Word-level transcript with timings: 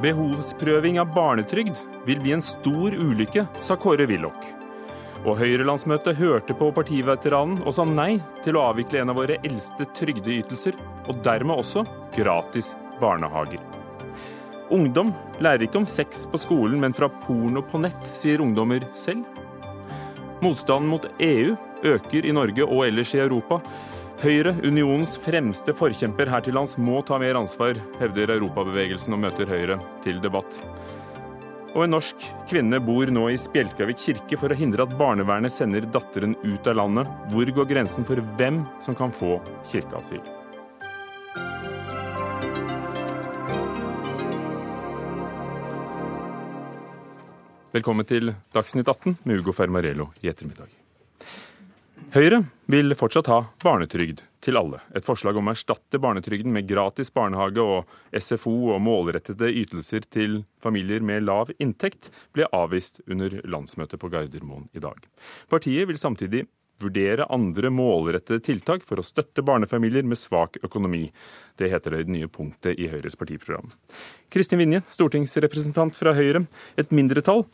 Behovsprøving 0.00 0.96
av 1.00 1.10
barnetrygd 1.12 1.76
vil 2.06 2.20
bli 2.22 2.32
en 2.32 2.42
stor 2.44 2.94
ulykke, 2.96 3.44
sa 3.60 3.76
Kåre 3.76 4.06
Willoch. 4.08 4.46
Og 5.28 5.36
Høyre-landsmøtet 5.36 6.16
hørte 6.16 6.56
på 6.56 6.70
partiveteranen 6.72 7.58
og 7.66 7.74
sa 7.76 7.84
nei 7.84 8.14
til 8.40 8.56
å 8.56 8.62
avvikle 8.70 9.02
en 9.02 9.12
av 9.12 9.20
våre 9.20 9.36
eldste 9.44 9.84
trygdeytelser, 9.98 10.78
og 11.04 11.20
dermed 11.26 11.60
også 11.60 11.84
gratis 12.16 12.72
barnehager. 13.02 13.60
Ungdom 14.72 15.12
lærer 15.44 15.66
ikke 15.66 15.82
om 15.82 15.88
sex 15.90 16.24
på 16.30 16.40
skolen, 16.40 16.80
men 16.80 16.96
fra 16.96 17.10
porno 17.26 17.60
på 17.60 17.82
nett, 17.84 18.00
sier 18.16 18.40
ungdommer 18.40 18.86
selv. 18.96 19.26
Motstanden 20.40 20.88
mot 20.88 21.04
EU 21.20 21.52
øker 21.84 22.24
i 22.24 22.32
Norge 22.32 22.64
og 22.64 22.86
ellers 22.86 23.12
i 23.12 23.20
Europa. 23.20 23.60
Høyre, 24.20 24.50
unionens 24.68 25.14
fremste 25.16 25.72
forkjemper 25.72 26.28
her 26.28 26.42
til 26.44 26.52
lands, 26.52 26.74
må 26.76 26.98
ta 27.08 27.16
mer 27.16 27.38
ansvar, 27.40 27.78
hevder 27.96 28.34
Europabevegelsen 28.34 29.14
og 29.16 29.22
møter 29.22 29.48
Høyre 29.48 29.78
til 30.04 30.18
debatt. 30.20 30.58
Og 31.72 31.86
en 31.86 31.94
norsk 31.94 32.26
kvinne 32.50 32.82
bor 32.84 33.08
nå 33.08 33.22
i 33.32 33.38
Spjelkavik 33.40 33.96
kirke 34.02 34.36
for 34.36 34.52
å 34.52 34.58
hindre 34.58 34.84
at 34.84 34.92
barnevernet 34.98 35.54
sender 35.54 35.86
datteren 35.88 36.34
ut 36.42 36.68
av 36.68 36.76
landet. 36.76 37.08
Hvor 37.32 37.52
går 37.60 37.70
grensen 37.70 38.04
for 38.04 38.20
hvem 38.36 38.58
som 38.84 38.98
kan 38.98 39.14
få 39.16 39.38
kirkeasyl? 39.70 40.20
Velkommen 47.72 48.04
til 48.04 48.34
Dagsnytt 48.52 48.84
18 48.84 49.16
med 49.24 49.40
Ugo 49.40 49.56
Fermarello 49.56 50.10
i 50.20 50.28
ettermiddag. 50.28 50.79
Høyre 52.10 52.40
vil 52.66 52.90
fortsatt 52.98 53.28
ha 53.30 53.36
barnetrygd 53.62 54.24
til 54.42 54.58
alle. 54.58 54.80
Et 54.98 55.04
forslag 55.06 55.36
om 55.38 55.46
å 55.46 55.52
erstatte 55.54 56.00
barnetrygden 56.02 56.50
med 56.50 56.66
gratis 56.66 57.12
barnehage 57.14 57.62
og 57.62 57.92
SFO 58.10 58.72
og 58.74 58.80
målrettede 58.82 59.46
ytelser 59.60 60.08
til 60.10 60.40
familier 60.58 61.04
med 61.06 61.22
lav 61.28 61.52
inntekt 61.62 62.08
ble 62.34 62.48
avvist 62.50 62.98
under 63.06 63.36
landsmøtet 63.46 64.02
på 64.02 64.10
Gardermoen 64.10 64.66
i 64.74 64.82
dag. 64.82 64.98
Partiet 65.54 65.86
vil 65.86 66.02
samtidig 66.02 66.48
vurdere 66.82 67.28
andre 67.30 67.70
målrettede 67.70 68.42
tiltak 68.42 68.82
for 68.88 68.98
å 68.98 69.06
støtte 69.06 69.46
barnefamilier 69.46 70.02
med 70.02 70.18
svak 70.18 70.58
økonomi. 70.66 71.04
Det 71.54 71.70
heter 71.70 71.94
det 71.94 72.02
i 72.02 72.08
det 72.08 72.16
nye 72.16 72.32
punktet 72.32 72.74
i 72.74 72.90
Høyres 72.90 73.14
partiprogram. 73.20 73.70
Kristin 74.34 74.58
Vinje, 74.58 74.82
stortingsrepresentant 74.90 75.94
fra 75.94 76.16
Høyre. 76.18 76.48
Et 76.74 76.90
mindretall 76.90 77.46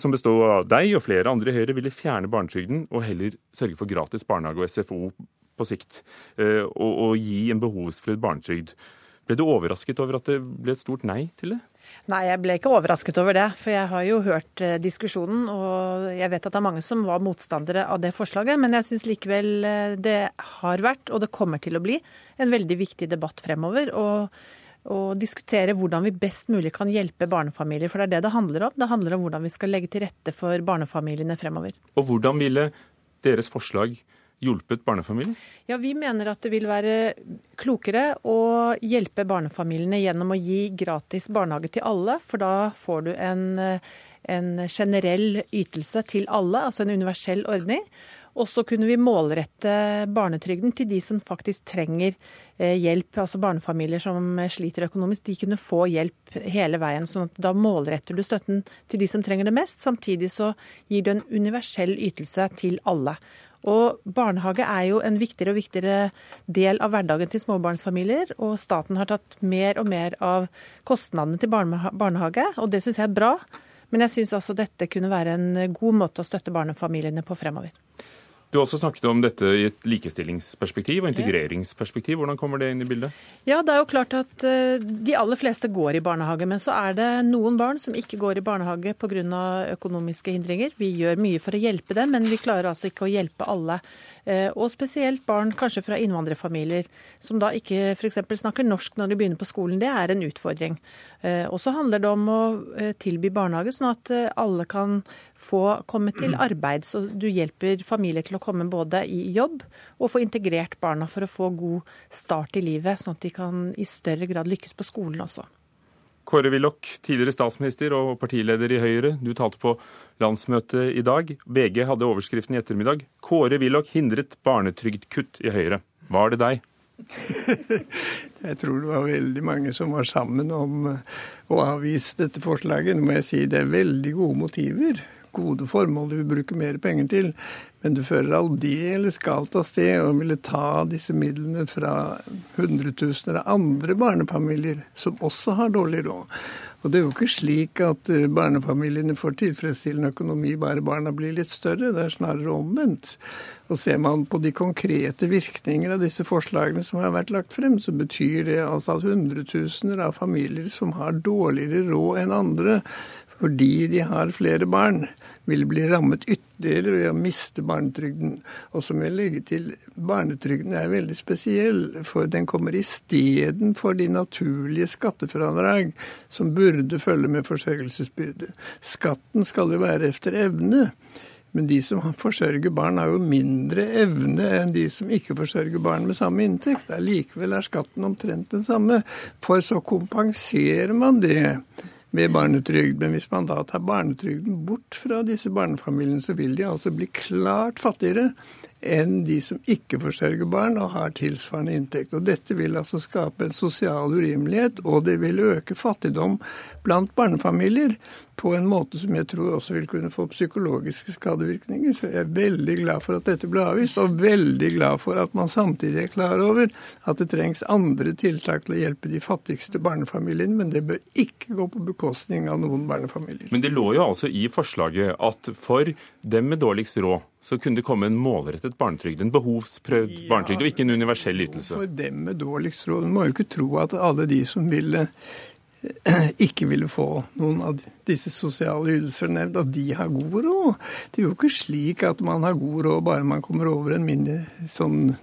som 0.00 0.12
består 0.14 0.46
av 0.58 0.68
deg 0.68 0.94
og 0.96 1.02
flere 1.04 1.28
andre 1.28 1.52
i 1.52 1.58
Høyre, 1.58 1.74
ville 1.76 1.92
fjerne 1.92 2.30
barnetrygden 2.32 2.86
og 2.88 3.02
heller 3.04 3.34
sørge 3.52 3.76
for 3.76 3.90
gratis 3.90 4.24
barnehage 4.24 4.62
og 4.64 4.72
SFO 4.72 5.00
på 5.58 5.66
sikt, 5.68 6.02
eh, 6.38 6.62
og, 6.64 6.92
og 7.08 7.18
gi 7.18 7.48
en 7.52 7.62
behovsprøvd 7.62 8.22
barnetrygd. 8.22 8.74
Ble 9.28 9.36
du 9.36 9.44
overrasket 9.44 9.98
over 10.00 10.16
at 10.16 10.28
det 10.30 10.38
ble 10.40 10.72
et 10.72 10.80
stort 10.80 11.02
nei 11.04 11.26
til 11.36 11.52
det? 11.52 11.58
Nei, 12.08 12.22
jeg 12.30 12.40
ble 12.40 12.54
ikke 12.56 12.70
overrasket 12.72 13.18
over 13.20 13.36
det. 13.36 13.44
For 13.60 13.74
jeg 13.74 13.90
har 13.90 14.06
jo 14.06 14.22
hørt 14.24 14.62
eh, 14.64 14.78
diskusjonen, 14.80 15.42
og 15.52 16.06
jeg 16.16 16.32
vet 16.32 16.48
at 16.48 16.54
det 16.54 16.60
er 16.60 16.64
mange 16.64 16.84
som 16.84 17.04
var 17.08 17.20
motstandere 17.24 17.84
av 17.92 18.00
det 18.00 18.14
forslaget. 18.16 18.60
Men 18.60 18.78
jeg 18.78 18.88
syns 18.88 19.04
likevel 19.08 19.50
det 20.00 20.20
har 20.60 20.84
vært, 20.84 21.12
og 21.12 21.20
det 21.24 21.32
kommer 21.34 21.60
til 21.60 21.76
å 21.76 21.84
bli, 21.84 21.98
en 22.40 22.54
veldig 22.54 22.80
viktig 22.86 23.10
debatt 23.10 23.44
fremover. 23.44 23.92
og 23.92 24.32
og 24.88 25.18
diskutere 25.20 25.74
hvordan 25.76 26.06
vi 26.06 26.14
best 26.16 26.48
mulig 26.52 26.72
kan 26.76 26.90
hjelpe 26.92 27.28
barnefamilier. 27.30 27.90
For 27.92 28.00
det 28.00 28.08
er 28.08 28.14
det 28.16 28.28
det 28.28 28.34
handler 28.34 28.68
om. 28.68 28.76
Det 28.76 28.90
handler 28.90 29.16
om 29.16 29.26
hvordan 29.26 29.44
vi 29.44 29.52
skal 29.52 29.72
legge 29.74 29.90
til 29.92 30.06
rette 30.06 30.34
for 30.36 30.64
barnefamiliene 30.64 31.36
fremover. 31.40 31.76
Og 31.96 32.08
hvordan 32.08 32.40
ville 32.40 32.68
deres 33.26 33.50
forslag 33.52 33.96
hjulpet 34.44 34.84
barnefamilier? 34.86 35.34
Ja, 35.66 35.76
Vi 35.76 35.94
mener 35.94 36.30
at 36.30 36.42
det 36.42 36.52
vil 36.52 36.68
være 36.70 37.14
klokere 37.58 38.12
å 38.22 38.74
hjelpe 38.80 39.26
barnefamiliene 39.28 40.00
gjennom 40.00 40.32
å 40.32 40.38
gi 40.38 40.68
gratis 40.78 41.28
barnehage 41.28 41.72
til 41.74 41.86
alle. 41.86 42.18
For 42.24 42.40
da 42.40 42.70
får 42.76 43.02
du 43.08 43.10
en, 43.14 43.44
en 44.22 44.52
generell 44.68 45.42
ytelse 45.50 46.04
til 46.06 46.28
alle, 46.30 46.68
altså 46.70 46.86
en 46.86 46.94
universell 46.94 47.44
ordning. 47.50 47.82
Og 48.38 48.46
så 48.46 48.62
kunne 48.66 48.86
vi 48.86 48.98
målrette 49.00 50.06
barnetrygden 50.14 50.74
til 50.76 50.86
de 50.90 51.00
som 51.02 51.18
faktisk 51.18 51.64
trenger 51.72 52.14
eh, 52.56 52.76
hjelp. 52.78 53.10
Altså 53.18 53.40
barnefamilier 53.42 54.02
som 54.02 54.38
sliter 54.52 54.86
økonomisk. 54.86 55.24
De 55.26 55.34
kunne 55.40 55.58
få 55.58 55.84
hjelp 55.90 56.38
hele 56.46 56.78
veien. 56.78 57.08
sånn 57.10 57.26
at 57.26 57.42
da 57.48 57.52
målretter 57.56 58.14
du 58.14 58.22
støtten 58.22 58.62
til 58.88 59.02
de 59.02 59.10
som 59.10 59.24
trenger 59.26 59.48
det 59.48 59.56
mest. 59.58 59.82
Samtidig 59.82 60.30
så 60.34 60.52
gir 60.88 61.02
du 61.02 61.12
en 61.16 61.26
universell 61.32 61.96
ytelse 61.98 62.48
til 62.60 62.78
alle. 62.86 63.18
Og 63.66 63.98
barnehage 64.06 64.62
er 64.62 64.84
jo 64.86 65.00
en 65.02 65.18
viktigere 65.18 65.50
og 65.50 65.58
viktigere 65.58 66.10
del 66.46 66.78
av 66.84 66.92
hverdagen 66.94 67.30
til 67.32 67.42
småbarnsfamilier. 67.42 68.36
Og 68.38 68.54
staten 68.60 69.00
har 69.00 69.10
tatt 69.10 69.40
mer 69.42 69.80
og 69.82 69.88
mer 69.90 70.14
av 70.22 70.46
kostnadene 70.86 71.40
til 71.42 71.50
barnehage, 71.50 72.46
og 72.56 72.70
det 72.70 72.84
syns 72.84 73.00
jeg 73.00 73.10
er 73.10 73.18
bra. 73.18 73.32
Men 73.90 74.04
jeg 74.04 74.14
syns 74.14 74.36
altså 74.36 74.54
dette 74.54 74.86
kunne 74.92 75.10
være 75.10 75.34
en 75.34 75.74
god 75.74 76.00
måte 76.04 76.22
å 76.22 76.28
støtte 76.28 76.54
barnefamiliene 76.54 77.24
på 77.26 77.36
fremover. 77.38 77.72
Du 78.48 78.56
har 78.56 78.64
også 78.64 78.78
snakket 78.80 79.04
om 79.10 79.18
dette 79.20 79.44
i 79.44 79.66
et 79.68 79.82
likestillingsperspektiv 79.84 81.02
og 81.02 81.10
integreringsperspektiv. 81.10 82.16
Hvordan 82.16 82.38
kommer 82.40 82.60
det 82.62 82.70
inn 82.72 82.80
i 82.80 82.86
bildet? 82.88 83.12
Ja, 83.44 83.58
det 83.60 83.74
er 83.74 83.82
jo 83.82 83.88
klart 83.90 84.16
at 84.16 84.44
eh, 84.46 84.80
De 84.80 85.16
aller 85.20 85.36
fleste 85.36 85.68
går 85.68 85.98
i 85.98 86.02
barnehage, 86.04 86.48
men 86.48 86.62
så 86.62 86.72
er 86.72 86.96
det 86.96 87.08
noen 87.28 87.58
barn 87.60 87.80
som 87.82 87.96
ikke 87.98 88.16
går 88.20 88.40
i 88.40 88.44
barnehage 88.46 88.94
pga. 88.96 89.42
økonomiske 89.74 90.32
hindringer. 90.32 90.72
Vi 90.80 90.88
gjør 90.96 91.20
mye 91.20 91.42
for 91.44 91.52
å 91.52 91.60
hjelpe 91.60 91.92
dem, 91.98 92.16
men 92.16 92.24
vi 92.24 92.40
klarer 92.40 92.70
altså 92.70 92.88
ikke 92.88 93.04
å 93.04 93.12
hjelpe 93.12 93.44
alle. 93.44 93.82
Eh, 94.28 94.50
og 94.52 94.68
spesielt 94.72 95.24
barn 95.28 95.54
kanskje 95.56 95.82
fra 95.86 95.96
innvandrerfamilier, 95.96 96.88
som 97.20 97.38
da 97.40 97.48
ikke 97.56 97.94
f.eks. 97.94 98.20
snakker 98.42 98.66
norsk 98.66 98.98
når 99.00 99.08
de 99.08 99.16
begynner 99.16 99.40
på 99.40 99.48
skolen. 99.48 99.80
Det 99.80 99.88
er 99.88 100.12
en 100.12 100.24
utfordring. 100.26 100.76
Eh, 101.24 101.46
og 101.48 101.56
så 101.62 101.72
handler 101.72 102.02
det 102.04 102.10
om 102.10 102.28
å 102.28 102.40
eh, 102.76 102.92
tilby 103.00 103.32
barnehage, 103.32 103.72
sånn 103.78 103.90
at 103.94 104.12
alle 104.36 104.68
kan 104.68 105.00
få 105.40 105.62
komme 105.88 106.12
til 106.18 106.36
arbeid. 106.48 106.84
Så 106.84 107.06
du 107.08 107.28
hjelper 107.30 107.80
familier 107.88 108.26
til 108.26 108.36
å 108.36 108.42
komme 108.42 108.68
både 108.68 109.06
i 109.08 109.30
jobb 109.32 109.62
og 109.96 110.12
få 110.12 110.20
integrert 110.24 110.76
barna 110.82 111.08
for 111.08 111.24
å 111.24 111.30
få 111.30 111.52
god 111.56 111.94
start 112.12 112.60
i 112.60 112.66
livet, 112.68 113.00
sånn 113.00 113.16
at 113.16 113.24
de 113.24 113.32
kan 113.32 113.70
i 113.80 113.88
større 113.88 114.28
grad 114.28 114.50
lykkes 114.50 114.76
på 114.76 114.86
skolen 114.92 115.24
også. 115.24 115.48
Kåre 116.28 116.50
Willoch, 116.52 116.98
tidligere 117.00 117.32
statsminister 117.32 117.94
og 117.96 118.18
partileder 118.20 118.72
i 118.74 118.80
Høyre. 118.82 119.14
Du 119.24 119.30
talte 119.36 119.60
på 119.62 119.74
landsmøtet 120.20 120.92
i 121.00 121.04
dag. 121.06 121.30
VG 121.48 121.86
hadde 121.88 122.08
overskriften 122.08 122.56
i 122.56 122.60
ettermiddag. 122.60 123.06
Kåre 123.24 123.56
Willoch 123.62 123.88
hindret 123.94 124.36
barnetrygdkutt 124.44 125.40
i 125.40 125.54
Høyre. 125.54 125.80
Var 126.12 126.34
det 126.34 126.40
deg? 126.42 126.66
Jeg 128.44 128.58
tror 128.60 128.80
det 128.82 128.90
var 128.90 129.06
veldig 129.06 129.44
mange 129.46 129.72
som 129.72 129.94
var 129.96 130.04
sammen 130.08 130.52
om 130.52 130.90
å 130.90 131.62
avvise 131.64 132.18
dette 132.20 132.42
forslaget. 132.44 132.98
Nå 132.98 133.08
må 133.08 133.16
jeg 133.18 133.26
si 133.26 133.44
det 133.48 133.62
er 133.62 133.72
veldig 133.72 134.12
gode 134.18 134.42
motiver 134.42 135.00
gode 135.36 135.66
formål 135.70 136.10
du 136.10 136.16
vil 136.20 136.30
bruke 136.32 136.58
mer 136.58 136.78
penger 136.82 137.08
til, 137.12 137.32
men 137.82 137.94
du 137.94 138.02
fører 138.06 138.34
aldeles 138.38 139.20
galt 139.22 139.56
av 139.58 139.66
sted 139.66 140.00
og 140.02 140.20
ville 140.22 140.38
ta 140.42 140.84
disse 140.90 141.14
midlene 141.14 141.66
fra 141.70 141.92
hundretusener 142.56 143.42
av 143.42 143.58
andre 143.58 143.94
barnefamilier 143.98 144.82
som 144.98 145.20
også 145.24 145.54
har 145.60 145.76
dårlig 145.76 146.02
råd. 146.08 146.40
Og 146.78 146.92
det 146.92 147.00
er 147.00 147.02
jo 147.08 147.10
ikke 147.10 147.26
slik 147.26 147.80
at 147.82 148.08
eh, 148.14 148.28
barnefamiliene 148.30 149.16
får 149.18 149.34
tilfredsstillende 149.40 150.12
økonomi 150.12 150.52
bare 150.62 150.84
barna 150.84 151.10
blir 151.14 151.34
litt 151.34 151.50
større, 151.50 151.90
det 151.94 152.04
er 152.04 152.14
snarere 152.14 152.52
omvendt. 152.54 153.16
Og 153.66 153.80
ser 153.82 153.98
man 154.02 154.22
på 154.30 154.38
de 154.42 154.52
konkrete 154.54 155.26
virkninger 155.30 155.96
av 155.96 156.04
disse 156.04 156.22
forslagene 156.26 156.84
som 156.86 157.00
har 157.02 157.10
vært 157.16 157.32
lagt 157.34 157.56
frem, 157.56 157.80
så 157.82 157.94
betyr 157.98 158.46
det 158.46 158.60
altså 158.62 158.94
at 158.94 159.08
hundretusener 159.08 160.04
av 160.06 160.14
familier 160.20 160.70
som 160.70 160.94
har 161.00 161.18
dårligere 161.18 161.82
råd 161.90 162.22
enn 162.22 162.36
andre, 162.36 162.78
fordi 163.38 163.86
de 163.86 164.02
har 164.06 164.32
flere 164.34 164.66
barn, 164.66 165.04
vil 165.46 165.64
bli 165.70 165.84
rammet 165.88 166.26
ytterligere 166.26 166.94
ved 166.96 167.10
å 167.12 167.16
miste 167.16 167.62
barnetrygden. 167.62 168.38
Og 168.74 168.84
så 168.84 168.96
må 168.96 169.06
jeg 169.06 169.14
legge 169.14 169.42
til 169.52 169.68
barnetrygden 169.94 170.74
er 170.76 170.90
veldig 170.92 171.16
spesiell, 171.16 171.82
for 172.08 172.26
den 172.30 172.48
kommer 172.50 172.74
istedenfor 172.74 173.94
de 173.98 174.08
naturlige 174.12 174.90
skattefradrag 174.90 175.94
som 176.28 176.52
burde 176.56 176.98
følge 177.02 177.30
med 177.38 177.46
forsørgelsesbyrde. 177.48 178.50
Skatten 178.82 179.46
skal 179.46 179.74
jo 179.74 179.82
være 179.86 180.10
efter 180.10 180.36
evne. 180.48 180.88
Men 181.56 181.64
de 181.66 181.78
som 181.82 182.02
forsørger 182.20 182.70
barn, 182.76 182.98
har 183.00 183.08
jo 183.08 183.20
mindre 183.22 183.86
evne 184.02 184.50
enn 184.58 184.74
de 184.74 184.84
som 184.92 185.08
ikke 185.10 185.36
forsørger 185.38 185.80
barn 185.82 186.04
med 186.06 186.18
samme 186.18 186.44
inntekt. 186.44 186.90
Allikevel 186.92 187.56
er 187.56 187.64
skatten 187.64 188.04
omtrent 188.04 188.52
den 188.52 188.66
samme. 188.66 189.00
For 189.42 189.64
så 189.64 189.80
kompenserer 189.80 190.92
man 190.92 191.22
det 191.24 191.40
med 192.10 192.32
barnetrygd. 192.32 193.00
Men 193.00 193.12
hvis 193.16 193.30
man 193.30 193.48
da 193.48 193.60
tar 193.64 193.84
barnetrygden 193.84 194.62
bort 194.68 194.96
fra 195.02 195.22
disse 195.26 195.50
barnefamiliene, 195.50 196.22
så 196.24 196.36
vil 196.38 196.56
de 196.56 196.68
altså 196.68 196.94
bli 196.94 197.10
klart 197.12 197.82
fattigere 197.82 198.30
enn 198.78 199.24
de 199.26 199.40
som 199.42 199.58
ikke 199.66 199.98
forsørger 199.98 200.46
barn 200.50 200.76
og 200.78 200.92
har 200.94 201.14
tilsvarende 201.18 201.74
inntekt. 201.74 202.14
Og 202.14 202.22
Dette 202.28 202.54
vil 202.54 202.78
altså 202.78 203.00
skape 203.02 203.48
en 203.48 203.56
sosial 203.56 204.14
urimelighet, 204.14 204.84
og 204.86 205.04
det 205.08 205.16
vil 205.22 205.42
øke 205.42 205.74
fattigdom 205.74 206.38
blant 206.88 207.14
barnefamilier 207.18 207.94
på 208.38 208.54
en 208.56 208.66
måte 208.70 209.00
som 209.00 209.16
jeg 209.18 209.26
tror 209.32 209.56
også 209.58 209.74
vil 209.74 209.88
kunne 209.90 210.10
få 210.14 210.28
psykologiske 210.30 211.12
skadevirkninger. 211.16 211.92
Så 211.96 212.08
jeg 212.08 212.22
er 212.22 212.34
veldig 212.36 212.76
glad 212.80 213.04
for 213.04 213.18
at 213.18 213.26
dette 213.28 213.50
ble 213.50 213.64
avvist, 213.66 213.98
og 214.00 214.16
veldig 214.22 214.70
glad 214.76 215.02
for 215.02 215.20
at 215.20 215.34
man 215.36 215.50
samtidig 215.52 216.04
er 216.06 216.12
klar 216.12 216.40
over 216.42 216.70
at 216.70 217.20
det 217.20 217.28
trengs 217.34 217.64
andre 217.68 218.14
tiltak 218.18 218.66
til 218.66 218.76
å 218.76 218.82
hjelpe 218.82 219.10
de 219.12 219.20
fattigste 219.22 219.82
barnefamiliene, 219.82 220.56
men 220.62 220.72
det 220.74 220.84
bør 220.88 221.02
ikke 221.18 221.58
gå 221.58 221.68
på 221.74 221.82
bekostning 221.90 222.48
av 222.48 222.62
noen 222.62 222.86
barnefamilier. 222.88 223.50
Men 223.52 223.64
det 223.64 223.74
lå 223.74 223.90
jo 223.98 224.06
altså 224.06 224.30
i 224.30 224.46
forslaget 224.52 225.18
at 225.18 225.52
for 225.58 225.90
dem 226.22 226.54
med 226.54 226.62
dårligst 226.62 227.02
råd, 227.02 227.26
så 227.40 227.58
kunne 227.58 227.78
det 227.78 227.86
komme 227.86 228.08
en 228.08 228.16
målrettet 228.18 228.74
barnetrygd, 228.78 229.20
en 229.22 229.30
behovsprøvd 229.34 230.14
ja, 230.16 230.24
barnetrygd, 230.30 230.62
og 230.62 230.72
ikke 230.72 230.84
en 230.86 230.96
universell 230.98 231.44
ytelse. 231.44 231.76
For 231.78 231.90
dem 232.00 232.24
med 232.26 232.40
dårligst 232.42 232.88
råd. 232.90 233.06
Man 233.06 233.14
må 233.14 233.26
jo 233.28 233.36
ikke 233.36 233.46
tro 233.54 233.68
at 233.82 233.94
alle 233.94 234.26
de 234.30 234.40
som 234.48 234.66
ville 234.70 235.06
ikke 236.46 236.66
ville 236.70 236.88
få 236.90 237.06
noen 237.38 237.60
av 237.64 237.82
disse 238.08 238.32
sosiale 238.34 238.96
ytelser 238.96 239.30
nevnt, 239.32 239.60
at 239.60 239.70
de 239.74 239.86
har 239.94 240.10
god 240.12 240.40
råd. 240.46 240.88
Det 241.12 241.22
er 241.22 241.28
jo 241.28 241.36
ikke 241.36 241.52
slik 241.52 242.02
at 242.08 242.22
man 242.24 242.46
har 242.46 242.58
god 242.58 242.80
råd 242.88 243.06
bare 243.06 243.26
man 243.26 243.44
kommer 243.44 243.70
over 243.70 243.96
en 243.96 244.08
mindre 244.08 244.42
sånn 244.70 245.14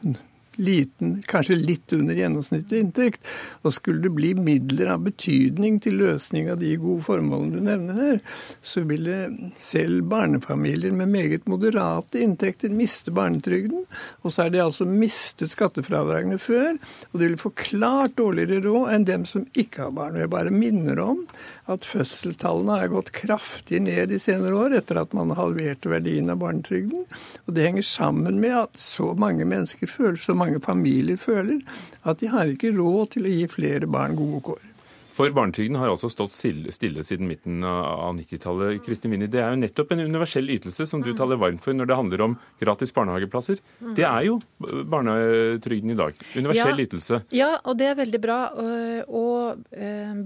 liten, 0.62 1.18
kanskje 1.28 1.58
litt 1.60 1.94
under 1.96 2.18
gjennomsnittlig 2.18 2.82
inntekt. 2.86 3.28
Og 3.64 3.74
skulle 3.76 4.04
det 4.06 4.14
bli 4.16 4.34
midler 4.38 4.94
av 4.94 5.06
betydning 5.08 5.80
til 5.84 6.00
løsning 6.00 6.50
av 6.52 6.60
de 6.62 6.76
gode 6.82 7.06
formålene 7.08 7.56
du 7.56 7.66
nevner 7.66 8.00
her, 8.02 8.22
så 8.66 8.86
ville 8.88 9.18
selv 9.62 10.06
barnefamilier 10.12 10.96
med 10.96 11.14
meget 11.14 11.50
moderate 11.52 12.22
inntekter 12.24 12.74
miste 12.74 13.14
barnetrygden. 13.16 13.86
Og 14.24 14.34
så 14.34 14.46
har 14.46 14.54
de 14.54 14.64
altså 14.64 14.88
mistet 14.90 15.54
skattefradragene 15.54 16.40
før, 16.42 16.76
og 17.12 17.20
de 17.20 17.30
vil 17.30 17.42
få 17.42 17.54
klart 17.58 18.18
dårligere 18.20 18.64
råd 18.66 18.94
enn 18.96 19.10
dem 19.10 19.28
som 19.30 19.48
ikke 19.58 19.88
har 19.88 19.96
barn. 19.96 20.18
Og 20.18 20.26
jeg 20.26 20.34
bare 20.34 20.54
minner 20.54 21.02
om 21.04 21.26
at 21.72 21.86
fødselstallene 21.88 22.78
har 22.78 22.92
gått 22.94 23.12
kraftig 23.16 23.80
ned 23.82 24.12
de 24.12 24.20
senere 24.22 24.54
år 24.54 24.76
etter 24.78 25.00
at 25.02 25.16
man 25.18 25.34
halverte 25.38 25.90
verdien 25.90 26.30
av 26.30 26.38
barnetrygden. 26.44 27.06
Og 27.46 27.56
det 27.56 27.66
henger 27.66 27.88
sammen 27.88 28.38
med 28.42 28.54
at 28.60 28.78
så 28.80 29.14
mange 29.18 29.48
mennesker 29.50 29.90
føler, 29.90 30.20
så 30.22 30.36
mange 30.38 30.45
familier 30.66 31.18
føler, 31.18 31.60
at 32.04 32.22
de 32.22 32.32
har 32.32 32.48
ikke 32.52 32.76
råd 32.78 33.16
til 33.18 33.28
å 33.28 33.36
gi 33.36 33.52
flere 33.52 33.90
barn 33.90 34.16
gode 34.20 34.42
kår. 34.52 34.64
For 35.16 35.32
barnetrygden 35.32 35.78
har 35.80 35.88
altså 35.88 36.10
stått 36.12 36.34
stille, 36.36 36.74
stille 36.76 37.00
siden 37.08 37.30
midten 37.30 37.64
av 37.64 38.18
90-tallet. 38.18 38.82
Kristin 38.84 39.14
Winnie, 39.14 39.30
Det 39.32 39.40
er 39.40 39.54
jo 39.54 39.62
nettopp 39.62 39.94
en 39.96 40.02
universell 40.04 40.50
ytelse 40.52 40.84
som 40.90 41.00
du 41.06 41.14
taler 41.16 41.40
varmt 41.40 41.64
for 41.64 41.72
når 41.72 41.88
det 41.88 41.96
handler 41.96 42.24
om 42.26 42.34
gratis 42.60 42.92
barnehageplasser. 42.92 43.62
Det 43.96 44.04
er 44.04 44.26
jo 44.28 44.42
barnetrygden 44.60 45.94
i 45.94 45.98
dag. 46.02 46.20
Universell 46.36 46.76
ja, 46.76 46.88
ytelse. 46.90 47.22
Ja, 47.32 47.52
og 47.64 47.80
det 47.80 47.88
er 47.94 48.02
veldig 48.02 48.22
bra. 48.26 48.40
Og 49.08 49.64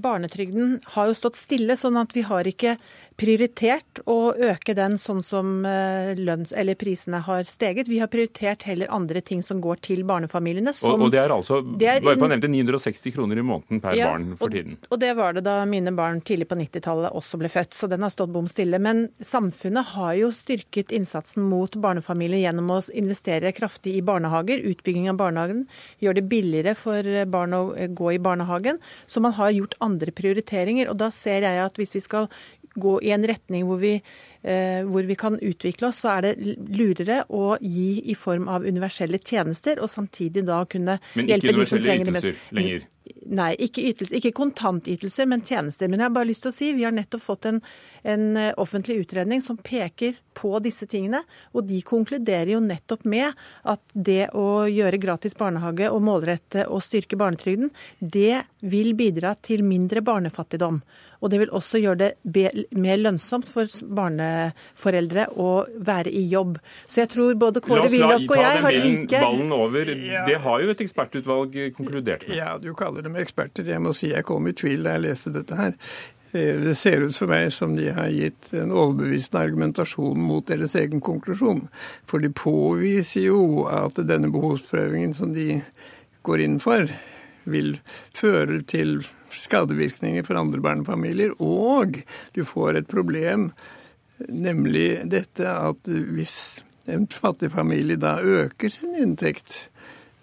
barnetrygden 0.01 0.79
har 0.95 1.11
jo 1.11 1.19
stått 1.21 1.37
stille, 1.37 1.77
sånn 1.77 2.01
at 2.01 2.17
vi 2.17 2.25
har 2.25 2.49
ikke 2.49 2.79
prioritert 3.19 3.99
å 4.09 4.31
øke 4.33 4.73
den 4.77 4.95
sånn 5.01 5.19
som 5.25 5.65
eh, 5.67 6.13
lønns, 6.17 6.53
eller 6.55 6.77
prisene 6.79 7.19
har 7.25 7.43
steget. 7.47 7.89
Vi 7.91 7.99
har 7.99 8.09
prioritert 8.11 8.63
heller 8.69 8.91
andre 8.95 9.21
ting 9.25 9.41
som 9.45 9.59
går 9.63 9.81
til 9.85 10.05
barnefamiliene. 10.07 10.73
Som, 10.75 10.95
og, 10.95 11.07
og, 11.07 11.13
det 11.13 11.21
er 11.21 11.33
altså 11.35 11.59
det 11.61 11.89
er, 11.91 12.03
bare 12.05 12.19
for 12.19 12.29
å 12.29 12.31
nevne 12.31 12.51
960 12.53 13.15
kroner 13.15 13.41
i 13.41 13.45
måneden 13.45 13.81
per 13.83 13.97
ja, 13.97 14.11
barn 14.11 14.31
for 14.39 14.47
og, 14.47 14.55
tiden. 14.55 14.77
Og 14.89 15.01
det 15.03 15.11
var 15.19 15.35
det 15.35 15.43
da 15.47 15.57
mine 15.69 15.93
barn 15.97 16.21
tidlig 16.25 16.47
på 16.49 16.59
90-tallet 16.59 17.15
også 17.19 17.41
ble 17.41 17.51
født, 17.51 17.75
så 17.75 17.89
den 17.91 18.05
har 18.05 18.13
stått 18.13 18.33
bom 18.35 18.47
stille. 18.49 18.79
Men 18.81 19.07
samfunnet 19.23 19.93
har 19.95 20.13
jo 20.19 20.31
styrket 20.35 20.93
innsatsen 20.95 21.47
mot 21.49 21.75
barnefamilier 21.81 22.45
gjennom 22.47 22.71
å 22.77 22.79
investere 22.97 23.53
kraftig 23.55 23.97
i 23.99 24.05
barnehager, 24.05 24.63
utbygging 24.71 25.09
av 25.11 25.19
barnehagen, 25.19 25.65
gjør 26.03 26.19
det 26.19 26.25
billigere 26.31 26.75
for 26.77 27.03
barn 27.29 27.57
å 27.57 27.63
gå 27.75 28.15
i 28.15 28.21
barnehagen. 28.23 28.79
Så 29.09 29.23
man 29.23 29.35
har 29.35 29.51
gjort 29.55 29.75
andre 29.83 30.15
prioriteringer. 30.15 30.89
Og 30.91 30.99
da 31.01 31.11
ser 31.13 31.43
jeg 31.43 31.61
at 31.65 31.79
hvis 31.79 31.97
vi 31.97 32.03
skal 32.05 32.29
gå 32.75 32.99
i 33.05 33.13
en 33.15 33.25
retning 33.27 33.65
hvor 33.67 33.79
vi, 33.81 33.95
eh, 34.43 34.81
hvor 34.87 35.07
vi, 35.07 35.17
kan 35.19 35.39
utvikle 35.39 35.89
oss, 35.89 36.03
så 36.03 36.17
er 36.17 36.27
det 36.27 36.57
lurere 36.69 37.23
å 37.29 37.57
gi 37.61 38.11
i 38.11 38.15
form 38.17 38.47
av 38.51 38.67
universelle 38.67 39.19
tjenester, 39.19 39.81
og 39.81 39.91
samtidig 39.91 40.45
da 40.47 40.63
kunne 40.69 40.99
hjelpe 41.15 41.55
de 41.55 41.65
som 41.65 41.81
trenger 41.81 42.11
det. 42.11 42.13
Men 42.13 42.21
ikke 42.21 42.23
universelle 42.23 42.35
ytelser 42.35 42.55
lenger? 42.59 42.87
Nei, 43.29 43.51
ikke, 43.61 43.83
ytelse, 43.91 44.15
ikke 44.17 44.33
kontantytelser, 44.37 45.27
men 45.29 45.43
tjenester. 45.45 45.89
Men 45.89 46.01
jeg 46.01 46.09
har 46.09 46.15
bare 46.15 46.29
lyst 46.29 46.45
til 46.45 46.53
å 46.53 46.55
si, 46.55 46.71
vi 46.73 46.85
har 46.87 46.95
nettopp 46.95 47.23
fått 47.23 47.45
en, 47.49 47.59
en 48.03 48.25
eh, 48.39 48.53
offentlig 48.57 49.01
utredning 49.03 49.43
som 49.45 49.59
peker 49.61 50.17
på 50.39 50.53
disse 50.63 50.87
tingene. 50.89 51.21
Og 51.53 51.67
de 51.69 51.81
konkluderer 51.85 52.53
jo 52.55 52.63
nettopp 52.63 53.05
med 53.09 53.37
at 53.69 53.83
det 53.93 54.31
å 54.37 54.65
gjøre 54.69 55.01
gratis 55.01 55.37
barnehage 55.37 55.91
og 55.91 56.01
målrette 56.05 56.65
og 56.69 56.83
styrke 56.85 57.19
barnetrygden, 57.19 57.73
det 57.99 58.45
vil 58.59 58.95
bidra 58.97 59.35
til 59.39 59.63
mindre 59.67 60.03
barnefattigdom. 60.05 60.81
Og 61.19 61.31
det 61.31 61.41
vil 61.41 61.51
også 61.55 61.81
gjøre 61.81 62.13
det 62.23 62.45
mer 62.79 62.99
lønnsomt 62.99 63.47
for 63.49 63.67
barneforeldre 63.95 65.27
å 65.35 65.49
være 65.75 66.13
i 66.15 66.23
jobb. 66.31 66.57
Så 66.87 67.03
jeg 67.03 67.11
tror 67.13 67.35
både 67.39 67.63
Kåre 67.63 67.89
Willoch 67.91 68.23
og 68.29 68.39
jeg 68.39 68.63
har 68.63 68.77
like 68.77 68.87
La 68.89 69.03
oss 69.03 69.11
la 69.11 69.23
ballen 69.25 69.53
over. 69.55 69.91
Det 70.29 70.37
har 70.45 70.63
jo 70.63 70.71
et 70.71 70.83
ekspertutvalg 70.85 71.57
konkludert 71.75 72.23
med. 72.27 72.37
Ja, 72.39 72.53
du 72.61 72.71
kaller 72.77 72.98
dem 73.05 73.17
eksperter. 73.19 73.67
Jeg 73.67 73.81
må 73.83 73.93
si 73.95 74.13
jeg 74.13 74.25
kom 74.27 74.47
i 74.49 74.55
tvil 74.57 74.85
da 74.85 74.95
jeg 74.95 75.05
leste 75.07 75.33
dette 75.35 75.57
her. 75.59 75.75
Eh, 76.31 76.55
det 76.61 76.75
ser 76.77 77.01
ut 77.01 77.15
for 77.15 77.31
meg 77.31 77.49
som 77.53 77.75
de 77.77 77.89
har 77.95 78.11
gitt 78.13 78.51
en 78.53 78.73
overbevisende 78.73 79.43
argumentasjon 79.47 80.19
mot 80.21 80.45
deres 80.49 80.75
egen 80.77 81.01
konklusjon. 81.01 81.65
For 82.09 82.21
de 82.21 82.29
påviser 82.33 83.29
jo 83.29 83.65
at 83.71 83.97
denne 84.09 84.31
behovsprøvingen 84.33 85.15
som 85.17 85.33
de 85.33 85.61
går 86.27 86.45
inn 86.45 86.59
for, 86.61 86.89
vil 87.49 87.79
føre 88.13 88.59
til 88.69 88.99
skadevirkninger 89.33 90.25
for 90.27 90.37
andre 90.37 90.61
barnefamilier. 90.61 91.33
Og 91.41 92.01
du 92.35 92.43
får 92.45 92.77
et 92.81 92.89
problem, 92.91 93.49
nemlig 94.27 94.99
dette 95.09 95.49
at 95.49 95.89
hvis 95.89 96.61
en 96.89 97.07
fattig 97.09 97.51
familie 97.53 97.99
da 98.01 98.17
øker 98.21 98.69
sin 98.73 98.95
inntekt 98.97 99.69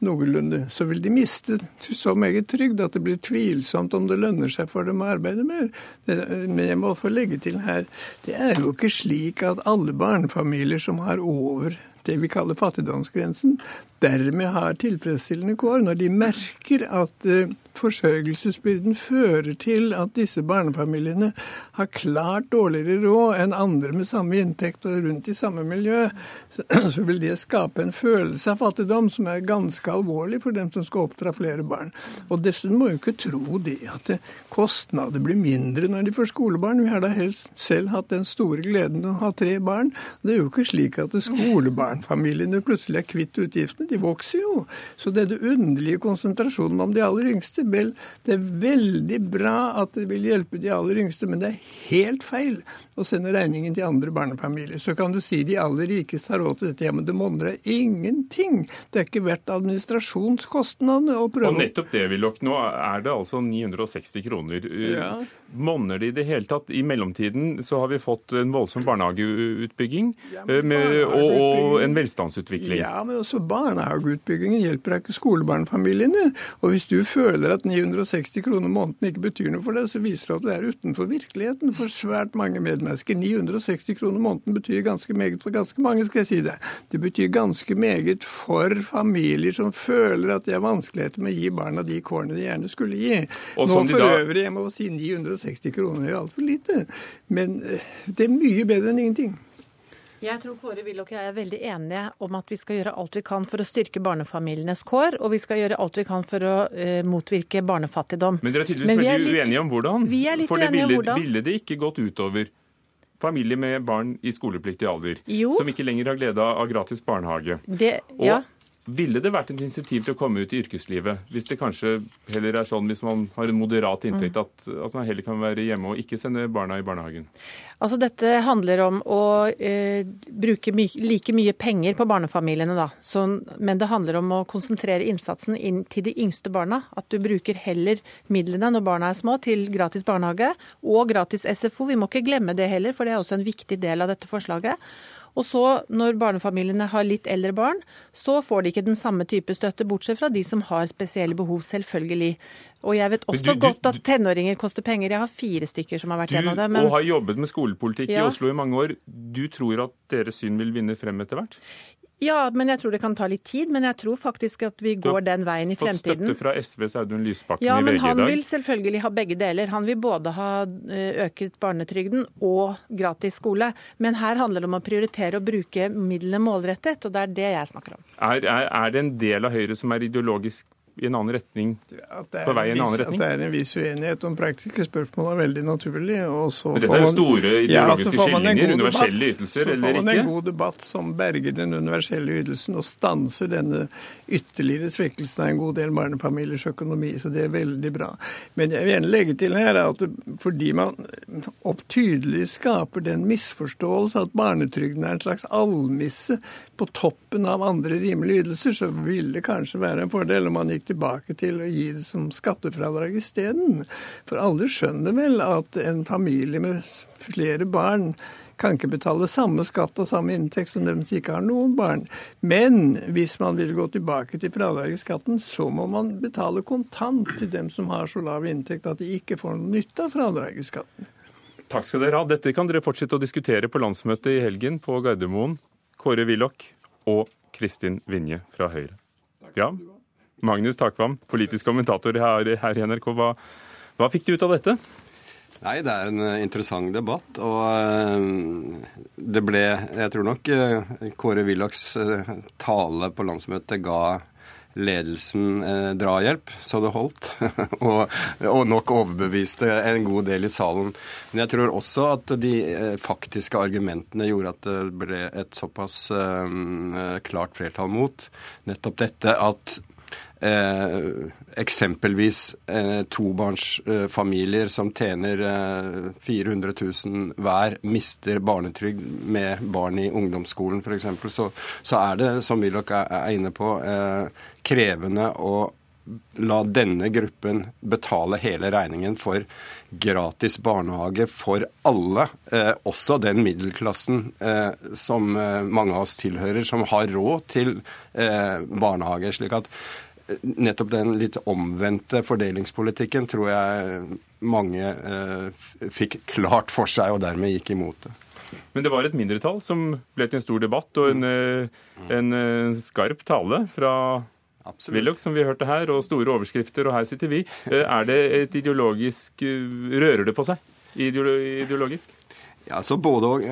noenlunde, 0.05 0.67
så 0.71 0.85
vil 0.89 1.01
de 1.03 1.13
miste 1.13 1.59
så 1.81 2.15
meget 2.19 2.49
trygd 2.53 2.81
at 2.85 2.97
det 2.97 3.03
blir 3.07 3.21
tvilsomt 3.23 3.95
om 3.97 4.09
det 4.11 4.19
lønner 4.21 4.53
seg 4.53 4.69
for 4.73 4.89
dem 4.89 5.01
å 5.01 5.11
arbeide 5.15 5.47
mer. 5.47 5.71
Men 6.07 6.65
jeg 6.67 6.81
må 6.83 6.93
få 6.99 7.13
legge 7.13 7.41
til 7.43 7.63
her, 7.65 7.87
det 8.27 8.37
er 8.37 8.61
jo 8.61 8.75
ikke 8.75 8.93
slik 8.93 9.45
at 9.47 9.65
alle 9.69 9.97
barnefamilier 9.97 10.83
som 10.83 11.01
har 11.07 11.23
over 11.23 11.79
det 12.07 12.17
vi 12.23 12.29
kaller 12.31 12.55
fattigdomsgrensen, 12.55 13.57
dermed 14.05 14.53
har 14.55 14.77
tilfredsstillende 14.79 15.57
kår. 15.59 15.81
Når 15.87 15.99
de 16.03 16.11
merker 16.13 16.85
at 16.87 17.27
eh, 17.27 17.51
forsørgelsesbyrden 17.81 18.97
fører 18.99 19.55
til 19.61 19.93
at 19.97 20.15
disse 20.17 20.43
barnefamiliene 20.47 21.33
har 21.79 21.91
klart 21.93 22.49
dårligere 22.53 22.99
råd 23.05 23.41
enn 23.43 23.57
andre 23.57 23.93
med 23.97 24.09
samme 24.09 24.39
inntekt 24.41 24.87
og 24.89 25.05
rundt 25.05 25.29
i 25.29 25.37
samme 25.37 25.65
miljø, 25.69 26.07
så 26.95 27.05
vil 27.07 27.21
det 27.23 27.37
skape 27.41 27.85
en 27.85 27.95
følelse 27.95 28.53
av 28.53 28.63
fattigdom 28.63 29.11
som 29.13 29.29
er 29.31 29.45
ganske 29.47 29.93
alvorlig 29.93 30.41
for 30.45 30.57
dem 30.57 30.71
som 30.75 30.87
skal 30.87 31.07
oppdra 31.09 31.35
flere 31.37 31.67
barn. 31.67 31.93
Og 32.31 32.43
dessuten 32.45 32.79
må 32.81 32.91
jo 32.93 33.01
ikke 33.01 33.17
tro 33.27 33.61
det 33.63 33.79
at 33.93 34.15
kostnader 34.53 35.23
blir 35.23 35.39
mindre 35.39 35.91
når 35.91 36.09
de 36.09 36.17
får 36.17 36.31
skolebarn. 36.33 36.83
Vi 36.85 36.93
har 36.93 37.05
da 37.05 37.13
helst 37.15 37.53
selv 37.59 37.93
hatt 37.95 38.11
den 38.13 38.25
store 38.27 38.65
gleden 38.65 39.05
å 39.07 39.17
ha 39.21 39.33
tre 39.37 39.59
barn. 39.63 39.93
Det 40.23 40.35
er 40.35 40.41
jo 40.41 40.51
ikke 40.51 40.67
slik 40.69 41.01
at 41.03 41.17
skolebarnfamiliene 41.27 42.63
plutselig 42.65 43.03
er 43.03 43.09
kvitt 43.11 43.39
utgiftene. 43.43 43.89
De 43.91 44.01
vokser 44.03 44.43
jo. 44.43 44.65
Så 44.97 45.13
det 45.15 45.29
underlige 45.37 46.01
konsentrasjonen 46.03 46.81
om 46.81 46.95
de 46.95 47.05
aller 47.05 47.31
yngste 47.35 47.66
Vel, 47.67 47.93
det 48.27 48.37
er 48.37 48.49
veldig 48.67 49.21
bra 49.33 49.57
at 49.83 49.97
det 49.97 50.07
vil 50.11 50.29
hjelpe 50.29 50.61
de 50.63 50.71
aller 50.75 51.03
yngste, 51.03 51.29
men 51.31 51.43
det 51.43 51.53
er 51.53 51.71
helt 51.91 52.27
feil 52.27 52.61
å 52.97 53.05
sende 53.07 53.33
regningen 53.35 53.75
til 53.77 53.87
andre 53.87 54.13
barnefamilier. 54.15 54.81
Så 54.83 54.95
kan 54.99 55.13
du 55.13 55.21
si 55.25 55.43
de 55.47 55.59
aller 55.61 55.89
rikeste 55.91 56.33
har 56.33 56.43
råd 56.43 56.61
til 56.61 56.71
dette, 56.71 56.87
ja, 56.87 56.95
men 56.97 57.07
det 57.09 57.17
monner 57.17 57.57
ingenting. 57.63 58.65
Det 58.91 59.03
er 59.03 59.09
ikke 59.09 59.25
verdt 59.27 59.53
administrasjonskostnadene 59.53 61.17
å 61.21 61.29
prøve 61.33 61.53
Og 61.53 61.61
nettopp 61.61 61.91
det, 61.93 62.07
Willoch. 62.13 62.41
Nå 62.47 62.57
er 62.57 63.05
det 63.05 63.13
altså 63.13 63.43
960 63.45 64.25
kroner. 64.27 64.69
Ja. 64.93 65.11
Monner 65.57 66.01
det 66.01 66.13
i 66.13 66.15
det 66.17 66.27
hele 66.29 66.49
tatt? 66.49 66.71
I 66.71 66.83
mellomtiden 66.87 67.63
så 67.65 67.83
har 67.83 67.93
vi 67.93 68.01
fått 68.03 68.35
en 68.37 68.53
voldsom 68.55 68.85
barnehageutbygging 68.87 70.13
ja, 70.33 70.45
eh, 70.49 70.63
med, 70.67 70.99
og, 71.05 71.37
og, 71.37 71.77
en 71.85 71.97
velstandsutvikling. 71.97 72.81
Ja, 72.81 72.99
men 73.07 73.21
også 73.21 73.41
barnehageutbyggingen 73.45 74.63
hjelper 74.65 74.99
ikke 75.01 75.17
skolebarnfamiliene. 75.17 76.31
Og 76.63 76.75
hvis 76.75 76.89
du 76.91 76.99
føler 77.07 77.56
at 77.57 77.67
960 77.69 78.45
kroner 78.47 78.71
måneden 78.73 79.11
ikke 79.11 79.25
betyr 79.29 79.51
noe 79.55 79.65
for 79.65 79.77
deg, 79.77 79.89
så 79.91 80.01
viser 80.05 80.33
det 80.33 80.37
at 80.37 80.45
du 80.45 80.51
er 80.55 80.67
utenfor 80.73 81.09
virkeligheten 81.11 81.75
for 81.77 81.93
svært 81.93 82.37
mange 82.39 82.61
medmennesker. 82.63 83.19
960 83.19 83.99
kroner 84.01 84.23
måneden 84.23 84.57
betyr 84.57 84.85
ganske 84.87 85.17
meget 85.17 85.43
for 85.43 85.55
ganske 85.55 85.83
mange, 85.83 86.07
skal 86.09 86.23
jeg 86.23 86.31
si 86.31 86.41
det. 86.47 86.57
Det 86.93 87.01
betyr 87.03 87.33
ganske 87.35 87.79
meget 87.79 88.27
for 88.27 88.75
familier 88.87 89.57
som 89.57 89.73
føler 89.73 90.37
at 90.37 90.47
de 90.47 90.57
har 90.57 90.65
vanskeligheter 90.65 91.25
med 91.25 91.35
å 91.35 91.41
gi 91.41 91.55
barna 91.63 91.87
de 91.87 92.01
kårene 92.05 92.37
de 92.37 92.47
gjerne 92.47 92.71
skulle 92.73 93.01
gi. 93.01 93.25
Nå 93.57 93.67
for 93.73 93.99
da... 94.01 94.13
øvrig, 94.21 94.47
jeg 94.47 94.55
må 94.55 94.69
si 94.75 94.89
960 94.93 95.75
kroner 95.77 96.11
er 96.11 96.21
altfor 96.21 96.47
lite, 96.47 96.85
men 97.29 97.61
eh, 97.65 97.85
det 98.07 98.29
er 98.29 98.33
mye 98.37 98.65
bedre 98.69 98.93
enn 98.93 99.05
ingenting. 99.07 99.37
Jeg 100.27 100.41
tror 100.43 100.57
Kåre 100.59 100.83
Willoch 100.83 101.13
og 101.13 101.15
jeg 101.15 101.29
er 101.31 101.35
veldig 101.37 101.59
enige 101.71 102.03
om 102.27 102.35
at 102.35 102.49
vi 102.51 102.57
skal 102.59 102.81
gjøre 102.81 102.95
alt 102.99 103.19
vi 103.19 103.23
kan 103.27 103.45
for 103.47 103.63
å 103.63 103.67
styrke 103.67 104.01
barnefamilienes 104.03 104.83
kår, 104.89 105.21
og 105.23 105.31
vi 105.37 105.39
skal 105.39 105.61
gjøre 105.61 105.79
alt 105.85 106.01
vi 106.01 106.05
kan 106.09 106.27
for 106.27 106.43
å 106.43 106.55
uh, 106.67 107.01
motvirke 107.07 107.63
barnefattigdom. 107.67 108.41
Men 108.43 108.57
dere 108.57 108.67
er 108.67 108.73
tydeligvis 108.73 108.99
veldig 108.99 109.23
litt, 109.23 109.37
uenige 109.37 109.63
om 109.63 109.71
hvordan. 109.71 110.09
Vi 110.11 110.23
er 110.27 110.41
litt 110.41 110.51
for 110.51 110.63
det 110.63 110.73
uenige 110.73 110.83
ville, 110.83 110.99
om 110.99 111.05
hvordan. 111.05 111.23
ville 111.23 111.45
det 111.47 111.55
ikke 111.61 111.79
gått 111.85 112.03
utover 112.03 112.51
familier 113.23 113.61
med 113.61 113.87
barn 113.87 114.17
i 114.27 114.35
skolepliktig 114.35 114.91
alder, 114.91 115.23
jo. 115.31 115.55
som 115.57 115.71
ikke 115.71 115.87
lenger 115.87 116.11
har 116.11 116.19
glede 116.19 116.51
av 116.51 116.67
gratis 116.75 117.05
barnehage? 117.07 117.61
Det, 117.65 117.95
ja. 118.19 118.41
Og 118.43 118.56
ville 118.87 119.21
det 119.23 119.33
vært 119.35 119.51
et 119.51 119.63
insentiv 119.67 120.05
til 120.07 120.15
å 120.15 120.19
komme 120.19 120.45
ut 120.45 120.53
i 120.55 120.61
yrkeslivet, 120.63 121.27
hvis 121.35 121.49
det 121.49 121.59
kanskje 121.59 121.97
heller 122.35 122.61
er 122.61 122.69
sånn 122.69 122.87
hvis 122.91 123.03
man 123.07 123.25
har 123.35 123.51
en 123.51 123.59
moderat 123.59 124.07
inntekt, 124.07 124.39
at, 124.39 124.67
at, 124.71 124.95
man 124.95 125.07
heller 125.09 125.27
kan 125.27 125.41
være 125.43 125.65
hjemme 125.67 125.93
og 125.93 126.03
ikke 126.03 126.19
sende 126.21 126.47
barna 126.53 126.79
i 126.79 126.85
barnehagen? 126.87 127.27
Altså 127.83 127.99
Dette 128.01 128.39
handler 128.47 128.81
om 128.87 129.01
å 129.03 129.23
eh, 129.53 130.07
bruke 130.31 130.73
my 130.73 130.87
like 131.03 131.35
mye 131.37 131.53
penger 131.59 131.99
på 131.99 132.07
barnefamiliene, 132.09 132.77
da. 132.79 132.89
Så, 133.05 133.27
men 133.59 133.83
det 133.83 133.91
handler 133.91 134.21
om 134.23 134.33
å 134.39 134.45
konsentrere 134.49 135.05
innsatsen 135.05 135.59
inn 135.59 135.83
til 135.91 136.07
de 136.07 136.15
yngste 136.23 136.53
barna. 136.55 136.85
At 136.97 137.11
du 137.13 137.19
bruker 137.21 137.59
heller 137.67 138.01
midlene 138.33 138.71
når 138.73 138.87
barna 138.87 139.11
er 139.11 139.19
små, 139.19 139.37
til 139.45 139.67
gratis 139.75 140.07
barnehage 140.07 140.55
og 140.87 141.11
gratis 141.13 141.45
SFO. 141.45 141.91
Vi 141.91 141.99
må 141.99 142.09
ikke 142.09 142.25
glemme 142.25 142.57
det 142.57 142.71
heller, 142.73 142.97
for 142.97 143.05
det 143.05 143.17
er 143.17 143.21
også 143.21 143.37
en 143.37 143.47
viktig 143.47 143.81
del 143.83 144.05
av 144.05 144.15
dette 144.15 144.31
forslaget. 144.31 144.81
Og 145.37 145.45
så, 145.45 145.65
når 145.93 146.17
barnefamiliene 146.21 146.89
har 146.89 147.05
litt 147.05 147.29
eldre 147.29 147.53
barn, 147.57 147.83
så 148.17 148.39
får 148.45 148.65
de 148.65 148.73
ikke 148.73 148.87
den 148.87 148.97
samme 148.97 149.27
type 149.29 149.53
støtte, 149.57 149.85
bortsett 149.89 150.21
fra 150.21 150.31
de 150.33 150.43
som 150.47 150.63
har 150.71 150.89
spesielle 150.89 151.37
behov, 151.37 151.61
selvfølgelig. 151.67 152.33
Og 152.87 152.97
jeg 152.97 153.13
vet 153.13 153.27
også 153.29 153.53
du, 153.53 153.59
du, 153.59 153.61
godt 153.67 153.89
at 153.91 153.99
tenåringer 154.07 154.57
koster 154.61 154.85
penger. 154.87 155.13
Jeg 155.13 155.23
har 155.23 155.31
fire 155.31 155.69
stykker 155.69 156.01
som 156.01 156.15
har 156.15 156.23
vært 156.23 156.37
gjennom 156.37 156.57
det. 156.57 156.69
Men... 156.73 156.87
Og 156.87 156.97
har 156.97 157.07
jobbet 157.07 157.41
med 157.43 157.51
skolepolitikk 157.51 158.13
ja. 158.15 158.23
i 158.23 158.31
Oslo 158.31 158.49
i 158.49 158.57
mange 158.57 158.79
år. 158.81 158.97
Du 159.07 159.45
tror 159.53 159.87
at 159.89 159.95
deres 160.13 160.41
syn 160.41 160.57
vil 160.61 160.73
vinne 160.77 160.97
frem 160.99 161.21
etter 161.25 161.41
hvert? 161.41 161.59
Ja, 162.25 162.51
men 162.55 162.71
jeg 162.73 162.81
tror 162.81 162.95
det 162.95 163.01
kan 163.03 163.15
ta 163.17 163.27
litt 163.29 163.45
tid. 163.45 163.73
Men 163.73 163.85
jeg 163.85 163.99
tror 164.01 164.17
faktisk 164.17 164.65
at 164.71 164.83
vi 164.85 164.95
går 165.01 165.25
den 165.27 165.45
veien 165.47 165.73
i 165.73 165.77
fremtiden. 165.77 166.23
Du 166.23 166.33
har 166.33 166.37
fått 166.37 166.71
støtte 166.71 166.79
fra 166.79 166.87
SVs 166.89 166.97
Audun 167.03 167.27
Lysbakken 167.27 167.67
ja, 167.67 167.77
i 167.77 167.83
VG 167.83 167.89
i 167.89 167.91
dag. 167.91 167.97
Ja, 167.97 168.15
men 168.15 168.21
han 168.21 168.31
vil 168.31 168.45
selvfølgelig 168.47 169.03
ha 169.05 169.11
begge 169.19 169.39
deler. 169.41 169.73
Han 169.75 169.89
vil 169.89 169.99
både 170.01 170.33
ha 170.37 170.51
eh, 170.65 171.27
øket 171.27 171.59
barnetrygden 171.61 172.25
og 172.41 172.81
gratis 172.89 173.37
skole. 173.43 173.73
Men 173.99 174.17
her 174.21 174.41
handler 174.41 174.65
det 174.65 174.71
om 174.71 174.79
å 174.79 174.85
prioritere 174.85 175.41
å 175.41 175.45
bruke 175.45 175.91
midlene 175.93 176.41
målrettet, 176.41 177.05
og 177.05 177.13
det 177.13 177.27
er 177.27 177.37
det 177.41 177.51
jeg 177.57 177.73
snakker 177.75 177.99
om. 177.99 178.09
Er, 178.17 178.41
er, 178.41 178.71
er 178.71 178.95
det 178.95 179.05
en 179.05 179.13
del 179.21 179.49
av 179.49 179.57
Høyre 179.57 179.77
som 179.77 179.93
er 179.93 180.09
ideologisk 180.09 180.65
i 180.97 181.07
en 181.07 181.15
annen 181.15 181.33
retning? 181.33 181.77
På 182.45 182.53
vei 182.57 182.69
i 182.69 182.71
en 182.73 182.81
annen 182.81 182.99
retning? 182.99 183.21
At 183.21 183.23
det 183.23 183.27
er 183.35 183.43
en 183.45 183.53
viss 183.53 183.75
uenighet 183.77 184.23
om 184.25 184.37
praktiske 184.39 184.87
spørsmål 184.87 185.27
er 185.35 185.41
veldig 185.43 185.65
naturlig. 185.67 186.21
Og 186.25 186.53
så 186.57 186.73
Men 186.73 186.85
dette 186.85 186.97
er 186.97 187.05
jo 187.05 187.11
store 187.11 187.51
ideologiske 187.67 188.17
ja, 188.17 188.29
skillinger, 188.31 188.73
universelle 188.79 189.29
ytelser 189.35 189.73
eller 189.75 189.75
ikke? 189.75 189.83
Så 189.83 189.85
får 189.85 190.07
man 190.07 190.13
en 190.15 190.31
god 190.31 190.49
debatt 190.49 190.87
som 190.87 191.11
berger 191.19 191.57
den 191.59 191.77
universelle 191.77 192.39
ytelsen 192.41 192.81
og 192.81 192.87
stanser 192.89 193.53
denne 193.53 193.83
ytterligere 194.27 194.89
svekkelsen 194.95 195.45
av 195.45 195.51
en 195.53 195.61
god 195.61 195.77
del 195.83 195.93
barnefamiliers 196.01 196.67
økonomi. 196.73 197.13
Så 197.21 197.35
det 197.35 197.45
er 197.45 197.53
veldig 197.53 197.93
bra. 197.99 198.09
Men 198.57 198.73
jeg 198.73 198.89
vil 198.89 198.95
gjerne 198.95 199.13
legge 199.13 199.37
til 199.45 199.61
her 199.61 199.81
at 199.83 200.07
fordi 200.41 200.73
man 200.81 200.97
opptydelig 201.69 202.49
skaper 202.55 203.05
den 203.05 203.29
misforståelse 203.29 204.25
at 204.25 204.33
barnetrygden 204.33 205.05
er 205.05 205.19
en 205.19 205.25
slags 205.27 205.45
almisse 205.53 206.41
på 206.77 206.87
toppen 206.97 207.47
av 207.49 207.63
andre 207.65 207.99
rimelige 208.03 208.45
ytelser, 208.45 208.73
så 208.79 208.89
ville 208.93 209.35
det 209.39 209.45
kanskje 209.47 209.81
være 209.83 210.07
en 210.07 210.13
fordel 210.13 210.49
om 210.49 210.59
man 210.59 210.73
gikk 210.73 210.89
tilbake 210.93 211.37
til 211.39 211.61
å 211.61 211.69
gi 211.69 211.91
det 211.97 212.05
som 212.07 212.31
skattefradrag 212.35 213.17
isteden. 213.19 213.85
For 214.29 214.41
alle 214.43 214.69
skjønner 214.71 215.17
vel 215.17 215.41
at 215.45 215.79
en 215.83 216.05
familie 216.09 216.63
med 216.63 216.83
flere 217.17 217.69
barn 217.69 218.13
kan 218.57 218.77
ikke 218.77 218.89
betale 218.95 219.29
samme 219.29 219.65
skatt 219.69 219.99
og 220.01 220.09
samme 220.09 220.33
inntekt 220.37 220.73
som 220.73 220.87
dem 220.87 221.03
som 221.05 221.19
ikke 221.19 221.35
har 221.37 221.45
noen 221.45 221.75
barn. 221.77 222.07
Men 222.41 222.97
hvis 223.13 223.37
man 223.43 223.59
vil 223.61 223.75
gå 223.77 223.89
tilbake 223.93 224.41
til 224.41 224.53
fradrag 224.55 224.95
i 224.95 225.01
skatten, 225.01 225.41
så 225.43 225.69
må 225.69 225.85
man 225.93 226.15
betale 226.23 226.65
kontant 226.65 227.37
til 227.39 227.51
dem 227.53 227.69
som 227.73 227.91
har 227.93 228.09
så 228.11 228.25
lav 228.25 228.49
inntekt 228.49 228.89
at 228.89 229.03
de 229.03 229.13
ikke 229.19 229.39
får 229.41 229.59
noe 229.59 229.77
nytte 229.77 230.09
av 230.09 230.17
fradrag 230.17 230.57
i 230.57 230.65
skatten. 230.67 231.13
Takk 231.67 231.85
skal 231.85 232.05
dere 232.05 232.21
ha. 232.21 232.27
Dette 232.31 232.53
kan 232.55 232.69
dere 232.69 232.85
fortsette 232.85 233.19
å 233.19 233.23
diskutere 233.23 233.69
på 233.69 233.81
landsmøtet 233.83 234.37
i 234.37 234.43
helgen 234.45 234.79
på 234.83 235.01
Gardermoen. 235.05 235.59
Kåre 236.07 236.23
Willoch 236.23 236.69
og 237.11 237.27
Kristin 237.51 237.97
Vinje 238.07 238.39
fra 238.55 238.69
Høyre. 238.71 238.95
Ja, 239.59 239.73
Magnus 240.47 240.79
Takvam, 240.79 241.17
politisk 241.27 241.67
kommentator 241.67 242.15
her, 242.21 242.51
her 242.63 242.79
i 242.79 242.85
NRK. 242.87 243.09
Hva, 243.17 243.33
hva 243.99 244.09
fikk 244.13 244.29
du 244.29 244.37
ut 244.37 244.45
av 244.47 244.55
dette? 244.55 244.77
Nei, 245.65 245.81
det 245.83 245.91
er 245.91 246.13
en 246.13 246.23
eh, 246.23 246.37
interessant 246.45 246.95
debatt. 246.95 247.41
Og 247.43 247.59
eh, 247.67 248.87
det 249.17 249.43
ble 249.49 249.65
Jeg 249.65 250.13
tror 250.15 250.29
nok 250.29 250.53
eh, 250.55 250.95
Kåre 251.19 251.43
Willochs 251.49 251.97
tale 252.63 253.11
på 253.11 253.27
landsmøtet 253.27 253.83
ga 253.83 254.01
ledelsen 254.77 255.63
eh, 255.63 255.91
drahjelp, 255.99 256.51
så 256.63 256.81
det 256.85 256.93
holdt. 256.95 257.31
og, 257.87 258.13
og, 258.45 258.63
nok 258.69 258.93
overbeviste 258.93 259.71
en 259.73 260.05
god 260.05 260.29
del 260.29 260.49
i 260.49 260.53
salen. 260.53 260.93
Men 261.33 261.45
jeg 261.45 261.53
tror 261.55 261.75
også 261.75 262.07
at 262.13 262.37
de 262.43 262.55
eh, 262.75 262.95
faktiske 263.01 263.61
argumentene 263.61 264.29
gjorde 264.29 264.55
at 264.55 264.69
det 264.69 264.79
ble 265.01 265.23
et 265.33 265.57
såpass 265.57 266.07
eh, 266.13 266.57
klart 267.27 267.57
flertall 267.57 267.93
mot 267.93 268.29
nettopp 268.69 269.01
dette 269.07 269.37
at 269.37 269.79
Eh, 270.41 270.99
eksempelvis 271.57 272.55
eh, 272.67 273.03
tobarnsfamilier 273.03 274.69
som 274.69 274.91
tjener 274.93 275.41
eh, 275.41 276.11
400 276.21 276.73
000 276.81 277.33
hver, 277.37 277.79
mister 277.81 278.39
barnetrygd 278.39 279.01
med 279.25 279.63
barn 279.63 279.99
i 279.99 280.11
ungdomsskolen 280.11 280.85
f.eks., 280.85 281.09
så, 281.33 281.49
så 281.83 282.03
er 282.03 282.21
det, 282.21 282.31
som 282.45 282.61
Willoch 282.61 282.93
er 282.93 283.33
inne 283.33 283.55
på, 283.57 283.79
eh, 283.81 284.29
krevende 284.63 285.31
å 285.41 285.57
la 286.39 286.61
denne 286.63 287.09
gruppen 287.09 287.65
betale 287.81 288.39
hele 288.39 288.71
regningen 288.71 289.17
for 289.19 289.43
gratis 289.91 290.59
barnehage 290.63 291.27
for 291.31 291.65
alle, 291.89 292.29
eh, 292.53 292.73
også 292.85 293.19
den 293.23 293.43
middelklassen 293.43 294.33
eh, 294.39 294.73
som 294.95 295.33
eh, 295.37 295.63
mange 295.65 295.97
av 295.97 296.05
oss 296.05 296.17
tilhører, 296.21 296.65
som 296.69 296.85
har 296.93 297.09
råd 297.11 297.47
til 297.51 297.79
eh, 298.13 298.61
barnehage. 298.67 299.33
slik 299.41 299.57
at 299.57 299.71
nettopp 300.43 300.91
den 300.91 301.17
litt 301.21 301.39
omvendte 301.47 302.23
fordelingspolitikken 302.27 303.29
tror 303.31 303.51
jeg 303.53 304.21
mange 304.47 304.93
eh, 304.93 305.67
fikk 305.95 306.21
klart 306.31 306.73
for 306.75 306.91
seg, 306.91 307.15
og 307.15 307.23
dermed 307.25 307.55
gikk 307.55 307.75
imot 307.77 308.09
det. 308.09 308.15
Men 308.75 308.85
det 308.85 308.93
var 308.93 309.07
et 309.07 309.17
mindretall 309.17 309.61
som 309.65 309.89
ble 310.17 310.29
til 310.29 310.39
en 310.39 310.45
stor 310.45 310.63
debatt 310.63 311.01
og 311.03 311.11
en, 311.15 311.27
eh, 311.27 311.83
en 312.15 312.39
eh, 312.41 312.79
skarp 312.79 313.25
tale 313.27 313.65
fra 313.73 313.93
Willoch, 314.91 315.21
som 315.23 315.35
vi 315.35 315.47
hørte 315.47 315.67
her, 315.69 315.91
og 315.95 316.03
store 316.03 316.33
overskrifter, 316.35 316.89
og 316.89 316.97
her 316.97 317.07
sitter 317.07 317.31
vi. 317.31 317.45
Eh, 317.71 317.83
er 317.83 318.09
det 318.09 318.19
et 318.41 318.57
ideologisk 318.63 319.47
Rører 319.47 320.27
det 320.27 320.35
på 320.35 320.47
seg 320.47 320.63
ideologisk? 320.97 322.11
Ja, 322.67 322.83
så 322.83 322.97
både 322.99 323.29
og. 323.31 323.45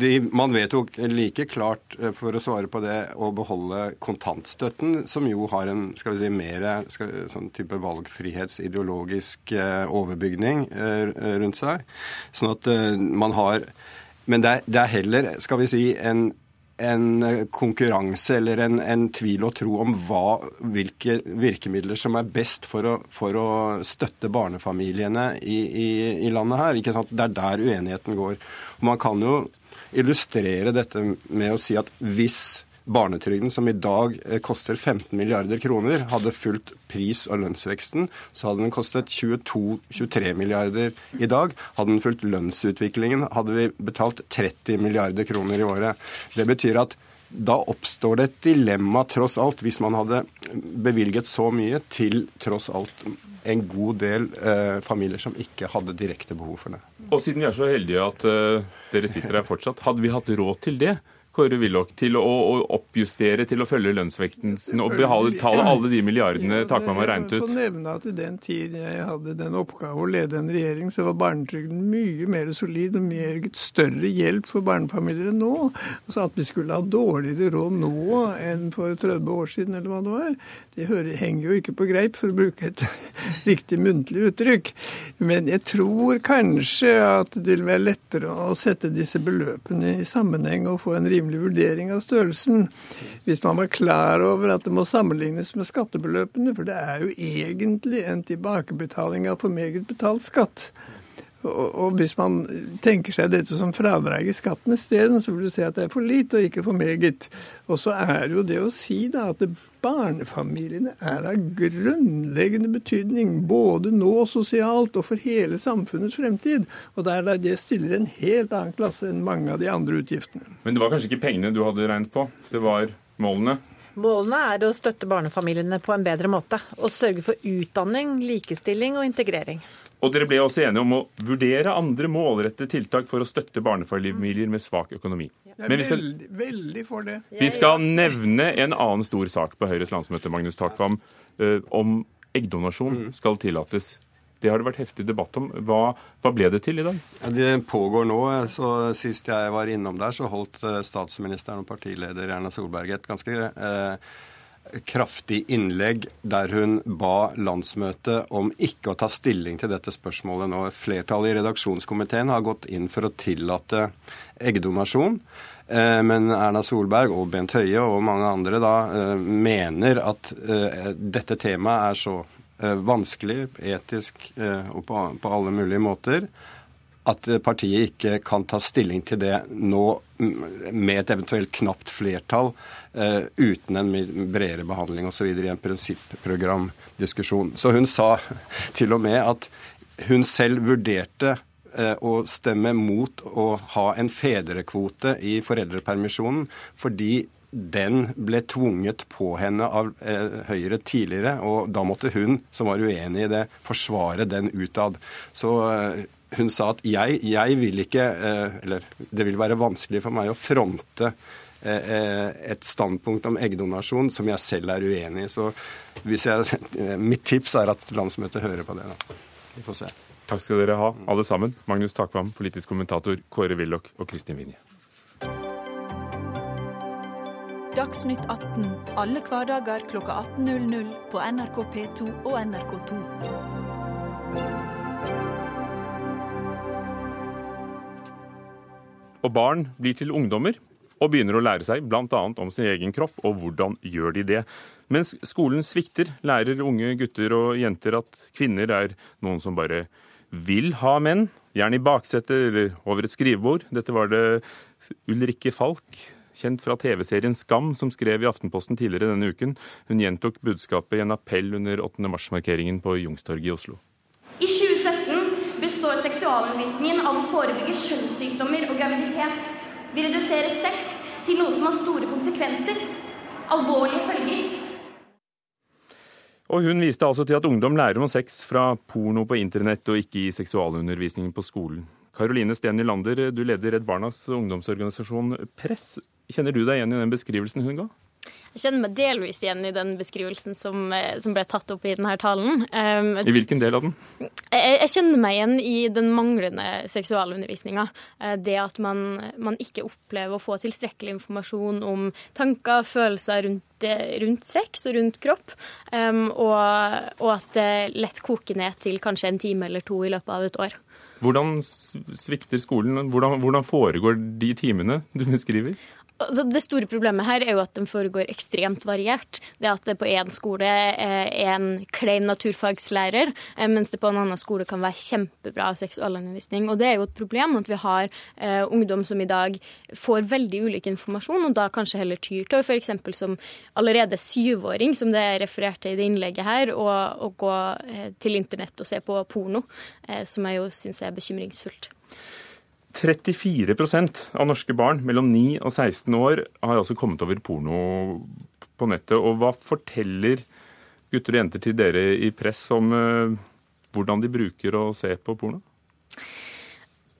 de, 0.00 0.14
man 0.32 0.54
vedtok 0.54 0.96
like 1.10 1.44
klart, 1.50 1.96
eh, 2.00 2.14
for 2.16 2.32
å 2.32 2.40
svare 2.40 2.70
på 2.72 2.80
det, 2.84 3.12
å 3.20 3.28
beholde 3.36 3.92
kontantstøtten, 4.00 5.02
som 5.10 5.28
jo 5.28 5.46
har 5.52 5.68
en 5.68 5.90
skal 6.00 6.16
vi 6.16 6.24
si, 6.24 6.30
mer 6.32 6.86
sånn 7.32 7.50
type 7.52 7.76
valgfrihetsideologisk 7.82 9.52
eh, 9.52 9.84
overbygning 9.84 10.64
rundt 11.42 11.60
seg. 11.60 11.84
Sånn 12.32 12.54
at 12.54 12.68
man 12.98 13.36
har 13.36 13.66
Men 14.24 14.40
det 14.40 14.50
er, 14.50 14.60
det 14.70 14.78
er 14.78 14.90
heller, 14.92 15.28
skal 15.42 15.58
vi 15.58 15.66
si, 15.66 15.80
en 15.98 16.28
en 16.82 17.22
eh, 17.22 17.44
konkurranse 17.50 18.36
eller 18.36 18.64
en, 18.64 18.80
en, 18.80 19.06
tvil 19.14 19.46
og 19.46 19.54
tro 19.60 19.78
om 19.84 19.94
hva, 20.08 20.38
hvilke 20.74 21.20
virkemidler 21.24 21.98
som 21.98 22.18
er 22.18 22.28
best 22.34 22.66
for 22.68 22.88
å, 22.88 22.96
for 23.12 23.38
å 23.38 23.48
støtte 23.86 24.30
barnefamiliene 24.32 25.28
i, 25.42 25.58
i, 25.84 25.88
i 26.26 26.32
landet 26.34 26.62
her. 26.62 26.80
Ikke 26.80 26.94
sant? 26.96 27.12
Det 27.12 27.28
er 27.28 27.36
der 27.38 27.64
uenigheten 27.64 28.18
går. 28.18 28.36
Man 28.86 29.00
kan 29.02 29.22
jo 29.22 29.38
illustrere 29.92 30.74
dette 30.74 31.02
med 31.28 31.54
å 31.54 31.60
si 31.60 31.76
at 31.78 31.90
hvis 32.00 32.62
barnetrygden, 32.84 33.50
som 33.50 33.68
i 33.68 33.74
dag 33.76 34.18
eh, 34.26 34.40
koster 34.44 34.76
15 34.76 35.16
milliarder 35.18 35.58
kroner, 35.62 36.06
hadde 36.10 36.34
fulgt 36.34 36.74
pris- 36.90 37.26
og 37.30 37.42
lønnsveksten, 37.44 38.08
så 38.32 38.50
hadde 38.50 38.66
den 38.66 38.74
kostet 38.74 39.12
22-23 39.12 40.34
milliarder 40.38 40.92
i 41.18 41.30
dag. 41.30 41.54
Hadde 41.78 41.94
den 41.94 42.02
fulgt 42.04 42.26
lønnsutviklingen, 42.26 43.28
hadde 43.32 43.56
vi 43.56 43.70
betalt 43.78 44.24
30 44.28 44.82
milliarder 44.82 45.28
kroner 45.28 45.60
i 45.60 45.66
året. 45.66 46.12
Det 46.36 46.46
betyr 46.48 46.82
at 46.82 46.98
da 47.32 47.56
oppstår 47.56 48.18
det 48.18 48.24
et 48.28 48.40
dilemma, 48.50 49.06
tross 49.08 49.38
alt, 49.40 49.62
hvis 49.64 49.80
man 49.80 49.96
hadde 49.96 50.24
bevilget 50.52 51.28
så 51.28 51.48
mye 51.54 51.80
til 51.92 52.26
tross 52.42 52.68
alt 52.68 53.06
en 53.48 53.62
god 53.66 53.98
del 54.02 54.28
eh, 54.38 54.78
familier 54.84 55.18
som 55.22 55.34
ikke 55.40 55.70
hadde 55.72 55.96
direkte 55.98 56.36
behov 56.38 56.60
for 56.60 56.76
det. 56.76 56.82
Og 57.08 57.22
siden 57.24 57.42
vi 57.42 57.48
er 57.48 57.56
så 57.56 57.70
heldige 57.70 58.04
at 58.04 58.26
eh, 58.28 58.68
dere 58.92 59.10
sitter 59.10 59.40
her 59.40 59.48
fortsatt, 59.48 59.82
hadde 59.86 60.04
vi 60.04 60.12
hatt 60.12 60.28
råd 60.28 60.60
til 60.68 60.78
det? 60.82 60.96
Kåre 61.32 61.56
Willoch, 61.56 61.94
til 61.96 62.18
å, 62.20 62.22
å, 62.22 62.56
oppjustere, 62.76 63.46
til 63.48 63.64
å 63.64 63.66
følge 63.68 63.94
lønnsvekten 63.96 64.82
og 64.84 64.96
betale 64.98 65.64
alle 65.64 65.88
de 65.88 66.02
milliardene 66.04 66.58
Takvam 66.68 66.98
har 67.00 67.08
regnet 67.08 67.32
ut? 67.32 67.38
Jeg 67.38 67.46
får 67.46 67.54
nevne 67.56 67.94
at 67.96 68.04
I 68.04 68.12
den 68.18 68.34
tid 68.42 68.76
jeg 68.76 69.06
hadde 69.08 69.32
den 69.38 69.56
oppgave 69.56 69.96
å 69.96 70.08
lede 70.12 70.36
en 70.36 70.50
regjering, 70.52 70.90
så 70.92 71.06
var 71.06 71.16
barnetrygden 71.22 71.86
mye 71.88 72.28
mer 72.28 72.52
solid 72.56 72.98
og 73.00 73.06
mye 73.06 73.52
større 73.56 74.10
hjelp 74.12 74.50
for 74.50 74.66
barnefamilier 74.66 75.30
enn 75.30 75.40
nå. 75.40 75.70
Altså 76.04 76.26
At 76.26 76.36
vi 76.36 76.44
skulle 76.44 76.76
ha 76.76 76.84
dårligere 76.84 77.54
råd 77.56 77.80
nå 77.80 78.20
enn 78.36 78.68
for 78.76 78.92
30 78.92 79.32
år 79.32 79.52
siden, 79.54 79.80
eller 79.80 79.88
hva 79.88 80.02
det 80.04 80.14
var, 80.18 80.36
det 80.76 80.90
hører, 80.92 81.16
henger 81.16 81.48
jo 81.48 81.58
ikke 81.62 81.76
på 81.80 81.88
greip, 81.88 82.20
for 82.20 82.28
å 82.28 82.38
bruke 82.42 82.68
et 82.68 82.84
riktig 83.48 83.80
muntlig 83.80 84.28
uttrykk. 84.28 84.74
Men 85.24 85.48
jeg 85.48 85.64
tror 85.72 86.20
kanskje 86.28 86.92
at 87.08 87.40
det 87.40 87.56
vil 87.56 87.66
være 87.72 87.86
lettere 87.88 88.36
å 88.50 88.52
sette 88.58 88.92
disse 88.92 89.20
beløpene 89.24 89.96
i 90.02 90.08
sammenheng 90.08 90.68
og 90.68 90.82
få 90.84 90.98
en 90.98 91.08
rimelig 91.08 91.21
rimelig 91.22 91.40
vurdering 91.40 91.92
av 91.94 92.00
størrelsen. 92.02 92.68
Hvis 93.24 93.42
man 93.44 93.56
var 93.56 93.70
klar 93.70 94.20
over 94.26 94.54
at 94.54 94.64
det 94.66 94.72
må 94.74 94.84
sammenlignes 94.84 95.54
med 95.56 95.68
skattebeløpene, 95.68 96.54
for 96.56 96.66
det 96.66 96.74
er 96.74 97.04
jo 97.04 97.12
egentlig 97.14 98.02
en 98.04 98.24
tilbakebetaling 98.26 99.28
av 99.30 99.38
for 99.42 99.52
meget 99.52 99.86
betalt 99.86 100.26
skatt. 100.26 100.70
Og, 101.42 101.96
hvis 101.98 102.14
man 102.18 102.42
tenker 102.84 103.14
seg 103.14 103.32
dette 103.32 103.56
som 103.58 103.72
fradrag 103.74 104.28
i 104.30 104.34
skatten 104.36 104.76
isteden, 104.76 105.20
så 105.22 105.34
vil 105.34 105.48
du 105.48 105.52
se 105.52 105.64
at 105.66 105.76
det 105.78 105.86
er 105.88 105.92
for 105.92 106.04
lite 106.06 106.38
og 106.38 106.46
ikke 106.48 106.64
for 106.66 106.78
meget. 106.78 107.26
Og 107.66 107.80
så 107.82 107.96
er 107.98 108.28
det 108.28 108.36
jo 108.36 108.44
det 108.46 108.60
å 108.62 108.70
si 108.74 109.00
da 109.12 109.28
at 109.32 109.42
barnefamiliene 109.82 110.94
er 111.00 111.26
av 111.32 111.42
grunnleggende 111.58 112.70
betydning 112.76 113.40
både 113.50 113.90
nå 113.94 114.14
sosialt 114.30 114.96
og 115.00 115.08
for 115.08 115.26
hele 115.26 115.58
samfunnets 115.58 116.20
fremtid. 116.20 116.68
Og 116.94 117.08
der 117.08 117.26
det 117.42 117.58
stiller 117.60 117.98
en 117.98 118.08
helt 118.20 118.54
annen 118.54 118.76
klasse 118.78 119.10
enn 119.10 119.24
mange 119.26 119.50
av 119.52 119.60
de 119.62 119.70
andre 119.72 120.02
utgiftene. 120.02 120.46
Men 120.62 120.76
det 120.76 120.84
var 120.84 120.94
kanskje 120.94 121.10
ikke 121.10 121.24
pengene 121.26 121.54
du 121.54 121.64
hadde 121.66 121.90
regnet 121.90 122.14
på, 122.14 122.28
det 122.54 122.62
var 122.62 122.90
målene? 123.22 123.58
Målene 124.00 124.38
er 124.54 124.62
å 124.64 124.72
støtte 124.72 125.08
barnefamiliene 125.08 125.76
på 125.82 125.92
en 125.92 126.04
bedre 126.06 126.30
måte. 126.32 126.56
Og 126.80 126.92
sørge 126.92 127.24
for 127.26 127.36
utdanning, 127.44 128.20
likestilling 128.24 128.96
og 128.96 129.04
integrering. 129.04 129.60
Og 130.02 130.10
dere 130.10 130.26
ble 130.26 130.40
også 130.42 130.64
enige 130.66 130.82
om 130.82 130.94
å 130.96 131.00
vurdere 131.22 131.74
andre 131.78 132.08
målrettede 132.10 132.70
tiltak 132.74 133.06
for 133.10 133.22
å 133.22 133.28
støtte 133.28 133.62
barnefamilier 133.62 134.50
med 134.50 134.62
svak 134.62 134.96
økonomi. 134.96 135.28
Men 135.60 135.78
vi 135.78 135.86
skal, 135.86 136.02
veldig, 136.42 136.82
for 136.88 137.06
det. 137.06 137.20
Vi 137.38 137.50
skal 137.54 137.82
nevne 137.82 138.48
en 138.64 138.74
annen 138.74 139.06
stor 139.06 139.30
sak 139.30 139.54
på 139.60 139.68
Høyres 139.70 139.92
landsmøte, 139.94 140.32
Magnus 140.32 140.58
Takvam, 140.58 140.98
eh, 141.38 141.60
om 141.70 142.00
eggdonasjon 142.34 142.98
mm. 142.98 143.12
skal 143.14 143.38
tillates. 143.38 143.94
Det 144.42 144.50
har 144.50 144.58
det 144.58 144.66
vært 144.66 144.80
heftig 144.82 145.06
debatt 145.06 145.38
om. 145.38 145.52
Hva, 145.62 145.92
hva 145.94 146.34
ble 146.34 146.50
det 146.50 146.64
til 146.66 146.82
i 146.82 146.86
dag? 146.86 146.98
Ja, 147.20 147.30
det 147.36 147.50
pågår 147.70 148.08
nå. 148.10 148.18
så 148.50 148.90
Sist 148.98 149.30
jeg 149.30 149.54
var 149.54 149.70
innom 149.70 150.00
der, 150.00 150.10
så 150.16 150.26
holdt 150.32 150.58
eh, 150.66 150.80
statsministeren 150.86 151.62
og 151.62 151.68
partileder 151.70 152.26
Erna 152.26 152.50
Solberg 152.50 152.96
et 152.96 153.06
ganske 153.06 153.38
eh, 153.52 154.12
kraftig 154.88 155.44
innlegg 155.52 156.06
der 156.22 156.52
hun 156.54 156.80
ba 156.84 157.32
landsmøtet 157.36 158.32
om 158.34 158.50
ikke 158.56 158.92
å 158.92 158.98
ta 158.98 159.08
stilling 159.12 159.58
til 159.60 159.72
dette 159.72 159.92
spørsmålet 159.94 160.50
nå. 160.52 160.64
Flertallet 160.74 161.32
i 161.32 161.38
redaksjonskomiteen 161.40 162.32
har 162.32 162.44
gått 162.46 162.68
inn 162.72 162.88
for 162.92 163.08
å 163.08 163.14
tillate 163.16 163.90
eggdonasjon. 164.40 165.18
Eh, 165.72 166.02
men 166.02 166.30
Erna 166.30 166.62
Solberg 166.66 167.14
og 167.14 167.30
Bent 167.32 167.54
Høie 167.56 167.80
og 167.80 168.02
mange 168.04 168.28
andre 168.28 168.60
da 168.62 168.74
eh, 168.92 169.16
mener 169.16 170.02
at 170.02 170.32
eh, 170.36 170.90
dette 170.96 171.38
temaet 171.40 171.90
er 171.92 172.00
så 172.06 172.20
vanskelig 172.62 173.48
etisk 173.58 174.20
og 174.38 174.84
på 174.86 175.30
alle 175.34 175.50
mulige 175.50 175.80
måter 175.82 176.28
at 177.10 177.26
partiet 177.42 177.88
ikke 177.88 178.20
kan 178.22 178.44
ta 178.46 178.60
stilling 178.62 179.00
til 179.02 179.18
det 179.18 179.40
nå 179.50 179.80
med 180.22 181.00
et 181.00 181.10
eventuelt 181.10 181.50
knapt 181.58 181.90
flertall 181.90 182.52
uten 182.92 183.78
en 183.80 183.88
bredere 184.34 184.66
behandling 184.68 185.06
osv. 185.08 185.30
i 185.32 185.48
en 185.48 185.60
prinsipprogramdiskusjon. 185.60 187.54
Så 187.56 187.72
hun 187.72 187.88
sa 187.88 188.18
til 188.76 188.92
og 188.92 189.00
med 189.00 189.16
at 189.20 189.48
hun 190.08 190.24
selv 190.28 190.64
vurderte 190.66 191.36
uh, 191.78 191.96
å 192.04 192.22
stemme 192.28 192.74
mot 192.76 193.24
å 193.24 193.54
ha 193.76 193.86
en 193.96 194.10
fedrekvote 194.12 195.16
i 195.24 195.38
foreldrepermisjonen 195.44 196.44
fordi 196.80 197.14
den 197.52 198.06
ble 198.16 198.40
tvunget 198.48 199.04
på 199.12 199.34
henne 199.36 199.66
av 199.68 199.90
eh, 200.00 200.38
Høyre 200.48 200.78
tidligere, 200.80 201.34
og 201.44 201.68
da 201.68 201.84
måtte 201.84 202.08
hun, 202.14 202.38
som 202.48 202.70
var 202.70 202.80
uenig 202.80 203.26
i 203.26 203.28
det, 203.28 203.42
forsvare 203.66 204.24
den 204.24 204.48
utad. 204.56 204.96
Så 205.36 205.52
eh, 205.68 206.06
hun 206.38 206.48
sa 206.52 206.70
at 206.72 206.80
jeg, 206.88 207.18
jeg 207.28 207.58
vil 207.60 207.82
ikke 207.84 208.04
eh, 208.08 208.56
Eller 208.64 208.86
det 208.96 209.26
vil 209.28 209.36
være 209.36 209.60
vanskelig 209.60 210.00
for 210.00 210.16
meg 210.16 210.32
å 210.32 210.38
fronte 210.38 211.10
eh, 211.10 211.12
eh, 211.12 211.40
et 211.62 212.64
standpunkt 212.66 213.26
om 213.30 213.36
eggdonasjon 213.38 214.10
som 214.10 214.28
jeg 214.30 214.42
selv 214.42 214.72
er 214.74 214.82
uenig 214.82 215.26
i. 215.28 215.30
Så 215.30 215.50
jeg, 216.02 216.60
mitt 217.12 217.24
tips 217.28 217.54
er 217.60 217.70
at 217.74 217.92
landsmøtet 217.94 218.42
hører 218.42 218.66
på 218.66 218.76
det. 218.78 218.88
Da. 218.90 219.20
Vi 219.54 219.62
får 219.66 219.78
se. 219.84 219.92
Takk 220.26 220.40
skal 220.40 220.62
dere 220.62 220.78
ha, 220.80 220.92
alle 221.12 221.24
sammen. 221.26 221.54
Magnus 221.68 221.94
Takvam, 221.96 222.32
politisk 222.34 222.70
kommentator, 222.72 223.18
Kåre 223.32 223.58
Willoch 223.58 223.90
og 223.98 224.08
Kristin 224.10 224.38
Vinje. 224.40 224.58
Dagsnytt 227.72 228.20
18 228.28 228.66
alle 229.00 229.20
hverdager 229.24 229.84
klokka 229.88 230.18
18.00 230.36 230.90
på 231.08 231.20
NRK 231.36 231.60
P2 231.72 232.08
og 232.28 232.34
NRK2. 232.36 232.98
Og 239.22 239.32
barn 239.32 239.64
blir 239.80 239.96
til 239.96 240.12
ungdommer 240.12 240.58
og 241.02 241.10
begynner 241.12 241.38
å 241.38 241.42
lære 241.42 241.66
seg 241.66 241.82
bl.a. 241.90 242.22
om 242.30 242.54
sin 242.54 242.70
egen 242.70 242.94
kropp, 242.94 243.18
og 243.26 243.40
hvordan 243.42 243.74
gjør 243.82 244.14
de 244.18 244.26
det. 244.28 244.40
Mens 244.92 245.14
skolen 245.26 245.64
svikter, 245.66 246.12
lærer 246.26 246.62
unge 246.62 246.94
gutter 247.00 247.34
og 247.34 247.58
jenter 247.58 247.98
at 247.98 248.18
kvinner 248.36 248.70
er 248.70 248.96
noen 249.24 249.42
som 249.42 249.58
bare 249.58 249.86
vil 250.32 250.72
ha 250.80 250.96
menn, 251.02 251.26
gjerne 251.56 251.76
i 251.76 251.84
baksetet 251.84 252.48
eller 252.48 252.74
over 252.88 253.04
et 253.04 253.12
skrivebord. 253.12 253.66
Dette 253.74 253.92
var 253.92 254.08
det 254.12 254.24
Ulrikke 255.10 255.52
Falk, 255.52 256.00
kjent 256.36 256.62
fra 256.64 256.78
TV-serien 256.80 257.36
Skam, 257.36 257.72
som 257.76 257.92
skrev 257.92 258.24
i 258.24 258.28
Aftenposten 258.30 258.78
tidligere 258.78 259.12
denne 259.12 259.32
uken. 259.32 259.56
Hun 259.90 260.00
gjentok 260.00 260.40
budskapet 260.44 260.98
i 260.98 261.04
en 261.04 261.14
appell 261.14 261.52
under 261.58 261.84
8. 261.84 262.08
mars-markeringen 262.08 262.80
på 262.84 262.96
Jungstorget 263.02 263.50
i 263.50 263.54
Oslo. 263.54 263.78
I 264.40 264.48
2017 264.48 265.60
består 265.62 266.00
seksualundervisningen 266.06 267.04
av 267.04 267.20
å 267.20 267.26
forebygge 267.34 267.76
kjønnssykdommer 267.84 268.70
og 268.70 268.80
graviditet. 268.80 269.61
Vi 269.92 270.00
reduserer 270.00 270.48
sex 270.62 270.86
til 271.26 271.36
noe 271.36 271.52
som 271.52 271.66
har 271.68 271.74
store 271.82 272.06
konsekvenser. 272.08 272.78
Alvorlige 273.52 273.98
følger. 274.08 274.44
Og 276.52 276.64
hun 276.64 276.80
viste 276.80 277.04
altså 277.04 277.26
til 277.28 277.36
at 277.36 277.44
ungdom 277.48 277.76
lærer 277.76 278.00
om 278.00 278.08
sex 278.08 278.38
fra 278.48 278.70
porno 278.88 279.26
på 279.28 279.36
internett 279.36 279.84
og 279.92 280.00
ikke 280.00 280.26
i 280.26 280.32
seksualundervisningen 280.32 281.32
på 281.36 281.44
skolen. 281.44 281.84
Karoline 282.16 282.56
Steen 282.56 282.80
Nylander, 282.80 283.28
du 283.36 283.44
leder 283.44 283.76
Redd 283.76 283.84
Barnas 283.88 284.24
ungdomsorganisasjon 284.32 285.36
Press. 285.60 285.98
Kjenner 286.32 286.56
du 286.56 286.64
deg 286.64 286.80
igjen 286.80 286.96
i 286.96 287.00
den 287.02 287.12
beskrivelsen 287.12 287.64
hun 287.64 287.82
ga? 287.82 287.86
Jeg 288.52 288.66
kjenner 288.66 288.82
meg 288.84 288.96
delvis 288.96 289.38
igjen 289.40 289.62
i 289.64 289.72
den 289.72 289.94
beskrivelsen 289.96 290.56
som, 290.56 290.92
eh, 290.92 291.16
som 291.24 291.32
ble 291.32 291.44
tatt 291.48 291.70
opp 291.72 291.86
i 291.88 291.94
denne 291.96 292.12
talen. 292.20 292.66
Um, 292.68 293.14
I 293.16 293.32
hvilken 293.32 293.62
del 293.62 293.78
av 293.78 293.86
den? 293.86 293.94
Jeg, 294.20 294.74
jeg, 294.82 294.90
kjenner 294.92 295.22
meg 295.22 295.38
igjen 295.38 295.54
i 295.60 295.76
den 295.88 296.10
manglende 296.12 296.66
seksualundervisninga. 296.92 297.86
Eh, 298.20 298.36
det 298.36 298.58
at 298.60 298.80
man, 298.84 299.16
man, 299.40 299.56
ikke 299.62 299.86
opplever 299.88 300.36
å 300.36 300.42
få 300.42 300.58
tilstrekkelig 300.60 301.16
informasjon 301.16 301.80
om 301.86 302.10
tanker, 302.36 302.84
følelser 302.84 303.48
rundt, 303.48 303.88
rundt 304.22 304.46
sex 304.46 304.84
og 304.90 304.98
rundt 304.98 305.20
kropp. 305.24 305.56
Um, 305.88 306.26
og, 306.36 307.10
og 307.24 307.34
at 307.38 307.56
det 307.56 307.70
lett 307.96 308.20
koker 308.24 308.60
ned 308.60 308.76
til 308.84 309.00
kanskje 309.02 309.32
en 309.32 309.40
time 309.40 309.70
eller 309.70 309.84
to 309.86 310.04
i 310.04 310.12
løpet 310.12 310.36
av 310.36 310.48
et 310.50 310.60
år. 310.68 310.76
Hvordan 311.22 311.60
svikter 311.62 312.58
skolen? 312.58 312.98
Hvordan, 313.12 313.38
hvordan 313.42 313.64
foregår 313.64 314.16
de 314.42 314.52
timene 314.58 315.00
du 315.14 315.24
beskriver? 315.30 315.76
Altså, 316.28 316.44
det 316.48 316.62
store 316.64 316.88
problemet 316.90 317.26
her 317.26 317.44
er 317.44 317.56
jo 317.56 317.62
at 317.62 317.74
den 317.78 317.88
foregår 317.90 318.30
ekstremt 318.32 318.86
variert. 318.88 319.40
Det 319.62 319.70
at 319.70 319.86
det 319.88 319.98
på 320.00 320.08
én 320.08 320.30
skole 320.32 320.66
er 320.66 321.30
en 321.52 321.84
klein 321.94 322.26
naturfagslærer, 322.28 323.32
eh, 323.56 323.70
mens 323.70 323.92
det 323.92 324.00
på 324.02 324.10
en 324.10 324.20
annen 324.22 324.40
skole 324.40 324.66
kan 324.68 324.82
være 324.82 324.98
kjempebra 324.98 325.72
seksualundervisning. 325.78 326.68
Og 326.70 326.78
det 326.80 326.88
er 326.88 326.98
jo 326.98 327.06
et 327.08 327.16
problem 327.18 327.58
at 327.60 327.70
vi 327.70 327.78
har 327.82 328.08
eh, 328.08 328.62
ungdom 328.66 329.04
som 329.08 329.20
i 329.20 329.28
dag 329.28 329.58
får 329.94 330.28
veldig 330.32 330.62
ulik 330.68 330.88
informasjon, 330.90 331.48
og 331.48 331.56
da 331.58 331.68
kanskje 331.72 332.02
heller 332.02 332.20
tyr 332.22 332.46
til 332.48 332.62
f.eks. 332.62 332.92
som 333.16 333.36
allerede 333.78 334.18
syvåring, 334.20 334.96
som 334.98 335.12
det 335.12 335.22
er 335.22 335.40
referert 335.42 335.82
til 335.82 335.96
i 335.96 336.00
det 336.00 336.08
innlegget 336.10 336.46
her, 336.46 336.74
å 336.74 337.32
gå 337.38 337.56
eh, 337.88 338.08
til 338.22 338.38
internett 338.38 338.80
og 338.80 338.88
se 338.88 339.00
på 339.04 339.18
porno, 339.30 339.64
eh, 340.08 340.24
som 340.28 340.46
jeg 340.48 340.60
jo 340.60 340.70
syns 340.82 341.02
er 341.02 341.14
bekymringsfullt. 341.16 341.92
34% 342.92 344.24
av 344.36 344.48
norske 344.48 344.74
barn 344.76 345.00
mellom 345.06 345.30
9 345.32 345.60
og 345.62 345.72
16 345.72 346.16
år 346.18 346.44
har 346.62 346.76
altså 346.76 346.96
kommet 346.98 347.22
over 347.24 347.40
porno 347.44 347.78
på 348.78 348.88
nettet. 348.90 349.16
Og 349.16 349.40
hva 349.40 349.52
forteller 349.56 350.44
gutter 351.12 351.36
og 351.36 351.42
jenter 351.42 351.62
til 351.64 351.76
dere 351.76 352.04
i 352.16 352.30
press 352.36 352.64
om 352.74 352.92
uh, 352.92 353.34
hvordan 353.92 354.22
de 354.22 354.32
bruker 354.32 354.76
å 354.78 354.86
se 354.96 355.12
på 355.16 355.36
porno? 355.40 355.60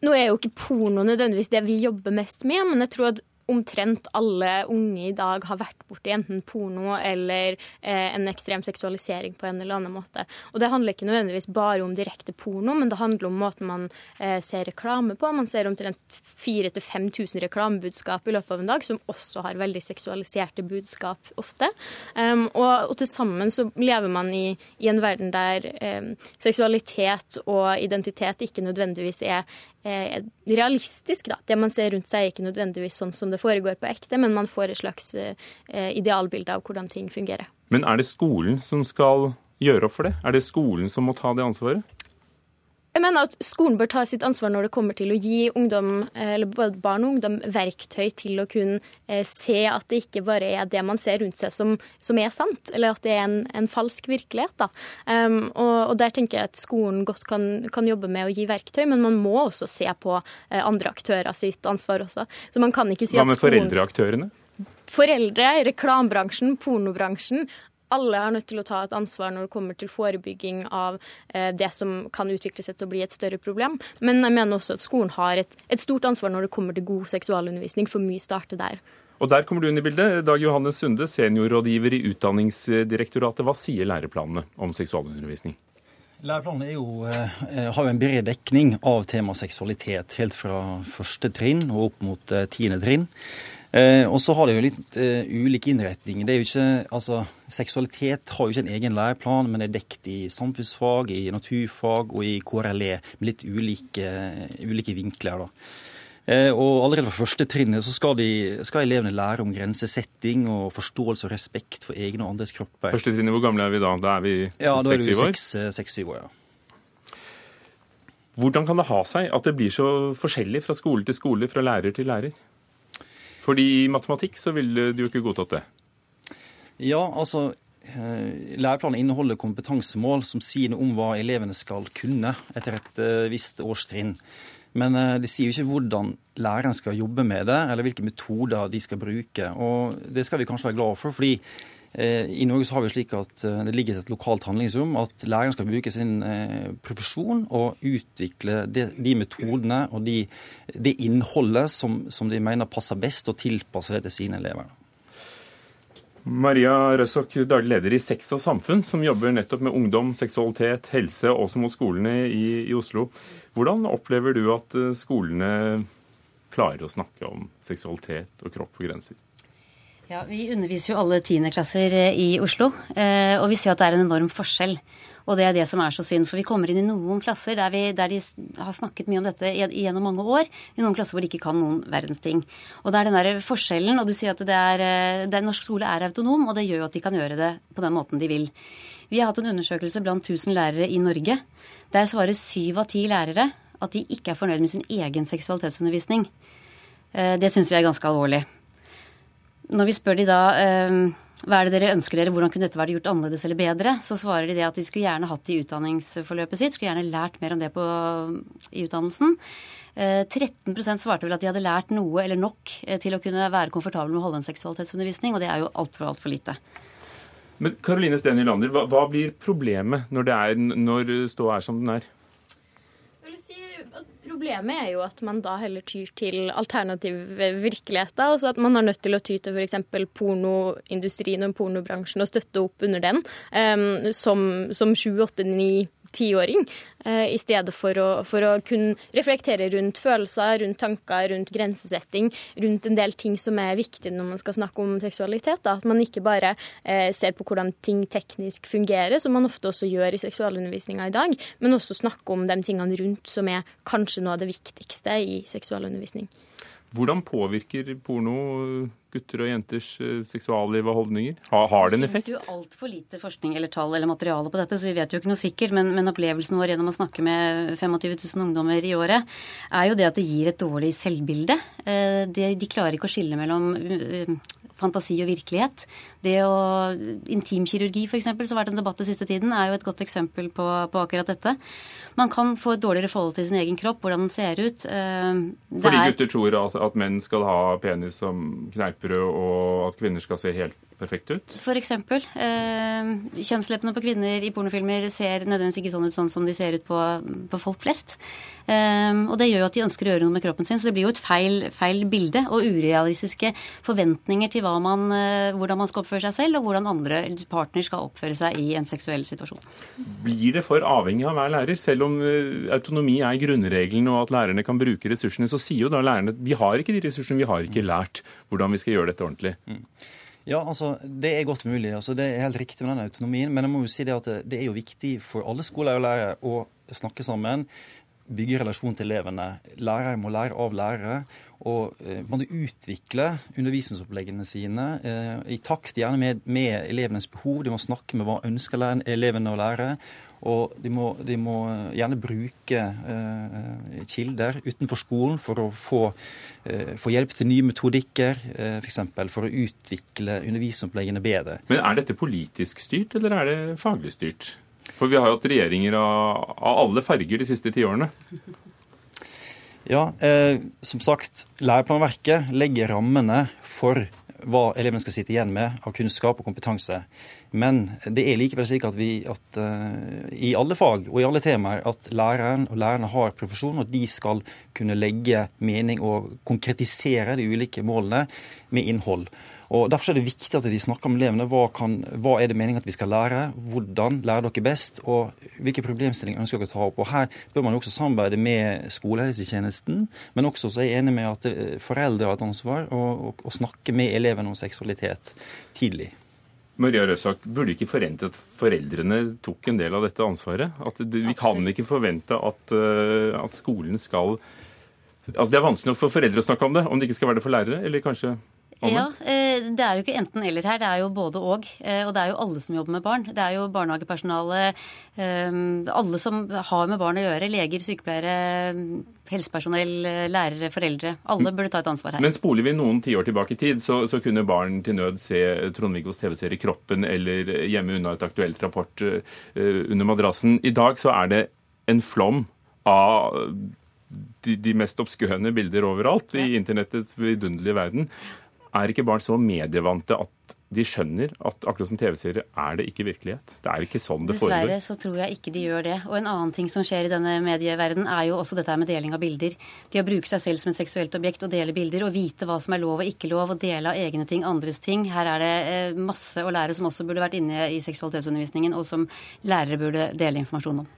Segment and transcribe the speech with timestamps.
[0.03, 3.21] Nå er jo ikke porno nødvendigvis det vi jobber mest med, men jeg tror at
[3.51, 9.35] omtrent alle unge i dag har vært borti enten porno eller eh, en ekstrem seksualisering
[9.39, 10.25] på en eller annen måte.
[10.53, 13.89] Og det handler ikke nødvendigvis bare om direkte porno, men det handler om måten man
[14.19, 15.33] eh, ser reklame på.
[15.33, 15.99] Man ser omtrent
[16.45, 21.69] 4000-5000 reklamebudskap i løpet av en dag, som også har veldig seksualiserte budskap ofte.
[22.17, 27.41] Um, og, og til sammen så lever man i, i en verden der um, seksualitet
[27.47, 31.29] og identitet ikke nødvendigvis er eh, realistisk.
[31.33, 31.38] Da.
[31.47, 34.35] Det man ser rundt seg, er ikke nødvendigvis sånn som det foregår på ekte, men
[34.37, 35.35] man får et slags eh,
[35.73, 37.49] idealbilde av hvordan ting fungerer.
[37.73, 40.14] Men er det skolen som skal gjøre opp for det?
[40.23, 41.83] Er det skolen som må ta det ansvaret?
[42.93, 46.03] Jeg mener at Skolen bør ta sitt ansvar når det kommer til å gi ungdom,
[46.13, 50.51] eller både barn og ungdom verktøy til å kunne eh, se at det ikke bare
[50.59, 51.73] er det man ser rundt seg som,
[52.05, 54.67] som er sant, eller at det er en, en falsk virkelighet.
[55.09, 58.45] Um, og, og, Der tenker jeg at skolen godt kan, kan, jobbe med å gi
[58.51, 62.29] verktøy, men man må også se på eh, andre aktører sitt ansvar også.
[62.53, 64.29] Så man kan ikke si Hva med foreldreaktørene?
[64.93, 67.47] Foreldre, reklamebransjen, pornobransjen
[67.93, 70.99] alle er nødt til å ta et ansvar når det kommer til forebygging av
[71.35, 73.79] eh, det som kan utvikle seg til å bli et større problem.
[74.01, 76.89] Men jeg mener også at skolen har et, et stort ansvar når det kommer til
[76.89, 78.81] god seksualundervisning, for mye starter der.
[79.23, 80.25] Og der kommer du inn i bildet.
[80.27, 83.45] Dag Johannes Sunde, seniorrådgiver i Utdanningsdirektoratet.
[83.47, 85.55] Hva sier læreplanene om seksualundervisning?
[86.27, 91.65] Læreplanene jo, eh, har jo en bred dekning av tema seksualitet, helt fra første trinn
[91.71, 93.09] og opp mot eh, tiende trinn.
[93.73, 96.27] Eh, og så har det jo litt eh, ulik innretning.
[96.29, 100.09] Det er jo ikke, altså, Seksualitet har jo ikke en egen læreplan, men er dekt
[100.09, 104.13] i samfunnsfag, i naturfag og i KRLE med litt ulike,
[104.61, 105.47] ulike vinkler.
[105.47, 105.49] da.
[106.23, 110.69] Eh, og allerede fra første trinnet så skal, de, skal, elevene lære om grensesetting og
[110.77, 112.93] forståelse og respekt for egne og andres kropper.
[112.93, 113.97] Første trinnet, hvor gamle er vi da?
[113.99, 115.33] Da er vi seks-syv år?
[115.33, 117.19] Ja, Seks-syv år, ja.
[118.41, 121.65] Hvordan kan det ha seg at det blir så forskjellig fra skole til skole, fra
[121.65, 122.33] lærer til lærer?
[123.43, 125.63] Fordi i matematikk så ville du jo ikke godtatt det.
[126.83, 127.51] Ja, altså
[127.83, 133.29] eh, Læreplanen inneholder kompetansemål som sier noe om hva elevene skal kunne etter et eh,
[133.33, 134.17] visst årstrinn.
[134.79, 138.79] Men de sier jo ikke hvordan læreren skal jobbe med det, eller hvilke metoder de
[138.81, 139.51] skal bruke.
[139.61, 142.91] Og det skal vi kanskje være glad for, fordi Eh, I Norge så har vi
[142.95, 147.43] slik at eh, det ligger et lokalt handlingsrom, at læreren skal bruke sin eh, profesjon
[147.53, 150.23] og utvikle de, de metodene og de,
[150.73, 154.71] det innholdet som, som, de mener passer best, og tilpasse det til sine elever.
[156.25, 161.29] Maria Røsok, daglig leder i Sex og samfunn, som jobber nettopp med ungdom, seksualitet, helse,
[161.29, 163.11] også mot skolene i, i Oslo.
[163.59, 165.83] Hvordan opplever du at skolene
[166.55, 169.19] klarer å snakke om seksualitet og kropp og grenser?
[170.12, 173.87] Ja, Vi underviser jo alle tiendeklasser eh, i Oslo, eh, og vi ser at det
[173.87, 174.75] er en enorm forskjell.
[175.25, 176.27] Og det er det som er så synd.
[176.29, 178.18] For vi kommer inn i noen klasser der, vi, der de
[178.59, 180.51] har snakket mye om dette gjennom mange år.
[180.77, 182.44] I noen klasser hvor de ikke kan noen verdens ting.
[182.83, 184.03] Og det er den der forskjellen.
[184.03, 186.83] Og du sier at det er, eh, det norsk skole er autonom, og det gjør
[186.83, 188.48] jo at de kan gjøre det på den måten de vil.
[189.09, 191.40] Vi har hatt en undersøkelse blant 1000 lærere i Norge.
[191.94, 193.48] Der svarer syv av ti lærere
[193.81, 196.29] at de ikke er fornøyd med sin egen seksualitetsundervisning.
[197.12, 198.44] Det syns vi er ganske alvorlig.
[199.73, 200.97] Når vi spør de da eh,
[201.43, 204.15] hva er det dere ønsker dere, hvordan kunne dette vært gjort annerledes eller bedre, så
[204.21, 207.41] svarer de det at de skulle gjerne hatt det i utdanningsforløpet sitt, skulle gjerne lært
[207.43, 207.87] mer om det på,
[208.71, 209.35] i utdannelsen.
[209.97, 213.51] 13 eh, svarte vel at de hadde lært noe eller nok eh, til å kunne
[213.53, 216.57] være komfortable med å holde en seksualitetsundervisning, og det er jo altfor altfor lite.
[217.63, 221.83] Men Karoline Steen Nylander, hva, hva, blir problemet når, det er, når ståa er som
[221.83, 222.09] den er?
[224.33, 228.33] Problemet er jo at man da heller tyr til alternative virkeligheter.
[228.33, 229.77] Altså at man er nødt til å ty til f.eks.
[230.16, 235.68] pornoindustrien og pornobransjen og støtte opp under den um, som, som 7, 8, 9
[236.12, 236.66] tiåring,
[237.05, 242.31] eh, i stedet for å, for å kunne reflektere rundt følelser, rundt tanker, rundt grensesetting,
[242.64, 245.64] rundt en del ting som er viktige når man skal snakke om seksualitet.
[245.64, 245.77] Da.
[245.81, 249.88] At man ikke bare eh, ser på hvordan ting teknisk fungerer, som man ofte også
[249.90, 254.25] gjør i seksualundervisninga i dag, men også snakke om de tingene rundt som er kanskje
[254.25, 256.29] noe av det viktigste i seksualundervisning.
[256.93, 258.37] Hvordan påvirker porno
[259.13, 261.37] gutter og jenters eh, seksualliv og holdninger?
[261.51, 262.29] Har, har det en effekt?
[262.29, 265.13] Det finnes jo altfor lite forskning eller tall eller materiale på dette, så vi vet
[265.13, 265.75] jo ikke noe sikkert.
[265.77, 269.29] Men, men, opplevelsen vår gjennom å snakke med 25 000 ungdommer i året,
[269.73, 271.59] er jo det at det gir et dårlig selvbilde.
[271.85, 274.37] Eh, de, de klarer ikke å skille mellom eh,
[274.83, 275.87] fantasi og virkelighet.
[276.23, 276.55] Det å
[277.35, 280.53] Intimkirurgi, f.eks., som har vært en debatt den siste tiden, er jo et godt eksempel
[280.55, 281.57] på, på, akkurat dette.
[282.19, 284.87] Man kan få et dårligere forhold til sin egen kropp, hvordan den ser ut.
[284.87, 290.23] Det Fordi gutter tror at, at menn skal ha penis som kneippbrød, og at kvinner
[290.23, 291.59] skal se helt perfekt ut?
[291.63, 292.23] For eksempel.
[292.39, 293.11] Eh,
[293.43, 296.87] kjønnsleppene på kvinner i pornofilmer ser nødvendigvis ikke sånn ut sånn som de ser ut
[296.87, 296.99] på,
[297.51, 298.19] på folk flest.
[298.63, 300.87] Um, og det gjør jo at de ønsker å gjøre noe med kroppen sin, så
[300.87, 303.51] det blir jo et feil, feil bilde og urealistiske
[303.83, 305.09] forventninger til man,
[305.59, 308.85] hvordan man skal oppføre seg selv, og hvordan andre partner skal oppføre seg i en
[308.88, 309.62] seksuell situasjon.
[310.27, 311.79] Blir det for avhengig av hver lærer?
[311.81, 315.92] Selv om uh, autonomi er grunnregelen og at lærerne kan bruke ressursene, så sier jo
[315.92, 318.20] da lærerne at vi har ikke de ressursene, vi har ikke lært
[318.51, 319.57] hvordan vi skal gjøre dette ordentlig.
[319.64, 319.87] Mm.
[320.48, 321.94] Ja, altså, Det er godt mulig.
[321.94, 323.53] altså Det er helt riktig med den autonomien.
[323.53, 326.03] Men jeg må jo si det at det er jo viktig for alle skoler og
[326.03, 327.66] lærere å snakke sammen.
[328.27, 329.61] Bygge relasjon til elevene.
[329.79, 331.25] Lærere må lære av lærere.
[331.68, 337.62] Og eh, man utvikle undervisningsoppleggene sine eh, i takt gjerne med, med, elevenes behov.
[337.66, 339.88] De må snakke med hva ønsker elevene å lære.
[340.51, 341.57] Og de må, de må
[341.94, 346.01] gjerne bruke eh, kilder utenfor skolen for å få,
[346.66, 348.98] eh, få hjelp til nye metodikker, eh, f.eks.
[349.12, 351.61] For, for å utvikle undervisningsoppleggene bedre.
[351.70, 354.57] Men er dette politisk styrt, eller er det faglig styrt?
[354.98, 358.11] For vi har jo hatt regjeringer av, av alle farger de siste ti årene.
[359.93, 363.99] Ja, eh, som sagt, læreplanverket legger rammene for
[364.49, 367.03] hva elevene skal sitte igjen med av kunnskap og kompetanse.
[367.53, 371.43] Men det er likevel slik at vi at, uh, i alle fag og i alle
[371.45, 374.41] temaer at læreren og lærerne har profesjon, og de skal
[374.75, 378.25] kunne legge mening og konkretisere de ulike målene
[378.73, 379.29] med innhold.
[379.73, 381.47] Og Derfor er det viktig at de snakker med elevene.
[381.49, 383.47] Hva, kan, hva er det meningen at vi skal lære?
[383.73, 385.01] Hvordan lærer dere best?
[385.09, 385.33] Og
[385.65, 387.01] hvilke problemstillinger ønsker dere å ta opp?
[387.01, 390.07] Og Her bør man også samarbeide med skolehelsetjenesten,
[390.37, 393.97] men også så er jeg enig med at eh, foreldre har et ansvar å snakke
[393.97, 395.33] med elevene om seksualitet
[395.79, 396.13] tidlig.
[396.83, 400.73] Maria Røsak, burde ikke forvente at foreldrene tok en del av dette ansvaret?
[400.85, 404.37] At vi kan ikke forvente at, eh, at skolen skal
[405.23, 407.39] Altså Det er vanskelig for foreldre å snakke om det, om det ikke skal være
[407.39, 407.77] det for lærere?
[407.87, 408.33] Eller kanskje
[408.90, 411.66] ja, eh, Det er jo ikke enten-eller her, det er jo både og.
[411.81, 413.25] Eh, og det er jo alle som jobber med barn.
[413.25, 414.75] Det er jo barnehagepersonale,
[415.16, 415.51] eh,
[415.92, 417.51] alle som har med barn å gjøre.
[417.53, 418.35] Leger, sykepleiere,
[419.31, 419.92] helsepersonell,
[420.33, 421.16] lærere, foreldre.
[421.31, 422.25] Alle burde ta et ansvar her.
[422.25, 425.40] Men spoler vi noen tiår tilbake i tid, så, så kunne barn til nød se
[425.77, 429.05] Trond-Viggos TV-serie Kroppen eller Hjemme unna et aktuelt rapport
[429.55, 430.59] under madrassen.
[430.66, 431.42] I dag så er det
[431.88, 432.45] en flom
[432.88, 433.38] av
[434.45, 438.09] de, de, mest obskøne bilder overalt i internettets vidunderlige verden
[438.75, 443.05] er ikke barn så medievante at de skjønner at akkurat som TV-serier er det ikke
[443.05, 443.55] virkelighet?
[443.65, 444.71] Det er ikke sånn det foregår.
[444.71, 445.97] Dessverre så tror jeg ikke de gjør det.
[446.09, 449.13] Og en annen ting som skjer i denne medieverdenen, er jo også dette med deling
[449.13, 449.59] av bilder.
[449.93, 452.57] De å bruke seg selv som et seksuelt objekt og dele bilder, og vite hva
[452.63, 455.05] som er lov og ikke lov, og dele av egne ting, andres ting.
[455.13, 458.89] Her er det eh, masse å lære som også burde vært inne i seksualitetsundervisningen, og
[458.89, 459.05] som
[459.45, 460.91] lærere burde dele informasjon om.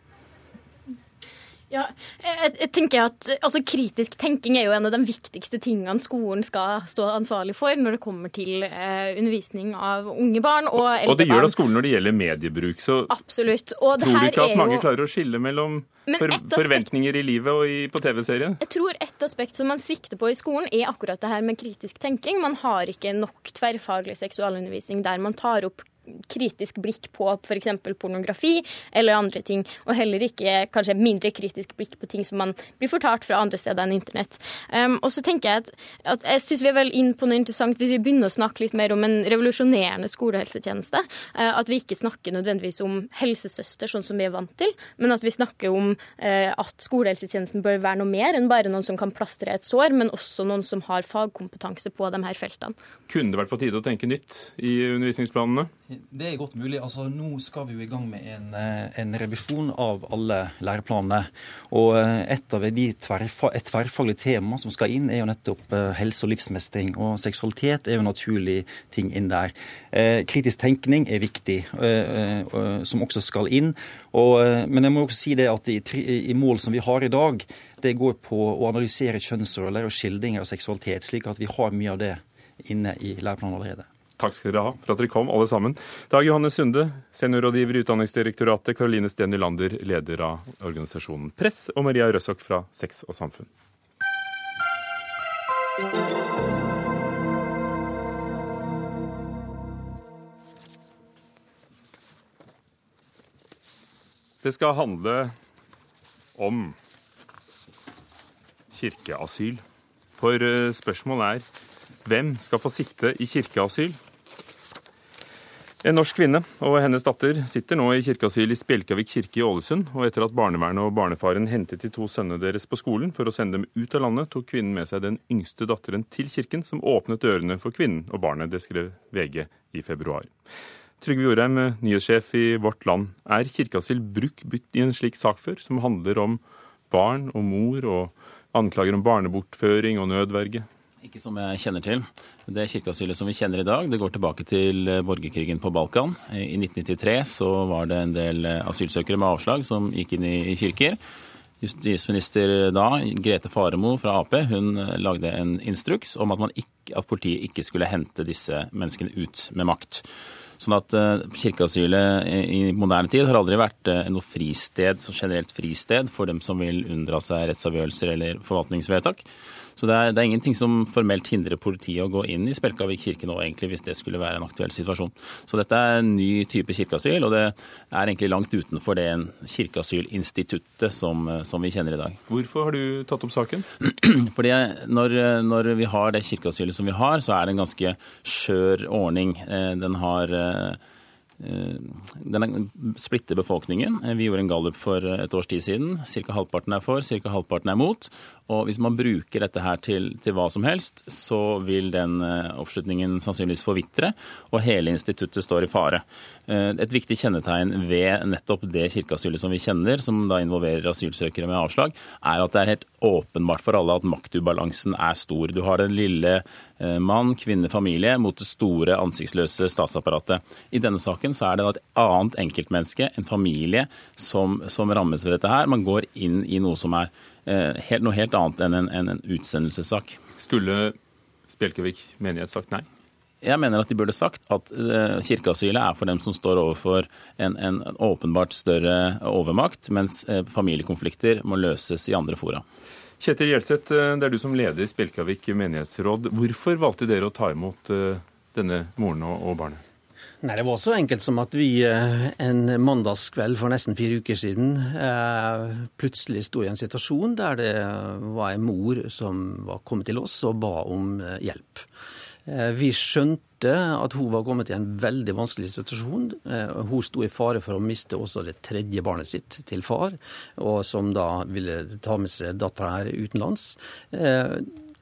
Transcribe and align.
Ja, 1.75 1.85
jeg, 2.23 2.53
jeg, 2.61 2.71
tenker 2.77 3.09
at 3.09 3.29
altså, 3.41 3.61
Kritisk 3.67 4.15
tenking 4.21 4.59
er 4.61 4.69
jo 4.69 4.75
en 4.77 4.87
av 4.87 4.95
de 4.95 5.01
viktigste 5.07 5.59
tingene 5.63 5.99
skolen 6.03 6.45
skal 6.47 6.85
stå 6.91 7.09
ansvarlig 7.17 7.57
for 7.59 7.75
når 7.79 7.97
det 7.97 8.03
kommer 8.05 8.31
til 8.35 8.63
eh, 8.67 9.15
undervisning 9.19 9.73
av 9.75 10.07
unge 10.13 10.43
barn 10.45 10.69
og 10.71 10.85
eldre 10.87 11.09
barn. 11.09 11.15
Og 11.15 11.19
det 11.21 11.29
gjør 11.31 11.47
da 11.47 11.51
skolen 11.53 11.75
når 11.79 11.87
det 11.87 11.95
gjelder 11.97 12.17
mediebruk. 12.21 12.85
Så 12.85 13.01
Absolutt. 13.11 13.75
tror 13.75 13.99
du 13.99 14.29
ikke 14.31 14.47
at 14.47 14.57
mange 14.61 14.79
jo... 14.79 14.85
klarer 14.85 15.05
å 15.05 15.11
skille 15.11 15.41
mellom 15.43 15.81
for, 16.05 16.37
forventninger 16.53 17.17
i 17.17 17.25
livet 17.25 17.51
og 17.51 17.65
i, 17.71 17.81
på 17.91 18.03
TV-serien? 18.05 18.59
Jeg 18.63 18.71
tror 18.77 19.01
et 19.01 19.27
aspekt 19.27 19.59
som 19.59 19.71
man 19.73 19.83
svikter 19.83 20.21
på 20.21 20.31
i 20.31 20.39
skolen, 20.39 20.69
er 20.71 20.91
akkurat 20.91 21.21
det 21.23 21.33
her 21.33 21.43
med 21.47 21.59
kritisk 21.61 21.99
tenking. 22.03 22.39
Man 22.45 22.59
har 22.63 22.91
ikke 22.93 23.17
nok 23.17 23.51
tverrfaglig 23.57 24.19
seksualundervisning 24.21 25.03
der 25.07 25.23
man 25.23 25.37
tar 25.39 25.67
opp 25.67 25.83
kritisk 26.31 26.79
blikk 26.83 27.11
på 27.15 27.29
f.eks. 27.37 27.71
pornografi 28.01 28.59
eller 28.93 29.19
andre 29.19 29.43
ting, 29.43 29.65
og 29.87 29.97
heller 29.99 30.23
ikke 30.25 30.67
kanskje 30.75 30.97
mindre 30.99 31.33
kritisk 31.35 31.75
blikk 31.79 31.97
på 32.01 32.09
ting 32.11 32.25
som 32.27 32.41
man 32.41 32.55
blir 32.81 32.91
fortalt 32.93 33.27
fra 33.27 33.41
andre 33.43 33.61
steder 33.61 33.85
enn 33.85 33.97
internett. 33.97 34.39
Um, 34.71 34.99
og 35.03 35.13
så 35.15 35.25
tenker 35.25 35.45
Jeg 35.45 35.65
at, 35.65 35.71
at 36.15 36.25
jeg 36.25 36.43
synes 36.43 36.63
vi 36.65 36.71
er 36.71 36.77
vel 36.79 36.93
inn 36.97 37.13
på 37.19 37.29
noe 37.29 37.39
interessant 37.41 37.79
hvis 37.81 37.93
vi 37.93 38.01
begynner 38.03 38.31
å 38.31 38.37
snakke 38.37 38.65
litt 38.65 38.77
mer 38.77 38.95
om 38.95 39.05
en 39.05 39.19
revolusjonerende 39.29 40.09
skolehelsetjeneste. 40.11 41.03
Uh, 41.37 41.53
at 41.59 41.71
vi 41.71 41.81
ikke 41.83 41.99
snakker 41.99 42.35
nødvendigvis 42.35 42.81
om 42.85 43.03
helsesøster, 43.21 43.91
sånn 43.91 44.07
som 44.07 44.21
vi 44.21 44.29
er 44.29 44.35
vant 44.35 44.53
til, 44.61 44.73
men 45.03 45.15
at 45.15 45.25
vi 45.25 45.35
snakker 45.35 45.75
om 45.75 45.93
uh, 45.95 46.51
at 46.55 46.87
skolehelsetjenesten 46.87 47.65
bør 47.65 47.83
være 47.85 48.01
noe 48.03 48.11
mer 48.11 48.39
enn 48.39 48.51
bare 48.51 48.73
noen 48.73 48.87
som 48.87 48.99
kan 49.01 49.13
plastre 49.15 49.53
et 49.53 49.67
sår, 49.67 49.95
men 49.97 50.13
også 50.15 50.47
noen 50.49 50.65
som 50.67 50.83
har 50.89 51.07
fagkompetanse 51.07 51.93
på 51.95 52.11
de 52.15 52.23
her 52.25 52.39
feltene. 52.39 52.75
Kunne 53.13 53.35
det 53.35 53.43
vært 53.43 53.53
på 53.53 53.61
tide 53.61 53.81
å 53.81 53.85
tenke 53.85 54.09
nytt 54.09 54.57
i 54.65 54.79
undervisningsplanene? 54.95 55.69
Det 55.85 56.25
er 56.25 56.39
godt 56.41 56.55
mulig. 56.57 56.79
Altså, 56.81 57.03
nå 57.13 57.35
skal 57.45 57.67
vi 57.69 57.75
jo 57.77 57.83
i 57.85 57.89
gang 57.91 58.07
med 58.09 58.25
en, 58.25 58.47
eh, 58.57 58.87
en 59.03 59.11
revisjon 59.21 59.67
av 59.69 60.07
alle 60.17 60.39
læreplanene. 60.65 61.27
Og 61.77 61.99
eh, 61.99 62.23
et 62.33 62.57
av 62.57 62.65
de 62.65 62.87
tverrfa, 63.05 63.51
et 63.53 63.69
tverrfaglig 63.69 64.15
tema 64.23 64.57
som 64.57 64.73
skal 64.73 64.95
inn, 64.95 65.11
er 65.13 65.21
jo 65.21 65.29
nettopp 65.29 65.77
eh, 65.77 65.91
helse 65.99 66.25
og 66.25 66.33
livsmestring. 66.33 66.95
Og 66.97 67.21
seksualitet 67.21 67.91
er 67.91 67.99
jo 67.99 68.05
en 68.05 68.09
naturlig 68.09 68.63
ting 68.97 69.13
inn 69.13 69.29
der. 69.29 69.53
Kritisk 70.25 70.63
tenkning 70.63 71.05
er 71.13 71.21
viktig, 71.23 71.61
som 72.89 73.05
også 73.05 73.21
skal 73.23 73.49
inn. 73.53 73.73
Og, 74.17 74.41
men 74.71 74.87
jeg 74.87 74.95
må 74.95 75.05
også 75.05 75.21
si 75.21 75.37
det 75.39 75.47
at 75.53 75.71
i, 75.71 75.79
i 76.33 76.35
mål 76.35 76.59
som 76.63 76.75
vi 76.75 76.83
har 76.83 77.05
i 77.05 77.13
dag, 77.13 77.45
det 77.85 77.97
går 78.01 78.19
på 78.25 78.41
å 78.55 78.69
analysere 78.71 79.23
kjønnsroller 79.23 79.87
og 79.87 79.95
skildringer 79.95 80.43
av 80.43 80.51
seksualitet, 80.51 81.07
slik 81.07 81.29
at 81.31 81.41
vi 81.43 81.51
har 81.51 81.77
mye 81.77 81.95
av 81.95 82.01
det 82.03 82.15
inne 82.73 82.97
i 83.03 83.17
læreplanen 83.21 83.59
allerede. 83.61 83.94
Takk 84.25 84.39
skal 84.39 84.55
dere 84.55 84.63
ha 84.65 84.71
for 84.81 84.95
at 84.95 85.01
dere 85.03 85.11
kom, 85.13 85.29
alle 85.29 85.45
sammen. 85.45 85.75
Dag 86.09 86.25
Johanne 86.25 86.49
Sunde, 86.49 86.87
seniorrådgiver 87.13 87.77
i 87.77 87.83
Utdanningsdirektoratet, 87.85 88.79
Karoline 88.79 89.11
Steen 89.13 89.35
Nylander, 89.35 89.77
leder 89.85 90.23
av 90.25 90.47
organisasjonen 90.65 91.29
Press, 91.37 91.67
og 91.77 91.85
Maria 91.85 92.09
Røsok 92.09 92.41
fra 92.41 92.63
Sex 92.73 93.05
og 93.05 93.13
Samfunn. 93.19 93.45
Det 104.41 104.55
skal 104.57 104.73
handle 104.77 105.19
om 106.41 106.65
kirkeasyl. 108.81 109.61
For 110.17 110.41
eh, 110.41 110.73
spørsmålet 110.73 111.45
er 111.45 111.63
hvem 112.09 112.35
skal 112.41 112.61
få 112.61 112.73
sitte 112.73 113.15
i 113.21 113.29
kirkeasyl? 113.29 113.93
En 115.85 115.99
norsk 115.99 116.17
kvinne 116.17 116.39
og 116.65 116.79
hennes 116.81 117.05
datter 117.05 117.43
sitter 117.45 117.77
nå 117.77 117.91
i 117.93 118.01
kirkeasyl 118.01 118.55
i 118.55 118.57
Spjelkavik 118.57 119.11
kirke 119.11 119.43
i 119.43 119.45
Ålesund. 119.45 119.91
Og 119.93 120.07
etter 120.07 120.25
at 120.25 120.33
barnevernet 120.33 120.81
og 120.81 120.95
barnefaren 120.97 121.45
hentet 121.51 121.83
de 121.85 121.91
to 121.93 122.07
sønnene 122.09 122.41
deres 122.41 122.65
på 122.65 122.79
skolen 122.81 123.11
for 123.13 123.29
å 123.29 123.35
sende 123.35 123.59
dem 123.59 123.67
ut 123.77 123.93
av 123.93 124.07
landet, 124.07 124.31
tok 124.33 124.47
kvinnen 124.55 124.73
med 124.73 124.89
seg 124.89 125.03
den 125.05 125.19
yngste 125.29 125.69
datteren 125.69 126.07
til 126.09 126.31
kirken, 126.33 126.65
som 126.65 126.81
åpnet 126.81 127.21
dørene 127.21 127.59
for 127.61 127.77
kvinnen 127.77 128.07
og 128.09 128.23
barnet. 128.25 128.49
Det 128.55 128.63
skrev 128.65 128.95
VG 129.13 129.43
i 129.45 129.85
februar. 129.85 130.25
Trygve 131.05 131.29
Jorheim, 131.29 131.61
nyhetssjef 131.85 132.33
i 132.41 132.47
Vårt 132.65 132.89
Land. 132.89 133.13
Er 133.29 133.45
kirkeasyl 133.45 134.01
brukt 134.01 134.49
i 134.73 134.87
en 134.87 134.97
slik 134.97 135.21
sak 135.21 135.37
før, 135.43 135.61
som 135.61 135.85
handler 135.85 136.23
om 136.23 136.39
barn 136.95 137.29
og 137.37 137.45
mor, 137.45 137.85
og 137.85 138.57
anklager 138.57 138.97
om 138.97 139.05
barnebortføring 139.05 140.01
og 140.01 140.09
nødverge? 140.17 140.65
Ikke 141.05 141.21
som 141.21 141.37
jeg 141.37 141.61
kjenner 141.61 141.83
til. 141.85 142.01
Det 142.49 142.65
kirkeasylet 142.73 143.19
som 143.19 143.29
vi 143.29 143.35
kjenner 143.37 143.61
i 143.61 143.67
dag, 143.67 143.91
det 143.93 143.99
går 144.01 144.15
tilbake 144.15 144.45
til 144.49 144.89
borgerkrigen 145.05 145.61
på 145.61 145.73
Balkan. 145.75 146.15
I 146.33 146.57
1993 146.57 147.17
så 147.29 147.49
var 147.69 147.91
det 147.91 147.99
en 148.01 148.15
del 148.15 148.47
asylsøkere 148.55 149.19
med 149.21 149.29
avslag 149.35 149.67
som 149.69 149.91
gikk 149.93 150.15
inn 150.17 150.25
i 150.25 150.55
kirker. 150.57 150.97
Justisminister 151.61 152.71
da, 152.75 152.87
Grete 153.21 153.51
Faremo 153.53 153.99
fra 154.01 154.17
Ap, 154.23 154.33
hun 154.49 154.81
lagde 155.01 155.29
en 155.29 155.59
instruks 155.61 156.17
om 156.21 156.33
at, 156.33 156.47
ikke, 156.57 156.95
at 156.97 157.09
politiet 157.11 157.51
ikke 157.51 157.65
skulle 157.67 157.89
hente 157.91 158.25
disse 158.25 158.65
menneskene 158.73 159.13
ut 159.13 159.51
med 159.53 159.69
makt. 159.69 160.01
Sånn 160.57 160.77
at 160.79 160.95
Kirkeasylet 161.37 162.31
i 162.49 162.63
moderne 162.73 163.13
tid 163.13 163.27
har 163.29 163.37
aldri 163.43 163.59
vært 163.61 163.91
noe 164.09 164.25
fristed, 164.25 165.03
så 165.05 165.13
generelt 165.13 165.53
fristed 165.53 166.09
for 166.13 166.31
dem 166.31 166.41
som 166.45 166.65
vil 166.65 166.87
unndra 166.87 167.21
seg 167.21 167.51
rettsavgjørelser 167.51 168.15
eller 168.15 168.41
forvaltningsvedtak. 168.47 169.21
Så 169.75 169.89
det 169.91 169.95
er, 169.95 170.13
det 170.15 170.23
er, 170.23 170.29
ingenting 170.31 170.57
som 170.59 170.83
formelt 170.91 171.29
hindrer 171.33 171.59
politiet 171.61 172.05
å 172.05 172.11
gå 172.13 172.25
inn 172.31 172.47
i 172.49 172.55
Spjelkavik 172.57 173.03
kirke 173.03 173.29
nå, 173.29 173.39
egentlig, 173.43 173.73
hvis 173.73 173.85
det 173.87 173.97
skulle 173.99 174.21
være 174.23 174.39
en 174.39 174.47
aktuell 174.47 174.73
situasjon. 174.75 175.13
Så 175.51 175.59
dette 175.61 175.79
er 175.79 176.01
en 176.01 176.15
ny 176.17 176.45
type 176.51 176.77
kirkeasyl, 176.77 177.27
og 177.27 177.35
det 177.35 177.45
er 177.49 178.05
egentlig 178.05 178.31
langt 178.31 178.55
utenfor 178.55 178.99
det 178.99 179.09
kirkeasylinstituttet 179.51 180.95
som, 180.95 181.27
som 181.47 181.65
vi 181.65 181.73
kjenner 181.75 181.97
i 181.97 182.01
dag. 182.01 182.17
Hvorfor 182.31 182.69
har 182.69 182.77
du 182.77 183.05
tatt 183.09 183.27
opp 183.27 183.35
saken? 183.35 183.65
Fordi 184.37 184.55
når, 184.87 185.19
når 185.47 185.75
vi 185.79 185.91
har 185.91 186.15
det 186.15 186.25
kirkeasylet 186.27 186.77
som 186.77 186.89
vi 186.89 186.97
har, 186.97 187.21
så 187.25 187.37
er 187.37 187.47
det 187.47 187.55
en 187.55 187.65
ganske 187.65 187.95
skjør 188.23 188.87
ordning. 188.95 189.37
Eh, 189.45 189.73
den 189.81 189.99
har 190.03 190.33
eh, 190.35 190.93
den 191.39 192.71
splitter 193.01 193.35
befolkningen. 193.39 193.99
Vi 194.17 194.29
gjorde 194.29 194.45
en 194.45 194.51
gallup 194.51 194.77
for 194.79 195.03
et 195.03 195.35
års 195.35 195.49
tid 195.51 195.65
siden. 195.65 195.97
Ca. 196.07 196.33
halvparten 196.33 196.77
er 196.77 196.85
for, 196.85 197.03
ca. 197.03 197.33
halvparten 197.33 197.73
er 197.73 197.79
mot. 197.79 198.09
Og 198.53 198.67
hvis 198.69 198.79
man 198.83 198.97
bruker 198.97 199.41
dette 199.41 199.63
her 199.65 199.81
til, 199.81 200.11
til, 200.21 200.35
hva 200.37 200.51
som 200.53 200.67
helst, 200.69 201.01
så 201.09 201.59
vil 201.65 201.89
den 201.95 202.19
eh, 202.25 202.51
oppslutningen 202.61 203.17
sannsynligvis 203.25 203.65
forvitre, 203.65 204.13
og 204.53 204.61
hele 204.67 204.93
instituttet 204.93 205.47
står 205.47 205.65
i 205.65 205.71
fare. 205.73 206.03
Eh, 206.45 206.75
et 206.77 206.93
viktig 206.93 207.17
kjennetegn 207.23 207.73
ved 207.89 208.27
nettopp 208.29 208.67
det 208.69 208.91
kirkeasylet 208.93 209.41
som 209.41 209.55
vi 209.55 209.63
kjenner, 209.65 210.03
som 210.05 210.27
da 210.29 210.43
involverer 210.45 210.91
asylsøkere 210.93 211.49
med 211.49 211.57
avslag, 211.57 211.97
er 212.21 212.45
at 212.45 212.53
det 212.53 212.61
er 212.61 212.73
helt 212.75 212.87
åpenbart 213.05 213.65
for 213.65 213.79
alle 213.79 213.97
at 213.97 214.05
maktubalansen 214.09 214.97
er 214.99 215.17
stor. 215.17 215.49
Du 215.49 215.63
har 215.65 215.81
den 215.81 215.97
lille 215.97 216.37
eh, 216.43 216.74
mann, 217.01 217.35
kvinne, 217.39 217.69
familie 217.71 218.17
mot 218.19 218.35
det 218.37 218.47
store 218.49 218.97
ansiktsløse 218.99 219.69
statsapparatet. 219.71 220.43
I 220.75 220.81
denne 220.83 220.99
saken 220.99 221.37
så 221.37 221.53
er 221.53 221.61
det 221.61 221.69
et 221.69 221.79
annet 222.03 222.35
enkeltmenneske, 222.43 223.13
en 223.15 223.29
familie, 223.29 223.85
som, 224.19 224.59
som 224.67 224.91
rammes 224.91 225.23
ved 225.23 225.37
dette 225.37 225.53
her. 225.53 225.71
Man 225.71 225.87
går 225.87 226.09
inn 226.19 226.43
i 226.45 226.59
noe 226.63 226.75
som 226.81 226.97
er 226.99 227.13
Eh, 227.45 227.77
helt, 227.91 228.05
noe 228.05 228.17
helt 228.17 228.35
annet 228.35 228.61
enn 228.65 228.75
en, 228.79 228.87
en, 228.89 229.09
en 229.13 229.23
utsendelsessak. 229.37 230.17
Skulle 230.41 230.95
Spjelkevik 231.53 232.01
menighet 232.25 232.51
sagt 232.51 232.73
nei? 232.73 232.81
Jeg 233.45 233.61
mener 233.61 233.83
at 233.83 233.91
de 233.91 233.97
burde 233.99 234.15
sagt 234.17 234.47
at 234.55 234.71
uh, 234.73 235.21
kirkeasylet 235.21 235.77
er 235.77 235.97
for 235.99 236.09
dem 236.09 236.17
som 236.25 236.33
står 236.33 236.57
overfor 236.63 237.05
en, 237.37 237.59
en 237.61 237.83
åpenbart 238.01 238.57
større 238.57 239.19
overmakt, 239.29 239.91
mens 239.93 240.23
familiekonflikter 240.55 241.43
må 241.45 241.61
løses 241.61 242.09
i 242.09 242.17
andre 242.17 242.39
fora. 242.41 242.63
Kjetil 243.23 243.55
Gjelseth, 243.55 243.93
det 243.93 244.27
er 244.27 244.33
du 244.33 244.39
som 244.41 244.55
leder 244.57 244.89
Spjelkavik 244.89 245.47
menighetsråd. 245.57 246.29
Hvorfor 246.35 246.79
valgte 246.83 247.09
dere 247.09 247.31
å 247.31 247.35
ta 247.35 247.53
imot 247.55 247.93
uh, 247.95 248.19
denne 248.57 248.87
moren 249.01 249.27
og, 249.27 249.55
barnet? 249.59 249.91
Nei, 250.45 250.57
Det 250.57 250.67
var 250.67 250.77
så 250.77 250.93
enkelt 250.93 251.25
som 251.25 251.39
at 251.41 251.55
vi 251.57 251.69
eh, 251.89 252.27
en 252.43 252.67
mandagskveld 252.85 253.57
for 253.57 253.73
nesten 253.73 253.97
fire 253.97 254.21
uker 254.21 254.37
siden 254.37 254.75
eh, 254.77 255.63
plutselig 256.01 256.45
sto 256.51 256.61
i 256.65 256.69
en 256.69 256.77
situasjon 256.77 257.37
der 257.39 257.57
det 257.61 257.73
var 258.37 258.53
en 258.53 258.67
mor 258.67 259.01
som 259.13 259.65
var 259.65 259.81
kommet 259.89 260.11
til 260.11 260.21
oss 260.21 260.37
og 260.45 260.59
ba 260.61 260.83
om 260.85 261.17
eh, 261.23 261.39
hjelp. 261.49 261.87
Vi 262.45 262.91
skjønte 262.93 263.73
at 263.73 264.13
hun 264.19 264.29
var 264.29 264.43
kommet 264.45 264.69
i 264.69 264.75
en 264.77 264.91
veldig 265.01 265.33
vanskelig 265.39 265.71
situasjon. 265.73 266.27
Hun 266.91 267.07
sto 267.07 267.25
i 267.25 267.31
fare 267.33 267.63
for 267.65 267.79
å 267.79 267.81
miste 267.81 268.19
også 268.21 268.43
det 268.45 268.59
tredje 268.67 269.01
barnet 269.07 269.31
sitt 269.31 269.63
til 269.65 269.81
far, 269.87 270.19
og 270.61 270.83
som 270.85 271.15
da 271.17 271.47
ville 271.49 271.79
ta 272.05 272.19
med 272.21 272.29
seg 272.29 272.61
dattera 272.61 272.99
her 272.99 273.09
utenlands. 273.15 273.71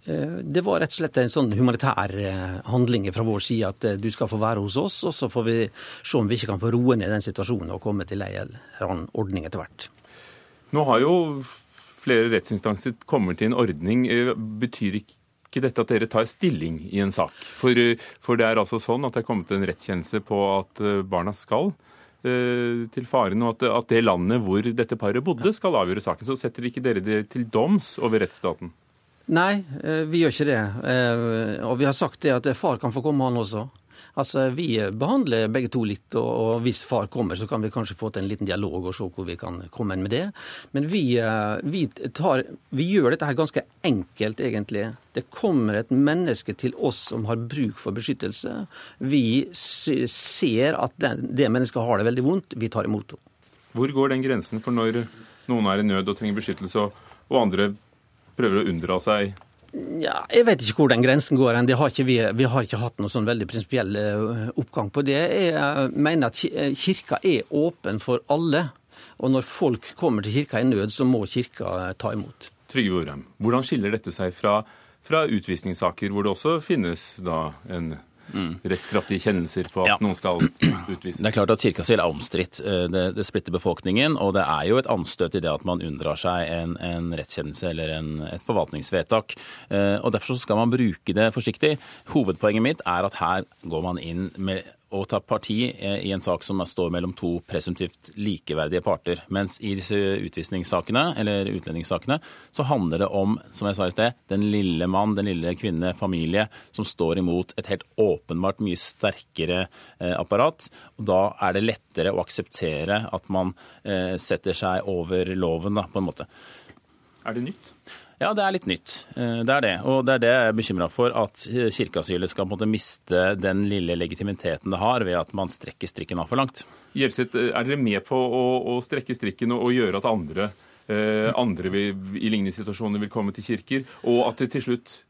Eh, 0.05 0.39
det 0.43 0.65
var 0.67 0.81
rett 0.83 0.91
og 0.91 0.99
slett 0.99 1.19
en 1.23 1.31
sånn 1.31 1.53
humanitær 1.55 2.11
eh, 2.19 2.55
handling 2.67 3.07
fra 3.15 3.23
vår 3.27 3.43
side 3.47 3.69
at 3.69 3.85
eh, 3.87 3.99
du 4.03 4.09
skal 4.11 4.27
få 4.31 4.41
være 4.43 4.63
hos 4.65 4.75
oss, 4.81 4.97
og 5.07 5.15
så 5.15 5.29
får 5.31 5.45
vi 5.47 5.57
se 5.71 6.17
om 6.19 6.27
vi 6.27 6.39
ikke 6.39 6.51
kan 6.51 6.63
få 6.63 6.73
roe 6.75 6.97
ned 6.99 7.13
den 7.13 7.23
situasjonen 7.23 7.71
og 7.71 7.83
komme 7.85 8.07
til 8.09 8.25
en 8.27 8.33
eller 8.33 8.89
annen 8.89 9.07
ordning 9.15 9.47
etter 9.47 9.63
hvert. 9.63 9.87
Nå 10.75 10.83
har 10.89 11.05
jo 11.05 11.15
flere 12.03 12.33
rettsinstanser 12.33 12.97
kommet 13.07 13.39
til 13.39 13.53
en 13.53 13.59
ordning. 13.63 14.09
Betyr 14.59 14.99
ikke 14.99 15.22
dette 15.61 15.85
at 15.85 15.93
dere 15.93 16.09
tar 16.09 16.25
stilling 16.31 16.79
i 16.89 17.03
en 17.05 17.13
sak? 17.13 17.35
For, 17.37 17.77
for 18.25 18.41
det 18.41 18.47
er 18.49 18.61
altså 18.63 18.81
sånn 18.81 19.05
at 19.05 19.13
det 19.13 19.21
er 19.21 19.29
kommet 19.29 19.53
en 19.53 19.67
rettskjennelse 19.69 20.23
på 20.25 20.39
at 20.57 20.81
barna 21.05 21.35
skal 21.37 21.75
til 22.23 23.07
faren, 23.11 23.41
og 23.43 23.57
at, 23.57 23.65
at 23.67 23.89
det 23.91 24.05
landet 24.05 24.45
hvor 24.47 24.63
dette 24.63 24.95
paret 24.95 25.25
bodde, 25.27 25.51
skal 25.51 25.75
avgjøre 25.81 26.05
saken. 26.05 26.29
Så 26.29 26.37
setter 26.39 26.69
ikke 26.69 26.85
dere 26.85 27.03
det 27.03 27.25
til 27.35 27.49
doms 27.51 27.97
over 27.99 28.23
rettsstaten? 28.23 28.71
Nei, 29.31 29.63
eh, 29.83 30.03
vi 30.11 30.23
gjør 30.23 30.35
ikke 30.35 30.49
det. 30.49 30.63
Eh, 30.93 31.65
og 31.67 31.77
vi 31.79 31.87
har 31.87 31.95
sagt 31.95 32.23
det 32.25 32.35
at 32.35 32.49
far 32.59 32.81
kan 32.83 32.93
få 32.95 33.03
komme, 33.05 33.25
han 33.29 33.39
også. 33.39 33.69
Altså, 34.15 34.51
Vi 34.51 34.67
behandler 34.93 35.49
begge 35.49 35.71
to 35.73 35.85
litt, 35.89 36.15
og 36.21 36.61
hvis 36.67 36.83
far 36.85 37.09
kommer, 37.13 37.39
så 37.39 37.47
kan 37.49 37.63
vi 37.65 37.71
kanskje 37.73 37.97
få 37.97 38.11
til 38.13 38.23
en 38.23 38.29
liten 38.29 38.49
dialog 38.49 38.91
og 38.91 38.97
se 38.97 39.09
hvor 39.09 39.25
vi 39.25 39.39
kan 39.41 39.63
komme 39.73 39.97
inn 39.97 40.05
med 40.05 40.13
det. 40.13 40.27
Men 40.77 40.89
vi, 40.93 41.17
eh, 41.17 41.63
vi, 41.65 41.87
tar, 42.13 42.45
vi 42.71 42.89
gjør 42.93 43.15
dette 43.15 43.29
her 43.29 43.39
ganske 43.39 43.65
enkelt, 43.89 44.41
egentlig. 44.41 44.91
Det 45.17 45.25
kommer 45.33 45.81
et 45.81 45.91
menneske 45.91 46.53
til 46.53 46.77
oss 46.77 47.01
som 47.13 47.25
har 47.31 47.41
bruk 47.41 47.81
for 47.81 47.97
beskyttelse. 47.97 48.67
Vi 49.01 49.49
ser 49.55 50.77
at 50.77 50.93
det 51.01 51.49
mennesket 51.49 51.81
har 51.81 52.01
det 52.01 52.09
veldig 52.11 52.27
vondt. 52.27 52.59
Vi 52.61 52.69
tar 52.73 52.89
imot 52.89 53.17
henne. 53.17 53.29
Hvor 53.73 53.89
går 53.89 54.13
den 54.13 54.21
grensen 54.25 54.61
for 54.61 54.77
når 54.77 55.07
noen 55.49 55.69
er 55.73 55.81
i 55.81 55.87
nød 55.89 56.11
og 56.13 56.19
trenger 56.19 56.37
beskyttelse, 56.37 56.85
og 57.33 57.39
andre 57.41 57.71
prøver 58.37 58.61
å 58.61 58.69
unndra 58.69 58.99
seg 59.01 59.33
ja, 59.73 60.19
Jeg 60.29 60.47
vet 60.47 60.63
ikke 60.63 60.83
hvor 60.83 60.93
den 60.93 61.05
grensen 61.05 61.39
går. 61.41 61.57
Har 61.79 61.97
vi, 62.05 62.19
vi, 62.21 62.45
har 62.45 62.67
ikke 62.67 62.81
hatt 62.83 63.01
noen 63.01 63.13
sånn 63.13 63.29
veldig 63.29 63.49
prinsipiell 63.49 63.97
eh, 63.97 64.51
oppgang 64.61 64.93
på 64.93 65.05
det. 65.07 65.21
Jeg 65.49 65.91
mener 65.97 66.29
at 66.29 66.43
eh, 66.51 66.77
kirka 66.77 67.21
er 67.25 67.49
åpen 67.49 68.01
for 68.03 68.25
alle. 68.33 68.69
Og 69.23 69.33
når 69.33 69.47
folk 69.47 69.93
kommer 69.99 70.25
til 70.25 70.37
kirka 70.41 70.61
i 70.61 70.69
nød, 70.69 70.93
så 70.93 71.07
må 71.09 71.25
kirka 71.25 71.73
eh, 71.89 71.97
ta 71.97 72.13
imot. 72.13 72.51
Trygve 72.73 73.03
Orheim, 73.03 73.27
hvordan 73.43 73.65
skiller 73.67 73.93
dette 73.93 74.13
seg 74.15 74.33
fra, 74.37 74.61
fra 75.05 75.25
utvisningssaker, 75.29 76.13
hvor 76.13 76.25
det 76.25 76.33
også 76.35 76.57
finnes 76.65 77.07
da 77.25 77.51
en 77.73 77.95
mm. 78.35 78.51
rettskraftige 78.73 79.23
kjennelser 79.27 79.69
på 79.73 79.85
at 79.85 79.95
ja. 79.95 79.99
noen 80.05 80.19
skal 80.19 80.43
utvises. 80.93 81.21
Det 81.23 81.31
er 81.31 81.37
klart 81.37 81.55
at 81.55 81.65
kirkeasyl 81.65 81.99
er 81.99 82.05
omstridt. 82.07 82.61
Eh, 82.65 82.85
det, 82.93 83.05
det, 83.19 83.27
splitter 83.29 83.55
befolkningen, 83.55 84.19
og 84.21 84.35
det 84.37 84.45
er 84.45 84.69
jo 84.71 84.81
et 84.81 84.91
anstøt 84.93 85.39
i 85.39 85.43
det 85.45 85.53
at 85.53 85.67
man 85.69 85.83
unndrar 85.85 86.21
seg 86.21 86.51
en, 86.53 86.77
en 86.83 87.13
rettskjennelse 87.19 87.71
eller 87.73 87.97
en, 87.99 88.13
et 88.33 88.45
forvaltningsvedtak. 88.47 89.37
Eh, 89.71 89.97
og 90.01 90.13
Derfor 90.13 90.41
skal 90.41 90.61
man 90.61 90.73
bruke 90.73 91.17
det 91.17 91.33
forsiktig. 91.35 91.77
Hovedpoenget 92.13 92.65
mitt 92.65 92.87
er 92.87 93.09
at 93.09 93.19
her 93.21 93.49
går 93.69 93.85
man 93.85 94.01
inn 94.03 94.31
med 94.37 94.67
å 94.93 95.03
ta 95.09 95.21
parti 95.25 95.57
i 95.73 96.13
en 96.13 96.21
sak 96.21 96.45
som 96.45 96.61
står 96.67 96.91
mellom 96.93 97.15
to 97.17 97.39
presumptivt 97.49 98.13
likeverdige 98.21 98.83
parter. 98.85 99.23
Mens 99.33 99.57
i 99.65 99.75
disse 99.79 99.97
utvisningssakene, 99.97 101.05
eller 101.21 101.49
utlendingssakene, 101.53 102.19
så 102.53 102.67
handler 102.69 103.05
det 103.05 103.09
om, 103.09 103.39
som 103.57 103.71
jeg 103.71 103.79
sa 103.79 103.89
i 103.89 103.95
sted, 103.95 104.19
den 104.33 104.47
lille 104.53 104.89
mann, 104.91 105.17
den 105.17 105.31
lille 105.31 105.55
kvinne, 105.59 105.95
familie, 105.99 106.49
som 106.77 106.87
står 106.89 107.23
imot 107.23 107.57
et 107.57 107.71
helt 107.73 107.87
åpenbart 108.01 108.61
mye 108.65 108.79
sterkere 108.79 109.65
eh, 109.65 110.15
apparat. 110.19 110.69
Og 111.01 111.09
da 111.09 111.23
er 111.49 111.57
det 111.57 111.67
lettere 111.67 112.13
å 112.13 112.21
akseptere 112.23 113.05
at 113.09 113.33
man 113.33 113.55
eh, 113.83 114.19
setter 114.21 114.57
seg 114.57 114.89
over 114.93 115.33
loven, 115.37 115.81
da, 115.81 115.89
på 115.89 116.03
en 116.03 116.11
måte. 116.11 116.29
Er 117.25 117.39
det 117.39 117.49
nytt? 117.49 117.72
Ja, 118.23 118.31
det 118.39 118.45
er 118.45 118.55
litt 118.55 118.69
nytt. 118.71 118.97
Eh, 119.17 119.41
det 119.43 119.55
er 119.57 119.65
det. 119.65 119.75
Og 119.91 120.05
det 120.07 120.15
er 120.15 120.23
det 120.23 120.31
jeg 120.31 120.49
er 120.49 120.57
bekymra 120.57 120.89
for, 120.93 121.15
at 121.25 121.47
kirkeasylet 121.75 122.31
skal 122.31 122.47
på 122.47 122.53
en 122.53 122.55
måte 122.55 122.71
miste 122.71 123.23
den 123.41 123.65
lille 123.71 123.97
legitimiteten 123.99 124.71
det 124.71 124.79
har 124.79 125.05
ved 125.09 125.19
at 125.19 125.33
man 125.35 125.51
strekker 125.51 125.91
strikken 125.91 126.23
av 126.23 126.31
for 126.31 126.39
langt. 126.39 126.65
Gjelseth, 126.95 127.35
eh, 127.37 127.51
er 127.51 127.67
dere 127.67 127.81
med 127.81 128.05
på 128.07 128.19
å, 128.19 128.45
å 128.75 128.81
strekke 128.85 129.17
strikken 129.19 129.57
og, 129.57 129.67
og 129.67 129.75
gjøre 129.75 129.99
at 129.99 130.11
andre, 130.11 130.51
eh, 130.87 131.31
andre 131.35 131.73
vil, 131.75 132.05
i 132.21 132.31
lignende 132.31 132.55
situasjoner 132.55 133.03
vil 133.03 133.13
komme 133.13 133.35
til 133.35 133.49
kirker, 133.51 133.89
og 134.07 134.29
at 134.29 134.45
det 134.45 134.53
til 134.55 134.69
slutt 134.69 135.01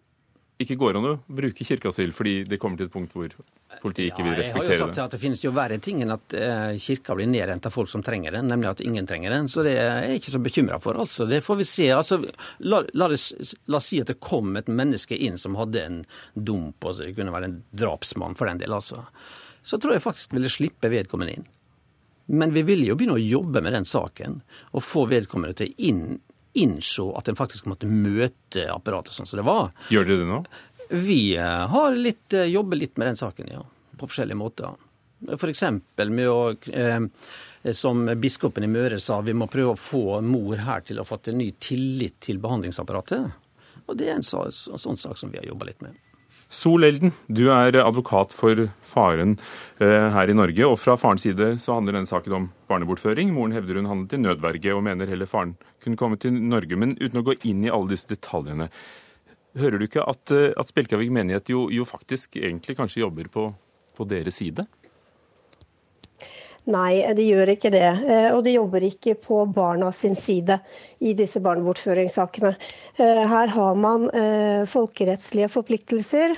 ikke 0.63 0.79
går 0.79 0.99
an 0.99 1.09
å 1.09 1.17
bruke 1.27 1.67
kirkeasyl 1.67 2.13
fordi 2.15 2.43
det 2.49 2.61
kommer 2.63 2.79
til 2.79 2.89
et 2.89 2.95
punkt 2.95 3.15
hvor 3.17 3.33
politiet 3.83 4.13
ikke 4.13 4.25
vil 4.25 4.37
respektere 4.39 4.63
det. 4.63 4.77
Jeg 4.77 4.81
har 4.81 4.89
jo 4.89 4.89
sagt 4.95 5.01
at 5.03 5.15
Det 5.17 5.21
finnes 5.23 5.43
jo 5.45 5.53
verre 5.57 5.79
ting 5.83 6.03
enn 6.05 6.15
at 6.15 6.37
eh, 6.39 6.75
kirka 6.83 7.17
blir 7.19 7.31
nedrent 7.31 7.67
av 7.69 7.75
folk 7.75 7.91
som 7.91 8.05
trenger 8.07 8.37
den, 8.39 8.49
nemlig 8.51 8.71
at 8.71 8.83
ingen 8.85 9.09
trenger 9.09 9.35
den. 9.35 9.51
Så 9.53 9.65
det 9.67 9.75
er 9.81 10.07
jeg 10.07 10.23
ikke 10.23 10.35
så 10.35 10.43
bekymra 10.47 10.81
for. 10.83 11.01
altså. 11.03 11.27
Det 11.31 11.43
får 11.45 11.61
vi 11.61 11.69
se. 11.69 11.89
Altså, 11.95 12.21
la, 12.65 12.83
la, 12.95 13.11
det, 13.13 13.21
la, 13.67 13.81
oss 13.81 13.91
si 13.91 14.03
at 14.03 14.13
det 14.13 14.21
kom 14.23 14.57
et 14.61 14.71
menneske 14.71 15.19
inn 15.19 15.41
som 15.41 15.59
hadde 15.61 15.83
en 15.83 16.03
dum 16.35 16.71
på 16.79 16.95
seg, 16.97 17.11
det 17.11 17.19
kunne 17.19 17.35
være 17.35 17.51
en 17.51 17.59
drapsmann 17.75 18.39
for 18.39 18.51
den 18.51 18.63
del, 18.63 18.75
altså. 18.79 19.05
Så 19.63 19.79
tror 19.79 19.97
jeg 19.97 20.07
faktisk 20.07 20.35
ville 20.35 20.51
slippe 20.51 20.91
vedkommende 20.91 21.39
inn. 21.39 21.51
Men 22.33 22.55
vi 22.55 22.63
ville 22.67 22.87
jo 22.87 22.97
begynne 22.99 23.19
å 23.19 23.23
jobbe 23.23 23.63
med 23.63 23.75
den 23.75 23.87
saken 23.89 24.41
og 24.73 24.85
få 24.87 25.05
vedkommende 25.11 25.59
til 25.59 25.75
inn 25.83 26.21
innså 26.53 27.07
at 27.17 27.29
en 27.29 27.37
faktisk 27.39 27.69
måtte 27.71 27.89
møte 27.89 28.67
apparatet 28.73 29.15
sånn 29.17 29.29
som 29.29 29.41
det 29.41 29.47
var. 29.47 29.71
Gjør 29.93 30.09
dere 30.09 30.21
det 30.21 30.29
nå? 30.29 30.41
Vi 30.93 31.37
eh, 31.37 31.69
har 31.69 31.97
litt, 31.97 32.33
eh, 32.33 32.45
jobber 32.45 32.77
litt 32.77 32.97
med 32.97 33.07
den 33.07 33.17
saken, 33.17 33.49
ja. 33.53 33.63
På 33.97 34.07
forskjellige 34.07 34.37
måter. 34.37 34.75
F.eks. 35.33 35.63
med 36.11 36.29
å 36.29 36.53
eh, 36.69 37.73
som 37.73 38.05
biskopen 38.21 38.67
i 38.67 38.69
Møre 38.69 38.99
sa, 39.01 39.23
vi 39.25 39.33
må 39.33 39.47
prøve 39.49 39.73
å 39.73 39.81
få 39.81 40.21
mor 40.27 40.61
her 40.67 40.85
til 40.85 41.01
å 41.01 41.07
fatte 41.09 41.33
ny 41.33 41.53
tillit 41.63 42.19
til 42.21 42.43
behandlingsapparatet. 42.43 43.31
Og 43.87 43.97
det 43.97 44.11
er 44.11 44.19
en, 44.19 44.27
så, 44.27 44.45
en 44.45 44.83
sånn 44.85 45.01
sak 45.01 45.17
som 45.17 45.33
vi 45.33 45.41
har 45.41 45.49
jobba 45.49 45.71
litt 45.71 45.81
med. 45.81 45.97
Sol 46.53 46.85
Elden, 46.85 47.15
du 47.33 47.47
er 47.49 47.79
advokat 47.81 48.35
for 48.37 48.67
faren 48.85 49.39
her 49.81 50.29
i 50.29 50.35
Norge. 50.37 50.67
Og 50.69 50.77
fra 50.77 50.99
farens 51.01 51.25
side 51.25 51.55
så 51.63 51.79
handler 51.79 51.97
denne 51.97 52.11
saken 52.11 52.35
om 52.37 52.49
barnebortføring. 52.69 53.33
Moren 53.33 53.57
hevder 53.57 53.81
hun 53.81 53.89
handlet 53.89 54.19
i 54.19 54.21
nødverge 54.21 54.75
og 54.77 54.85
mener 54.85 55.09
heller 55.09 55.31
faren 55.31 55.55
kunne 55.81 55.97
komme 55.97 56.21
til 56.21 56.37
Norge. 56.37 56.77
Men 56.77 56.93
uten 57.01 57.23
å 57.23 57.25
gå 57.25 57.39
inn 57.49 57.65
i 57.65 57.73
alle 57.73 57.95
disse 57.95 58.11
detaljene. 58.13 58.69
Hører 59.59 59.77
du 59.77 59.85
ikke 59.85 60.05
at, 60.09 60.31
eh, 60.33 60.53
at 60.57 60.71
Spjelkavik 60.71 61.11
menighet 61.13 61.51
jo, 61.53 61.67
jo, 61.73 61.85
faktisk 61.85 62.39
egentlig 62.41 62.77
kanskje 62.79 63.03
jobber 63.05 63.29
på, 63.33 63.51
på 63.97 64.07
deres 64.09 64.41
side? 64.41 64.65
Nei, 66.73 67.03
de 67.19 67.25
gjør 67.27 67.51
ikke 67.57 67.73
det. 67.75 67.85
Eh, 68.07 68.29
og 68.33 68.45
de 68.47 68.55
jobber 68.55 68.87
ikke 68.87 69.17
på 69.21 69.43
barna 69.53 69.91
sin 69.93 70.15
side 70.17 70.61
i 71.03 71.13
disse 71.19 71.43
barnebortføringssakene. 71.43 72.55
Eh, 72.97 73.23
her 73.29 73.53
har 73.57 73.77
man 73.77 74.09
folkerettslige 74.71 75.51
forpliktelser, 75.53 76.37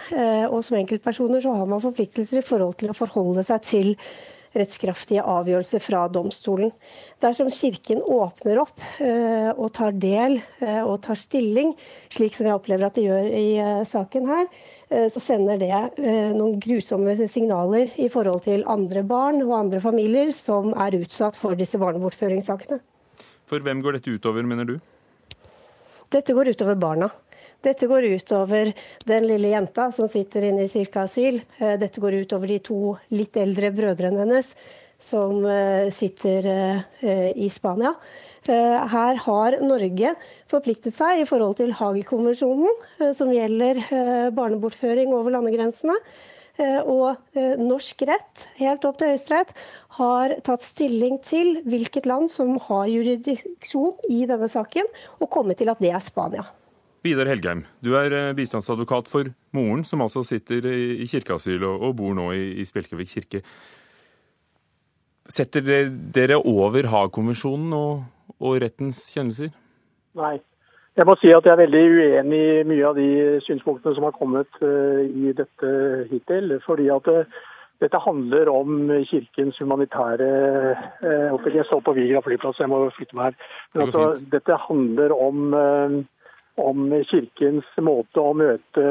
og 0.49 0.63
som 0.65 0.79
enkeltpersoner 0.81 1.45
så 1.45 1.55
har 1.55 1.69
man 1.71 1.83
forpliktelser 1.85 2.41
i 2.41 2.47
forhold 2.47 2.79
til 2.81 2.91
å 2.91 2.97
forholde 2.97 3.45
seg 3.47 3.69
til 3.69 3.93
rettskraftige 4.55 5.25
avgjørelser 5.27 5.83
fra 5.83 6.05
domstolen. 6.13 6.71
Dersom 7.23 7.51
Kirken 7.51 8.03
åpner 8.03 8.61
opp 8.63 8.81
og 9.01 9.69
tar 9.75 9.97
del 9.99 10.37
og 10.85 10.99
tar 11.07 11.19
stilling, 11.19 11.73
slik 12.13 12.37
som 12.37 12.47
jeg 12.47 12.59
opplever 12.59 12.87
at 12.87 12.99
de 12.99 13.07
gjør 13.09 13.29
i 13.35 13.49
saken 13.89 14.29
her, 14.29 14.49
Eh, 14.95 15.09
så 15.11 15.21
sender 15.21 15.59
det 15.61 15.73
eh, 15.73 16.33
noen 16.37 16.59
grusomme 16.61 17.17
signaler 17.31 17.93
i 18.01 18.09
forhold 18.13 18.45
til 18.47 18.65
andre 18.71 19.03
barn 19.07 19.41
og 19.43 19.55
andre 19.57 19.81
familier 19.83 20.33
som 20.37 20.75
er 20.77 20.99
utsatt 21.01 21.39
for 21.39 21.57
disse 21.59 21.81
barnebortføringssakene. 21.81 22.81
For 23.49 23.65
hvem 23.65 23.81
går 23.85 23.99
dette 23.99 24.15
utover, 24.15 24.47
mener 24.47 24.69
du? 24.69 24.77
Dette 26.13 26.37
går 26.37 26.53
utover 26.55 26.79
barna. 26.79 27.09
Dette 27.65 27.89
går 27.91 28.11
utover 28.19 28.75
den 29.09 29.29
lille 29.31 29.55
jenta 29.55 29.89
som 29.97 30.11
sitter 30.13 30.51
inne 30.51 30.67
i 30.67 30.73
kirkeasyl. 30.73 31.41
Eh, 31.59 31.77
dette 31.81 32.03
går 32.03 32.21
utover 32.25 32.53
de 32.53 32.61
to 32.71 32.95
litt 33.15 33.37
eldre 33.41 33.73
brødrene 33.75 34.25
hennes 34.27 34.55
som 35.05 35.43
sitter 35.93 36.47
i 37.05 37.49
Spania. 37.53 37.91
Eh, 38.45 38.89
her 38.93 39.17
har 39.25 39.57
Norge 39.65 40.11
forpliktet 40.53 40.93
seg 40.93 41.23
i 41.23 41.27
forhold 41.29 41.57
til 41.57 41.73
Haag-konvensjonen, 41.79 42.69
eh, 43.01 43.13
som 43.17 43.33
gjelder 43.33 43.81
eh, 43.87 44.29
barnebortføring 44.37 45.15
over 45.17 45.39
landegrensene. 45.39 45.99
Og 46.55 47.35
norsk 47.59 48.05
rett, 48.07 48.45
helt 48.61 48.85
opp 48.87 49.01
til 49.01 49.09
Høyesterett, 49.11 49.49
har 49.97 50.37
tatt 50.47 50.63
stilling 50.63 51.17
til 51.27 51.57
hvilket 51.67 52.07
land 52.07 52.31
som 52.31 52.53
har 52.69 52.87
jurisdiksjon 52.93 54.07
i 54.07 54.21
denne 54.31 54.47
saken, 54.53 54.87
og 55.19 55.33
kommet 55.35 55.59
til 55.59 55.73
at 55.75 55.83
det 55.83 55.91
er 55.91 56.05
Spania. 56.07 56.47
Vidar 57.05 57.29
Helgheim, 57.29 57.67
du 57.85 57.91
er 57.99 58.33
bistandsadvokat 58.33 59.11
for 59.13 59.29
moren, 59.53 59.83
som 59.85 60.01
altså 60.01 60.23
sitter 60.25 60.65
i 60.73 61.05
kirkeasyl 61.05 61.67
og 61.69 61.91
bor 61.99 62.15
nå 62.17 62.31
i 62.33 62.65
Spjelkevik 62.65 63.11
kirke. 63.11 63.43
Setter 65.29 65.91
dere 66.17 66.39
over 66.41 66.89
Haag-konvensjonen 66.89 67.75
og, 67.77 68.07
og, 68.39 68.57
rettens 68.65 69.03
kjennelser? 69.13 69.53
Nei. 70.17 70.39
Jeg 70.97 71.09
må 71.09 71.17
si 71.21 71.29
at 71.35 71.45
jeg 71.45 71.53
er 71.53 71.61
veldig 71.61 71.83
uenig 71.91 72.41
i 72.41 72.65
mye 72.71 72.87
av 72.89 72.97
de 72.97 73.09
synspunktene 73.45 73.97
som 73.99 74.07
har 74.09 74.17
kommet 74.17 74.61
uh, 74.63 75.05
i 75.05 75.35
dette 75.37 75.71
hittil. 76.09 76.57
fordi 76.65 76.89
at 76.95 77.13
uh, 77.13 77.45
dette 77.85 78.01
handler 78.01 78.49
om 78.49 78.89
Kirkens 79.11 79.59
humanitære 79.61 80.29
Jeg 81.03 81.67
står 81.67 81.85
på 81.85 81.97
Vigra 81.99 82.23
flyplass, 82.25 82.61
jeg 82.63 82.71
må 82.71 82.87
flytte 82.97 83.17
meg 83.19 83.35
her. 83.35 83.39
Altså, 83.83 84.05
dette 84.33 84.57
handler 84.69 85.13
om 85.13 85.53
om 86.61 86.87
Kirkens 87.11 87.67
måte 87.83 88.23
å 88.23 88.35
møte 88.37 88.85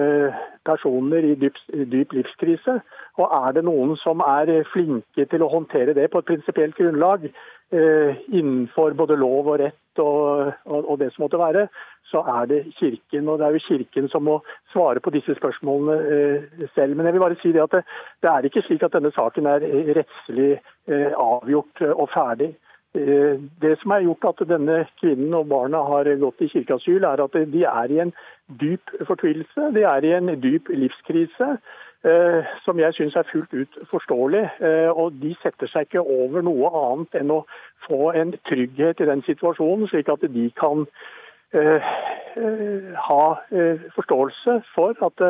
personer 0.68 1.24
i 1.28 1.36
dyp, 1.40 1.56
dyp, 1.92 2.14
livskrise. 2.16 2.80
Og 3.22 3.36
er 3.38 3.56
det 3.56 3.64
noen 3.68 3.96
som 4.02 4.24
er 4.26 4.52
flinke 4.74 5.28
til 5.30 5.44
å 5.44 5.52
håndtere 5.52 5.96
det 5.96 6.10
på 6.12 6.20
et 6.20 6.30
prinsipielt 6.32 6.76
grunnlag, 6.80 7.30
eh, 7.72 8.20
innenfor 8.36 8.98
både 9.00 9.18
lov 9.20 9.48
og 9.48 9.60
rett 9.62 10.02
og, 10.02 10.52
og, 10.66 10.90
og, 10.90 11.00
det 11.00 11.12
som 11.14 11.26
måtte 11.26 11.40
være, 11.40 11.68
så 12.10 12.24
er 12.36 12.50
det 12.52 12.60
Kirken. 12.80 13.30
Og 13.30 13.40
det 13.40 13.48
er 13.48 13.56
jo 13.56 13.66
Kirken 13.68 14.10
som 14.12 14.28
må 14.28 14.40
svare 14.74 15.00
på 15.04 15.14
disse 15.16 15.36
spørsmålene 15.40 15.98
eh, 16.18 16.68
selv. 16.76 16.98
Men 16.98 17.08
jeg 17.08 17.16
vil 17.16 17.26
bare 17.26 17.40
si 17.42 17.54
det 17.56 17.64
at 17.64 17.78
det, 17.78 17.84
det 18.22 18.32
er 18.32 18.50
ikke 18.50 18.66
slik 18.68 18.84
at 18.84 18.98
denne 18.98 19.14
saken 19.16 19.50
er 19.50 19.66
rettslig 20.02 20.52
eh, 20.58 21.12
avgjort 21.16 21.86
og 21.94 22.08
ferdig. 22.14 22.54
Eh, 22.96 23.40
det 23.62 23.80
som 23.82 23.92
har 23.92 24.04
gjort 24.06 24.26
at 24.30 24.42
denne 24.48 24.84
kvinnen 25.02 25.34
og 25.34 25.48
barna 25.50 25.80
har 25.88 26.06
gått 26.22 26.44
i 26.46 26.50
kirkeasyl, 26.52 27.04
er 27.04 27.24
at 27.24 27.38
de 27.54 27.64
er 27.66 27.92
i 27.92 28.02
en 28.04 28.12
dyp 28.62 28.92
fortvilelse. 29.08 29.72
De 29.74 29.82
er 29.82 30.06
i 30.06 30.12
en 30.14 30.30
dyp 30.42 30.70
livskrise. 30.70 31.58
Eh, 32.04 32.46
som 32.66 32.80
jeg 32.80 32.94
syns 32.94 33.16
er 33.16 33.30
fullt 33.32 33.54
ut 33.54 33.78
forståelig. 33.90 34.44
Eh, 34.62 34.92
og 34.92 35.18
de 35.22 35.34
setter 35.42 35.72
seg 35.72 35.88
ikke 35.88 36.04
over 36.04 36.46
noe 36.46 36.70
annet 36.84 37.16
enn 37.18 37.32
å 37.32 37.46
få 37.88 38.12
en 38.12 38.36
trygghet 38.50 39.02
i 39.02 39.08
den 39.10 39.24
situasjonen, 39.26 39.88
slik 39.90 40.12
at 40.12 40.22
de 40.22 40.50
kan 40.60 40.88
ha 41.54 43.26
forståelse 43.94 44.56
for 44.74 44.98
at 45.06 45.22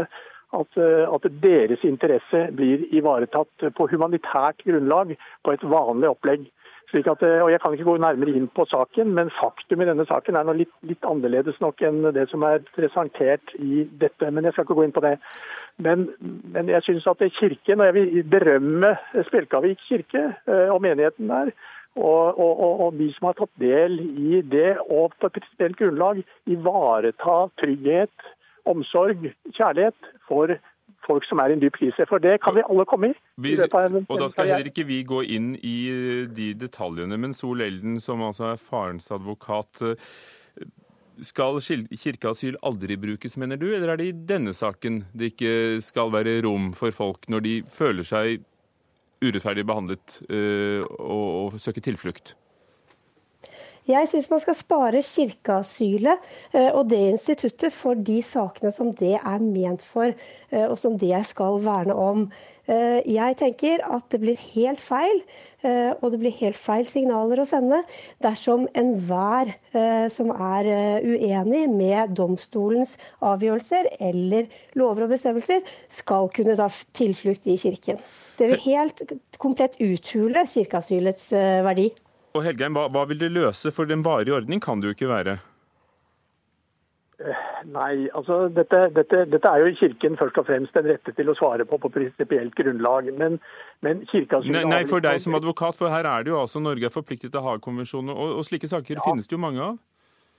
at, 0.53 0.77
at, 0.77 1.25
deres 1.43 1.81
interesse 1.83 2.43
blir 2.55 2.85
ivaretatt 2.95 3.65
på 3.75 3.87
humanitært 3.91 4.61
grunnlag 4.63 5.15
på 5.43 5.51
et 5.51 5.65
vanlig 5.67 6.13
opplegg. 6.13 6.45
At, 6.93 7.23
og 7.25 7.49
Jeg 7.49 7.59
kan 7.61 7.73
ikke 7.73 7.87
gå 7.87 7.97
nærmere 7.97 8.35
inn 8.37 8.47
på 8.53 8.67
saken, 8.69 9.15
men 9.17 9.31
faktum 9.33 9.81
i 9.81 9.87
denne 9.89 10.05
saken 10.05 10.35
er 10.37 10.45
noe 10.45 10.59
litt, 10.59 10.73
litt, 10.85 11.01
annerledes 11.09 11.57
nok 11.63 11.81
enn 11.81 12.03
det 12.13 12.27
som 12.29 12.45
er 12.45 12.61
presentert 12.75 13.53
i 13.57 13.87
dette. 14.01 14.29
Men 14.29 14.45
jeg 14.45 14.53
skal 14.53 14.67
ikke 14.67 14.77
gå 14.77 14.85
inn 14.85 14.93
på 14.93 15.01
det. 15.05 15.15
Men, 15.81 16.05
men 16.53 16.69
jeg 16.69 16.85
syns 16.85 17.07
at 17.09 17.23
Kirken, 17.39 17.81
og 17.81 17.89
jeg 17.89 17.95
vil 17.97 18.27
berømme 18.29 18.93
Spjelkavik 19.25 19.81
kirke 19.87 20.27
eh, 20.45 20.69
og 20.69 20.83
menigheten 20.85 21.33
der, 21.33 21.49
og, 21.95 22.39
og, 22.39 22.61
og, 22.81 22.93
de 22.97 23.09
som 23.13 23.29
har 23.29 23.37
tatt 23.37 23.53
del 23.61 23.99
i 24.01 24.41
det, 24.53 24.77
og 24.89 25.13
på 25.17 25.29
et 25.29 25.35
prinsipielt 25.39 25.77
grunnlag 25.77 26.21
ivareta 26.49 27.35
trygghet, 27.61 28.29
omsorg, 28.69 29.27
kjærlighet 29.51 30.13
for 30.29 30.55
folk 31.07 31.25
som 31.27 31.41
er 31.43 31.51
i 31.51 31.57
en 31.57 31.63
dyp 31.63 31.77
krise. 31.79 32.05
For 32.09 32.21
det 32.23 32.37
kan 32.43 32.55
vi 32.57 32.65
alle 32.65 32.85
komme 32.89 33.11
i. 33.11 33.17
Vi, 33.43 33.55
og 33.57 34.19
da 34.21 34.29
skal 34.31 34.51
heller 34.51 34.69
ikke 34.69 34.87
vi 34.89 35.01
gå 35.07 35.23
inn 35.35 35.53
i 35.59 35.75
eh, 35.91 36.21
de 36.31 36.53
detaljene. 36.59 37.19
Men 37.19 37.35
Sol 37.37 37.63
Elden, 37.65 37.99
som 38.03 38.23
altså 38.25 38.53
er 38.53 38.61
farens 38.61 39.09
advokat, 39.13 39.83
eh, 39.87 40.69
skal 41.23 41.59
kirkeasyl 41.61 42.57
aldri 42.65 42.97
brukes, 42.97 43.37
mener 43.37 43.59
du? 43.61 43.67
Eller 43.73 43.93
er 43.93 44.01
det 44.01 44.09
i 44.09 44.15
denne 44.33 44.53
saken 44.55 45.03
det 45.13 45.33
ikke 45.33 45.81
skal 45.85 46.13
være 46.13 46.39
rom 46.45 46.71
for 46.77 46.95
folk 46.95 47.29
når 47.29 47.45
de 47.45 47.53
føler 47.69 48.07
seg 48.07 48.41
urettferdig 49.23 49.65
behandlet 49.67 50.17
eh, 50.27 50.81
og, 50.83 51.27
og 51.53 51.59
søker 51.61 51.85
tilflukt? 51.85 52.35
Jeg 53.83 54.07
syns 54.07 54.29
man 54.31 54.39
skal 54.39 54.55
spare 54.55 54.99
kirkeasylet 55.03 56.27
eh, 56.55 56.69
og 56.71 56.87
det 56.87 57.01
instituttet 57.03 57.73
for 57.75 57.99
de 57.99 58.21
sakene 58.23 58.71
som 58.71 58.93
det 58.95 59.17
er 59.17 59.43
ment 59.43 59.81
for, 59.83 60.13
eh, 60.53 60.67
og 60.69 60.77
som 60.79 60.95
det 60.99 61.17
skal 61.27 61.57
verne 61.65 61.95
om. 61.99 62.21
Eh, 62.63 63.01
jeg 63.11 63.35
tenker 63.41 63.83
at 63.83 64.05
det 64.13 64.21
blir 64.21 64.39
helt 64.53 64.79
feil, 64.79 65.19
og 65.63 66.05
det 66.11 66.19
blir 66.19 66.35
helt 66.39 66.59
feil 66.59 66.87
signaler 66.87 67.39
å 67.39 67.47
sende 67.47 67.77
dersom 68.23 68.65
enhver 68.75 69.53
som 70.11 70.31
er 70.33 70.67
uenig 71.03 71.61
med 71.71 72.11
domstolens 72.17 72.97
avgjørelser 73.23 73.87
eller 74.03 74.49
lover 74.75 75.05
og 75.05 75.13
bestemmelser, 75.15 75.63
skal 75.87 76.27
kunne 76.35 76.57
ta 76.59 76.67
tilflukt 76.99 77.47
i 77.47 77.55
kirken. 77.59 78.03
Det 78.35 78.51
vil 78.51 78.65
helt 78.67 79.05
komplett 79.39 79.79
uthule 79.79 80.43
kirkeasylets 80.51 81.31
verdi. 81.63 81.93
Og 82.33 82.41
Helgeim, 82.41 82.73
hva, 82.73 82.87
hva 82.89 83.05
vil 83.09 83.19
det 83.21 83.29
løse? 83.33 83.71
For 83.73 83.89
en 83.93 84.05
varig 84.05 84.33
ordning 84.33 84.61
kan 84.63 84.81
det 84.81 84.89
jo 84.89 84.95
ikke 84.95 85.09
være? 85.11 85.37
Eh, 87.21 87.41
nei, 87.69 88.07
altså 88.17 88.47
dette, 88.51 88.79
dette, 88.95 89.19
dette, 89.29 89.49
er 89.49 89.61
jo 89.61 89.75
Kirken 89.77 90.17
først 90.17 90.39
og 90.41 90.47
fremst 90.47 90.73
den 90.73 90.89
rette 90.89 91.13
til 91.13 91.29
å 91.29 91.35
svare 91.37 91.67
på 91.69 91.77
på 91.79 91.91
prinsipielt 91.93 92.55
grunnlag. 92.57 93.11
Men, 93.19 93.37
men 93.85 94.01
nei, 94.01 94.65
nei, 94.65 94.81
for 94.89 95.03
deg 95.05 95.21
som 95.21 95.37
advokat, 95.37 95.77
for 95.77 95.93
her 95.93 96.09
er 96.09 96.25
det 96.25 96.33
jo 96.33 96.41
altså 96.41 96.63
Norge 96.63 96.89
er 96.89 96.95
forpliktet 96.95 97.31
til 97.35 97.45
Haag-konvensjonen, 97.45 98.11
og, 98.15 98.39
og, 98.39 98.45
slike 98.49 98.71
saker 98.71 98.97
ja. 98.97 99.05
finnes 99.05 99.29
det 99.29 99.37
jo 99.37 99.43
mange 99.45 99.61
av? 99.69 99.77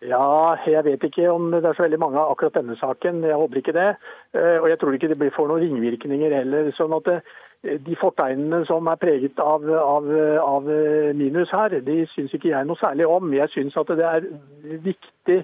Ja, 0.05 0.57
jeg 0.67 0.85
vet 0.85 1.05
ikke 1.07 1.31
om 1.33 1.49
det 1.53 1.65
er 1.65 1.77
så 1.77 1.87
veldig 1.87 1.99
mange 2.03 2.21
av 2.21 2.35
akkurat 2.35 2.59
denne 2.59 2.77
saken. 2.77 3.23
Jeg 3.25 3.39
håper 3.41 3.61
ikke 3.61 3.77
det. 3.77 3.89
Eh, 4.37 4.59
og 4.61 4.69
jeg 4.69 4.79
tror 4.81 4.97
ikke 4.97 5.09
det 5.15 5.33
får 5.33 5.49
noen 5.49 5.63
ringvirkninger 5.65 6.35
heller. 6.37 6.71
sånn 6.77 6.93
at 6.99 7.09
eh, 7.15 7.79
de 7.87 7.97
fortegnene 7.97 8.67
som 8.69 8.91
er 8.93 9.01
preget 9.01 9.41
av, 9.41 9.65
av, 9.65 10.11
av 10.45 10.69
minus 11.17 11.53
her, 11.57 11.79
de 11.87 12.03
syns 12.13 12.35
ikke 12.37 12.53
jeg 12.53 12.69
noe 12.69 12.81
særlig 12.83 13.09
om. 13.09 13.33
Jeg 13.33 13.49
syns 13.55 13.79
at 13.81 13.95
det 13.97 14.11
er 14.11 14.29
viktig 14.85 15.41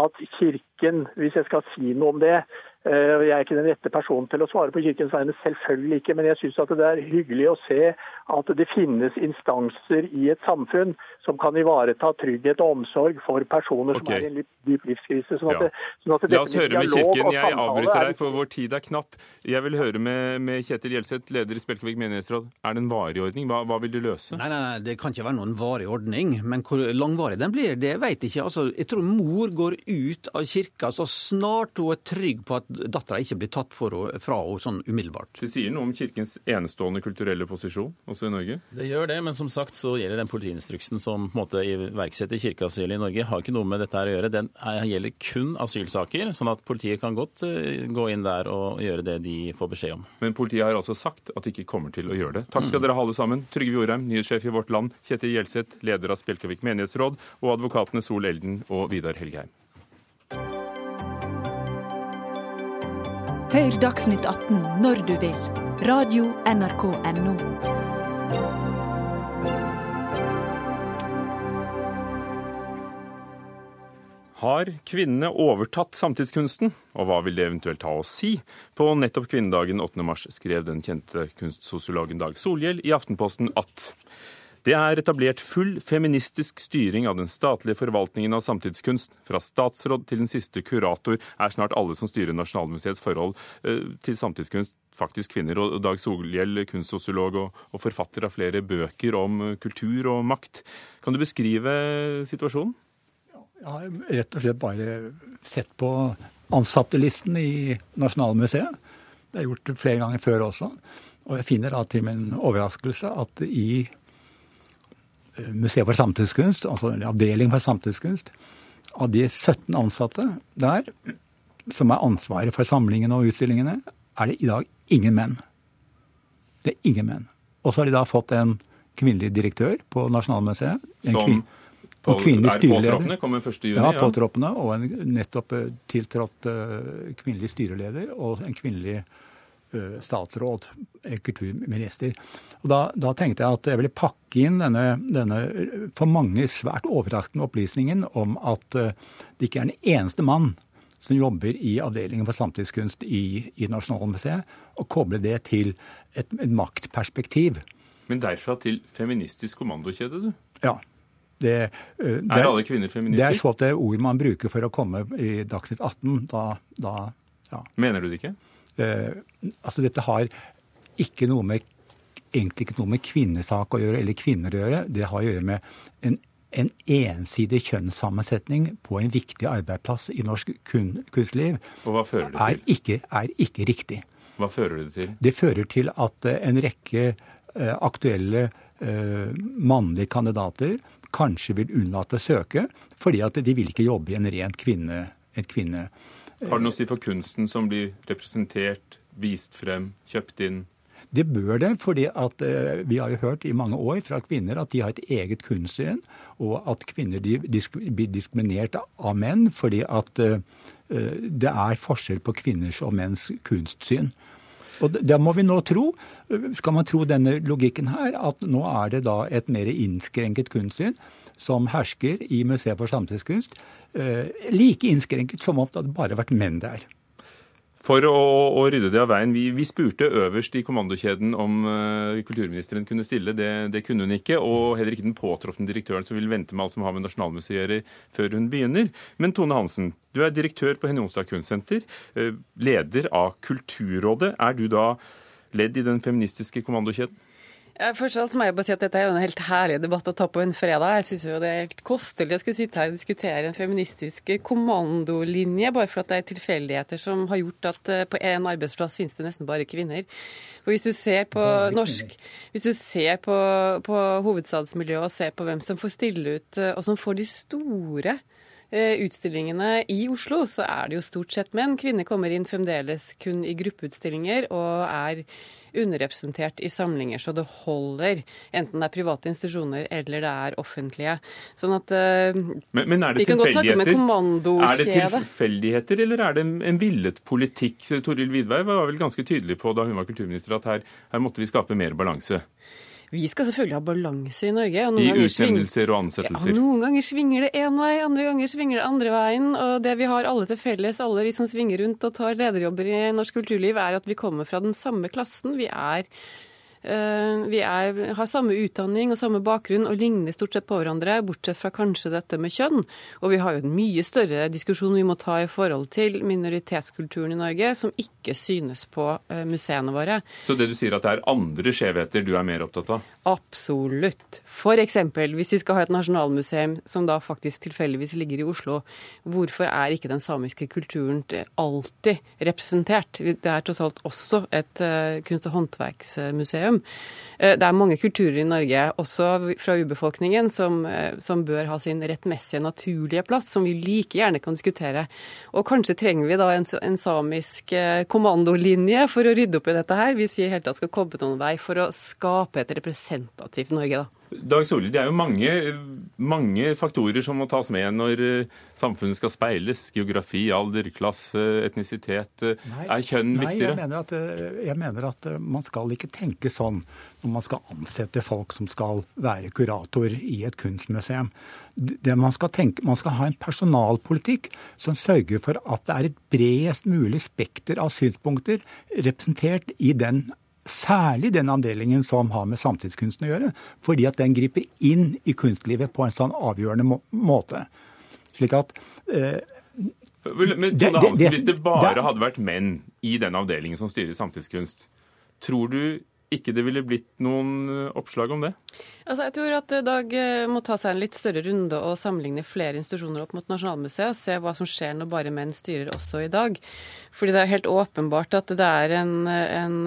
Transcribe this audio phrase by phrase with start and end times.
[0.00, 3.90] at Kirken, hvis jeg skal si noe om det, Eh, jeg er ikke den rette
[3.92, 6.14] personen til å svare på Kirkens vegne, selvfølgelig ikke.
[6.16, 7.90] Men jeg syns det er hyggelig å se
[8.30, 10.94] at det finnes instanser i et samfunn
[11.26, 14.06] som kan ivareta trygghet og omsorg for personer okay.
[14.06, 15.40] som er i en dyp livskrise.
[15.42, 15.90] Sånn at, ja.
[16.06, 17.32] sånn at La oss høre med Kirken.
[17.34, 19.20] Jeg avbryter deg, for vår tid er knapp.
[19.44, 22.48] Jeg vil høre med, med Kjetil Gjelseth, leder i Spelkevik menighetsråd.
[22.64, 23.50] Er det en varig ordning?
[23.50, 24.38] Hva, hva, vil du løse?
[24.40, 26.38] Nei, nei, nei, det kan ikke være noen varig ordning.
[26.40, 28.48] Men hvor langvarig den blir, det vet jeg ikke.
[28.48, 32.69] Altså, jeg tror mor går ut av kirka så snart hun er trygg på at
[32.70, 35.40] dattera ikke blir tatt for, fra henne sånn umiddelbart.
[35.40, 38.58] Det sier noe om Kirkens enestående kulturelle posisjon også i Norge?
[38.76, 42.40] Det gjør det, men som sagt så gjelder den politiinstruksen som på en måte iverksetter
[42.40, 44.32] kirkeasyl i Norge, har ikke noe med dette her å gjøre.
[44.32, 44.50] Den
[44.90, 49.18] gjelder kun asylsaker, sånn at politiet kan godt eh, gå inn der og gjøre det
[49.26, 50.06] de får beskjed om.
[50.24, 52.46] Men politiet har altså sagt at de ikke kommer til å gjøre det.
[52.54, 52.86] Takk skal mm.
[52.86, 53.46] dere ha alle sammen.
[53.52, 58.28] Trygve Jorheim, nyhetssjef i Vårt Land, Kjetil Gjelseth, leder av Spjelkavik menighetsråd, og advokatene Sol
[58.28, 59.50] Elden og Vidar Helgheim.
[63.50, 65.38] Hør Dagsnytt 18 når du vil.
[65.82, 67.32] Radio NRK Radio.nrk.no.
[74.38, 78.36] Har kvinnene overtatt samtidskunsten, og hva vil det eventuelt ha å si?
[78.78, 80.06] På nettopp kvinnedagen 8.
[80.06, 83.90] mars skrev den kjente kunstsosiologen Dag Solhjell i Aftenposten at
[84.68, 89.14] det er etablert full feministisk styring av den statlige forvaltningen av samtidskunst.
[89.28, 94.18] Fra statsråd til den siste kurator er snart alle som styrer Nasjonalmuseets forhold eh, til
[94.20, 95.60] samtidskunst, faktisk kvinner.
[95.62, 100.64] Og Dag Solhjell, kunstsosiolog og, forfatter av flere bøker om eh, kultur og makt.
[101.04, 101.72] Kan du beskrive
[102.28, 102.76] situasjonen?
[103.60, 104.92] Jeg har rett og slett bare
[105.44, 105.88] sett på
[106.56, 108.96] ansattelisten i Nasjonalmuseet.
[109.30, 110.70] Det er gjort flere ganger før også.
[111.30, 113.84] Og jeg finner da til min overraskelse at i
[115.54, 118.32] Museet for samtidskunst, altså en avdeling for samtidskunst,
[118.94, 120.26] av de 17 ansatte
[120.58, 120.88] der,
[121.70, 123.78] som er ansvaret for samlingene og utstillingene,
[124.20, 125.38] er det i dag ingen menn.
[126.64, 127.28] Det er ingen menn.
[127.64, 128.56] Og så har de da fått en
[128.98, 130.82] kvinnelig direktør på Nasjonalmuseet.
[131.06, 131.42] En som kvin
[132.02, 133.16] på, kvinnelig styreleder.
[133.20, 133.64] Kommer 1.
[133.64, 133.76] juni?
[133.76, 134.52] Ja.
[134.54, 139.02] Og en nettopp eh, tiltrådt uh, kvinnelig styreleder og en kvinnelig
[140.02, 140.66] statsråd,
[141.24, 142.14] kulturminister.
[142.60, 145.38] Og da, da, tenkte jeg at jeg ville pakke inn denne, denne
[145.96, 148.90] for mange svært overraskende opplysningen om at uh,
[149.38, 150.52] det ikke er den eneste mann
[151.00, 154.44] som jobber i avdelingen for samtidskunst i, i Nasjonalmuseet,
[154.76, 155.72] og koble det til
[156.12, 157.62] et, et maktperspektiv.
[158.10, 160.30] Men derfra til feministisk kommandokjede, du?
[160.60, 160.76] Ja.
[161.40, 161.70] Det,
[162.02, 163.22] uh, det, er alle kvinner feminister?
[163.22, 166.26] Det er så det ord man bruker for å komme i Dagsnytt 18.
[166.28, 166.44] Da,
[166.76, 166.94] da
[167.54, 167.64] ja.
[167.80, 168.34] Mener du det ikke?
[168.80, 170.30] Uh, altså, dette har
[171.00, 171.68] ikke noe med
[172.30, 174.82] egentlig ikke noe med kvinnesak å gjøre, eller kvinner å gjøre.
[174.86, 175.64] Det har å gjøre med
[176.06, 176.16] en,
[176.62, 181.58] en ensidig kjønnssammensetning på en viktig arbeidsplass i norsk kun, kunstliv.
[181.84, 182.46] Og hva fører det til?
[182.46, 184.00] Er ikke, er ikke riktig.
[184.38, 185.12] Hva fører det til?
[185.18, 188.50] Det fører til at eh, en rekke uh, aktuelle
[188.80, 190.78] mannlige kandidater
[191.12, 192.62] kanskje vil unnlate å søke,
[192.96, 195.02] fordi at de vil ikke jobbe i en rent kvinne...
[195.38, 195.84] Et kvinne
[196.40, 200.62] Har det noe å si for kunsten som blir representert, vist frem, kjøpt inn?
[201.10, 204.70] Det bør det, fordi eh, vi har jo hørt i mange år fra kvinner at
[204.70, 205.98] de har et eget kunstsyn,
[206.38, 210.38] og at kvinner blir diskriminert av menn fordi at eh,
[210.88, 214.12] det er forskjell på kvinners og menns kunstsyn.
[214.80, 215.90] Og Da må vi nå tro,
[216.56, 220.96] skal man tro denne logikken her, at nå er det da et mer innskrenket kunstsyn
[221.40, 223.56] som hersker i Museet for samtidskunst.
[223.96, 226.84] Eh, like innskrenket som om det bare har vært menn der.
[227.80, 228.12] For å,
[228.60, 233.06] å, rydde det av veien, vi, vi, spurte øverst i kommandokjeden om uh, kulturministeren kunne
[233.08, 233.32] stille.
[233.32, 234.36] Det, det, kunne hun ikke.
[234.36, 237.54] Og heller ikke den påtroppende direktøren som vil vente med alt som har med Nasjonalmuseet
[237.54, 237.80] å gjøre,
[238.18, 238.92] før hun begynner.
[239.16, 241.88] Men Tone Hansen, du er direktør på Henny Onsdag Kunstsenter.
[242.12, 244.34] Uh, leder av Kulturrådet.
[244.36, 244.90] Er du da
[245.56, 247.16] ledd i den feministiske kommandokjeden?
[247.80, 250.12] Først og må jeg bare si at Dette er jo en helt herlig debatt å
[250.16, 250.98] ta på en fredag.
[250.98, 255.70] Jeg syns det er helt kostelig å skulle sitte her og diskutere en feministisk kommandolinje,
[255.72, 259.16] bare for at det er tilfeldigheter som har gjort at eh, på en arbeidsplass finnes
[259.16, 260.04] det nesten bare kvinner.
[260.60, 262.12] For Hvis du ser på norsk,
[262.52, 263.36] hvis du ser på,
[263.86, 267.26] på hovedstadsmiljøet og ser på hvem som får stille ut, eh, og som får de
[267.30, 268.18] store
[268.68, 271.78] eh, utstillingene i Oslo, så er det jo stort sett menn.
[271.80, 275.24] Kvinner kommer inn fremdeles kun i gruppeutstillinger og er
[275.74, 278.22] underrepresentert i samlinger så det holder.
[278.56, 281.16] Enten det er private institusjoner eller det er offentlige.
[281.58, 284.70] Sånn at uh, men, men, er det vi kan godt snakke om en kommandokjede.
[284.70, 287.88] Er det tilfeldigheter, eller er det en, en villet politikk?
[288.06, 291.42] Toril Vidvei var vel ganske tydelig på da hun var kulturminister at her, her måtte
[291.42, 292.42] vi skape mer balanse.
[293.10, 294.84] Vi skal selvfølgelig ha balanse i Norge.
[295.02, 296.52] I utnevnelser og ansettelser.
[296.52, 299.48] Ja, noen ganger svinger det én vei, andre ganger svinger det andre veien.
[299.58, 302.86] Og det vi har alle til felles, alle vi som svinger rundt og tar lederjobber
[302.86, 305.58] i norsk kulturliv, er at vi kommer fra den samme klassen.
[305.58, 306.06] Vi er
[306.82, 311.58] vi er, har samme utdanning og samme bakgrunn og ligner stort sett på hverandre, bortsett
[311.58, 312.84] fra kanskje dette med kjønn.
[313.20, 317.34] Og vi har jo en mye større diskusjon vi må ta i forhold til minoritetskulturen
[317.34, 320.20] i Norge, som ikke synes på eh, museene våre.
[320.46, 323.04] Så det du sier at det er andre skjevheter du er mer opptatt av?
[323.28, 324.40] Absolutt.
[324.48, 328.80] For eksempel, hvis vi skal ha et nasjonalmuseum som da faktisk tilfeldigvis ligger i Oslo,
[329.28, 331.22] hvorfor er ikke den samiske kulturen
[331.60, 333.20] alltid representert?
[333.20, 336.82] Det er tross alt også et uh, kunst- og håndverksmuseum museum.
[337.38, 341.78] Eh, det er mange kulturer i Norge, også fra urbefolkningen, som, eh, som, bør ha
[341.78, 345.06] sin rettmessige, naturlige plass, som vi like gjerne kan diskutere.
[345.54, 349.72] Og kanskje trenger vi da en, en samisk eh, kommandolinje for å rydde opp i
[349.78, 352.76] dette her, hvis vi i hele tatt skal komme noen vei for å skape et
[352.76, 354.19] representativt Norge, da.
[354.30, 355.50] Dag Solli, det er jo mange,
[356.22, 359.88] mange, faktorer som må tas med når eh, samfunnet skal speiles.
[359.94, 362.44] Geografi, alder, klasse, etnisitet.
[362.70, 363.72] Nei, er kjønn nei, viktigere?
[363.74, 366.78] Jeg mener, at, eh, jeg mener at eh, man skal ikke tenke sånn
[367.20, 371.32] når man skal ansette folk som skal være kurator i et kunstmuseum.
[371.74, 374.50] Det man, skal tenke, man skal ha en personalpolitikk
[374.80, 378.62] som sørger for at det er et bredest mulig spekter av synspunkter
[378.94, 380.28] representert i den
[380.68, 383.52] Særlig den avdelingen som har med samtidskunsten å gjøre.
[383.84, 387.64] Fordi at den griper inn i kunstlivet på en sånn avgjørende må måte.
[388.36, 388.74] Slik at
[389.08, 389.40] eh,
[390.28, 394.12] Men Tone Hansen, hvis det bare det, hadde vært menn i den avdelingen som styrer
[394.16, 394.84] samtidskunst,
[395.40, 395.82] tror du
[396.30, 398.52] ikke det ville blitt noen eh, oppslag om det?
[399.08, 402.44] Altså, jeg tror at Dag eh, må ta seg en litt større runde og sammenligne
[402.46, 406.22] flere institusjoner opp mot Nasjonalmuseet, og se hva som skjer når bare menn styrer også
[406.26, 406.60] i dag.
[407.16, 409.80] Fordi det er helt åpenbart at det er en, en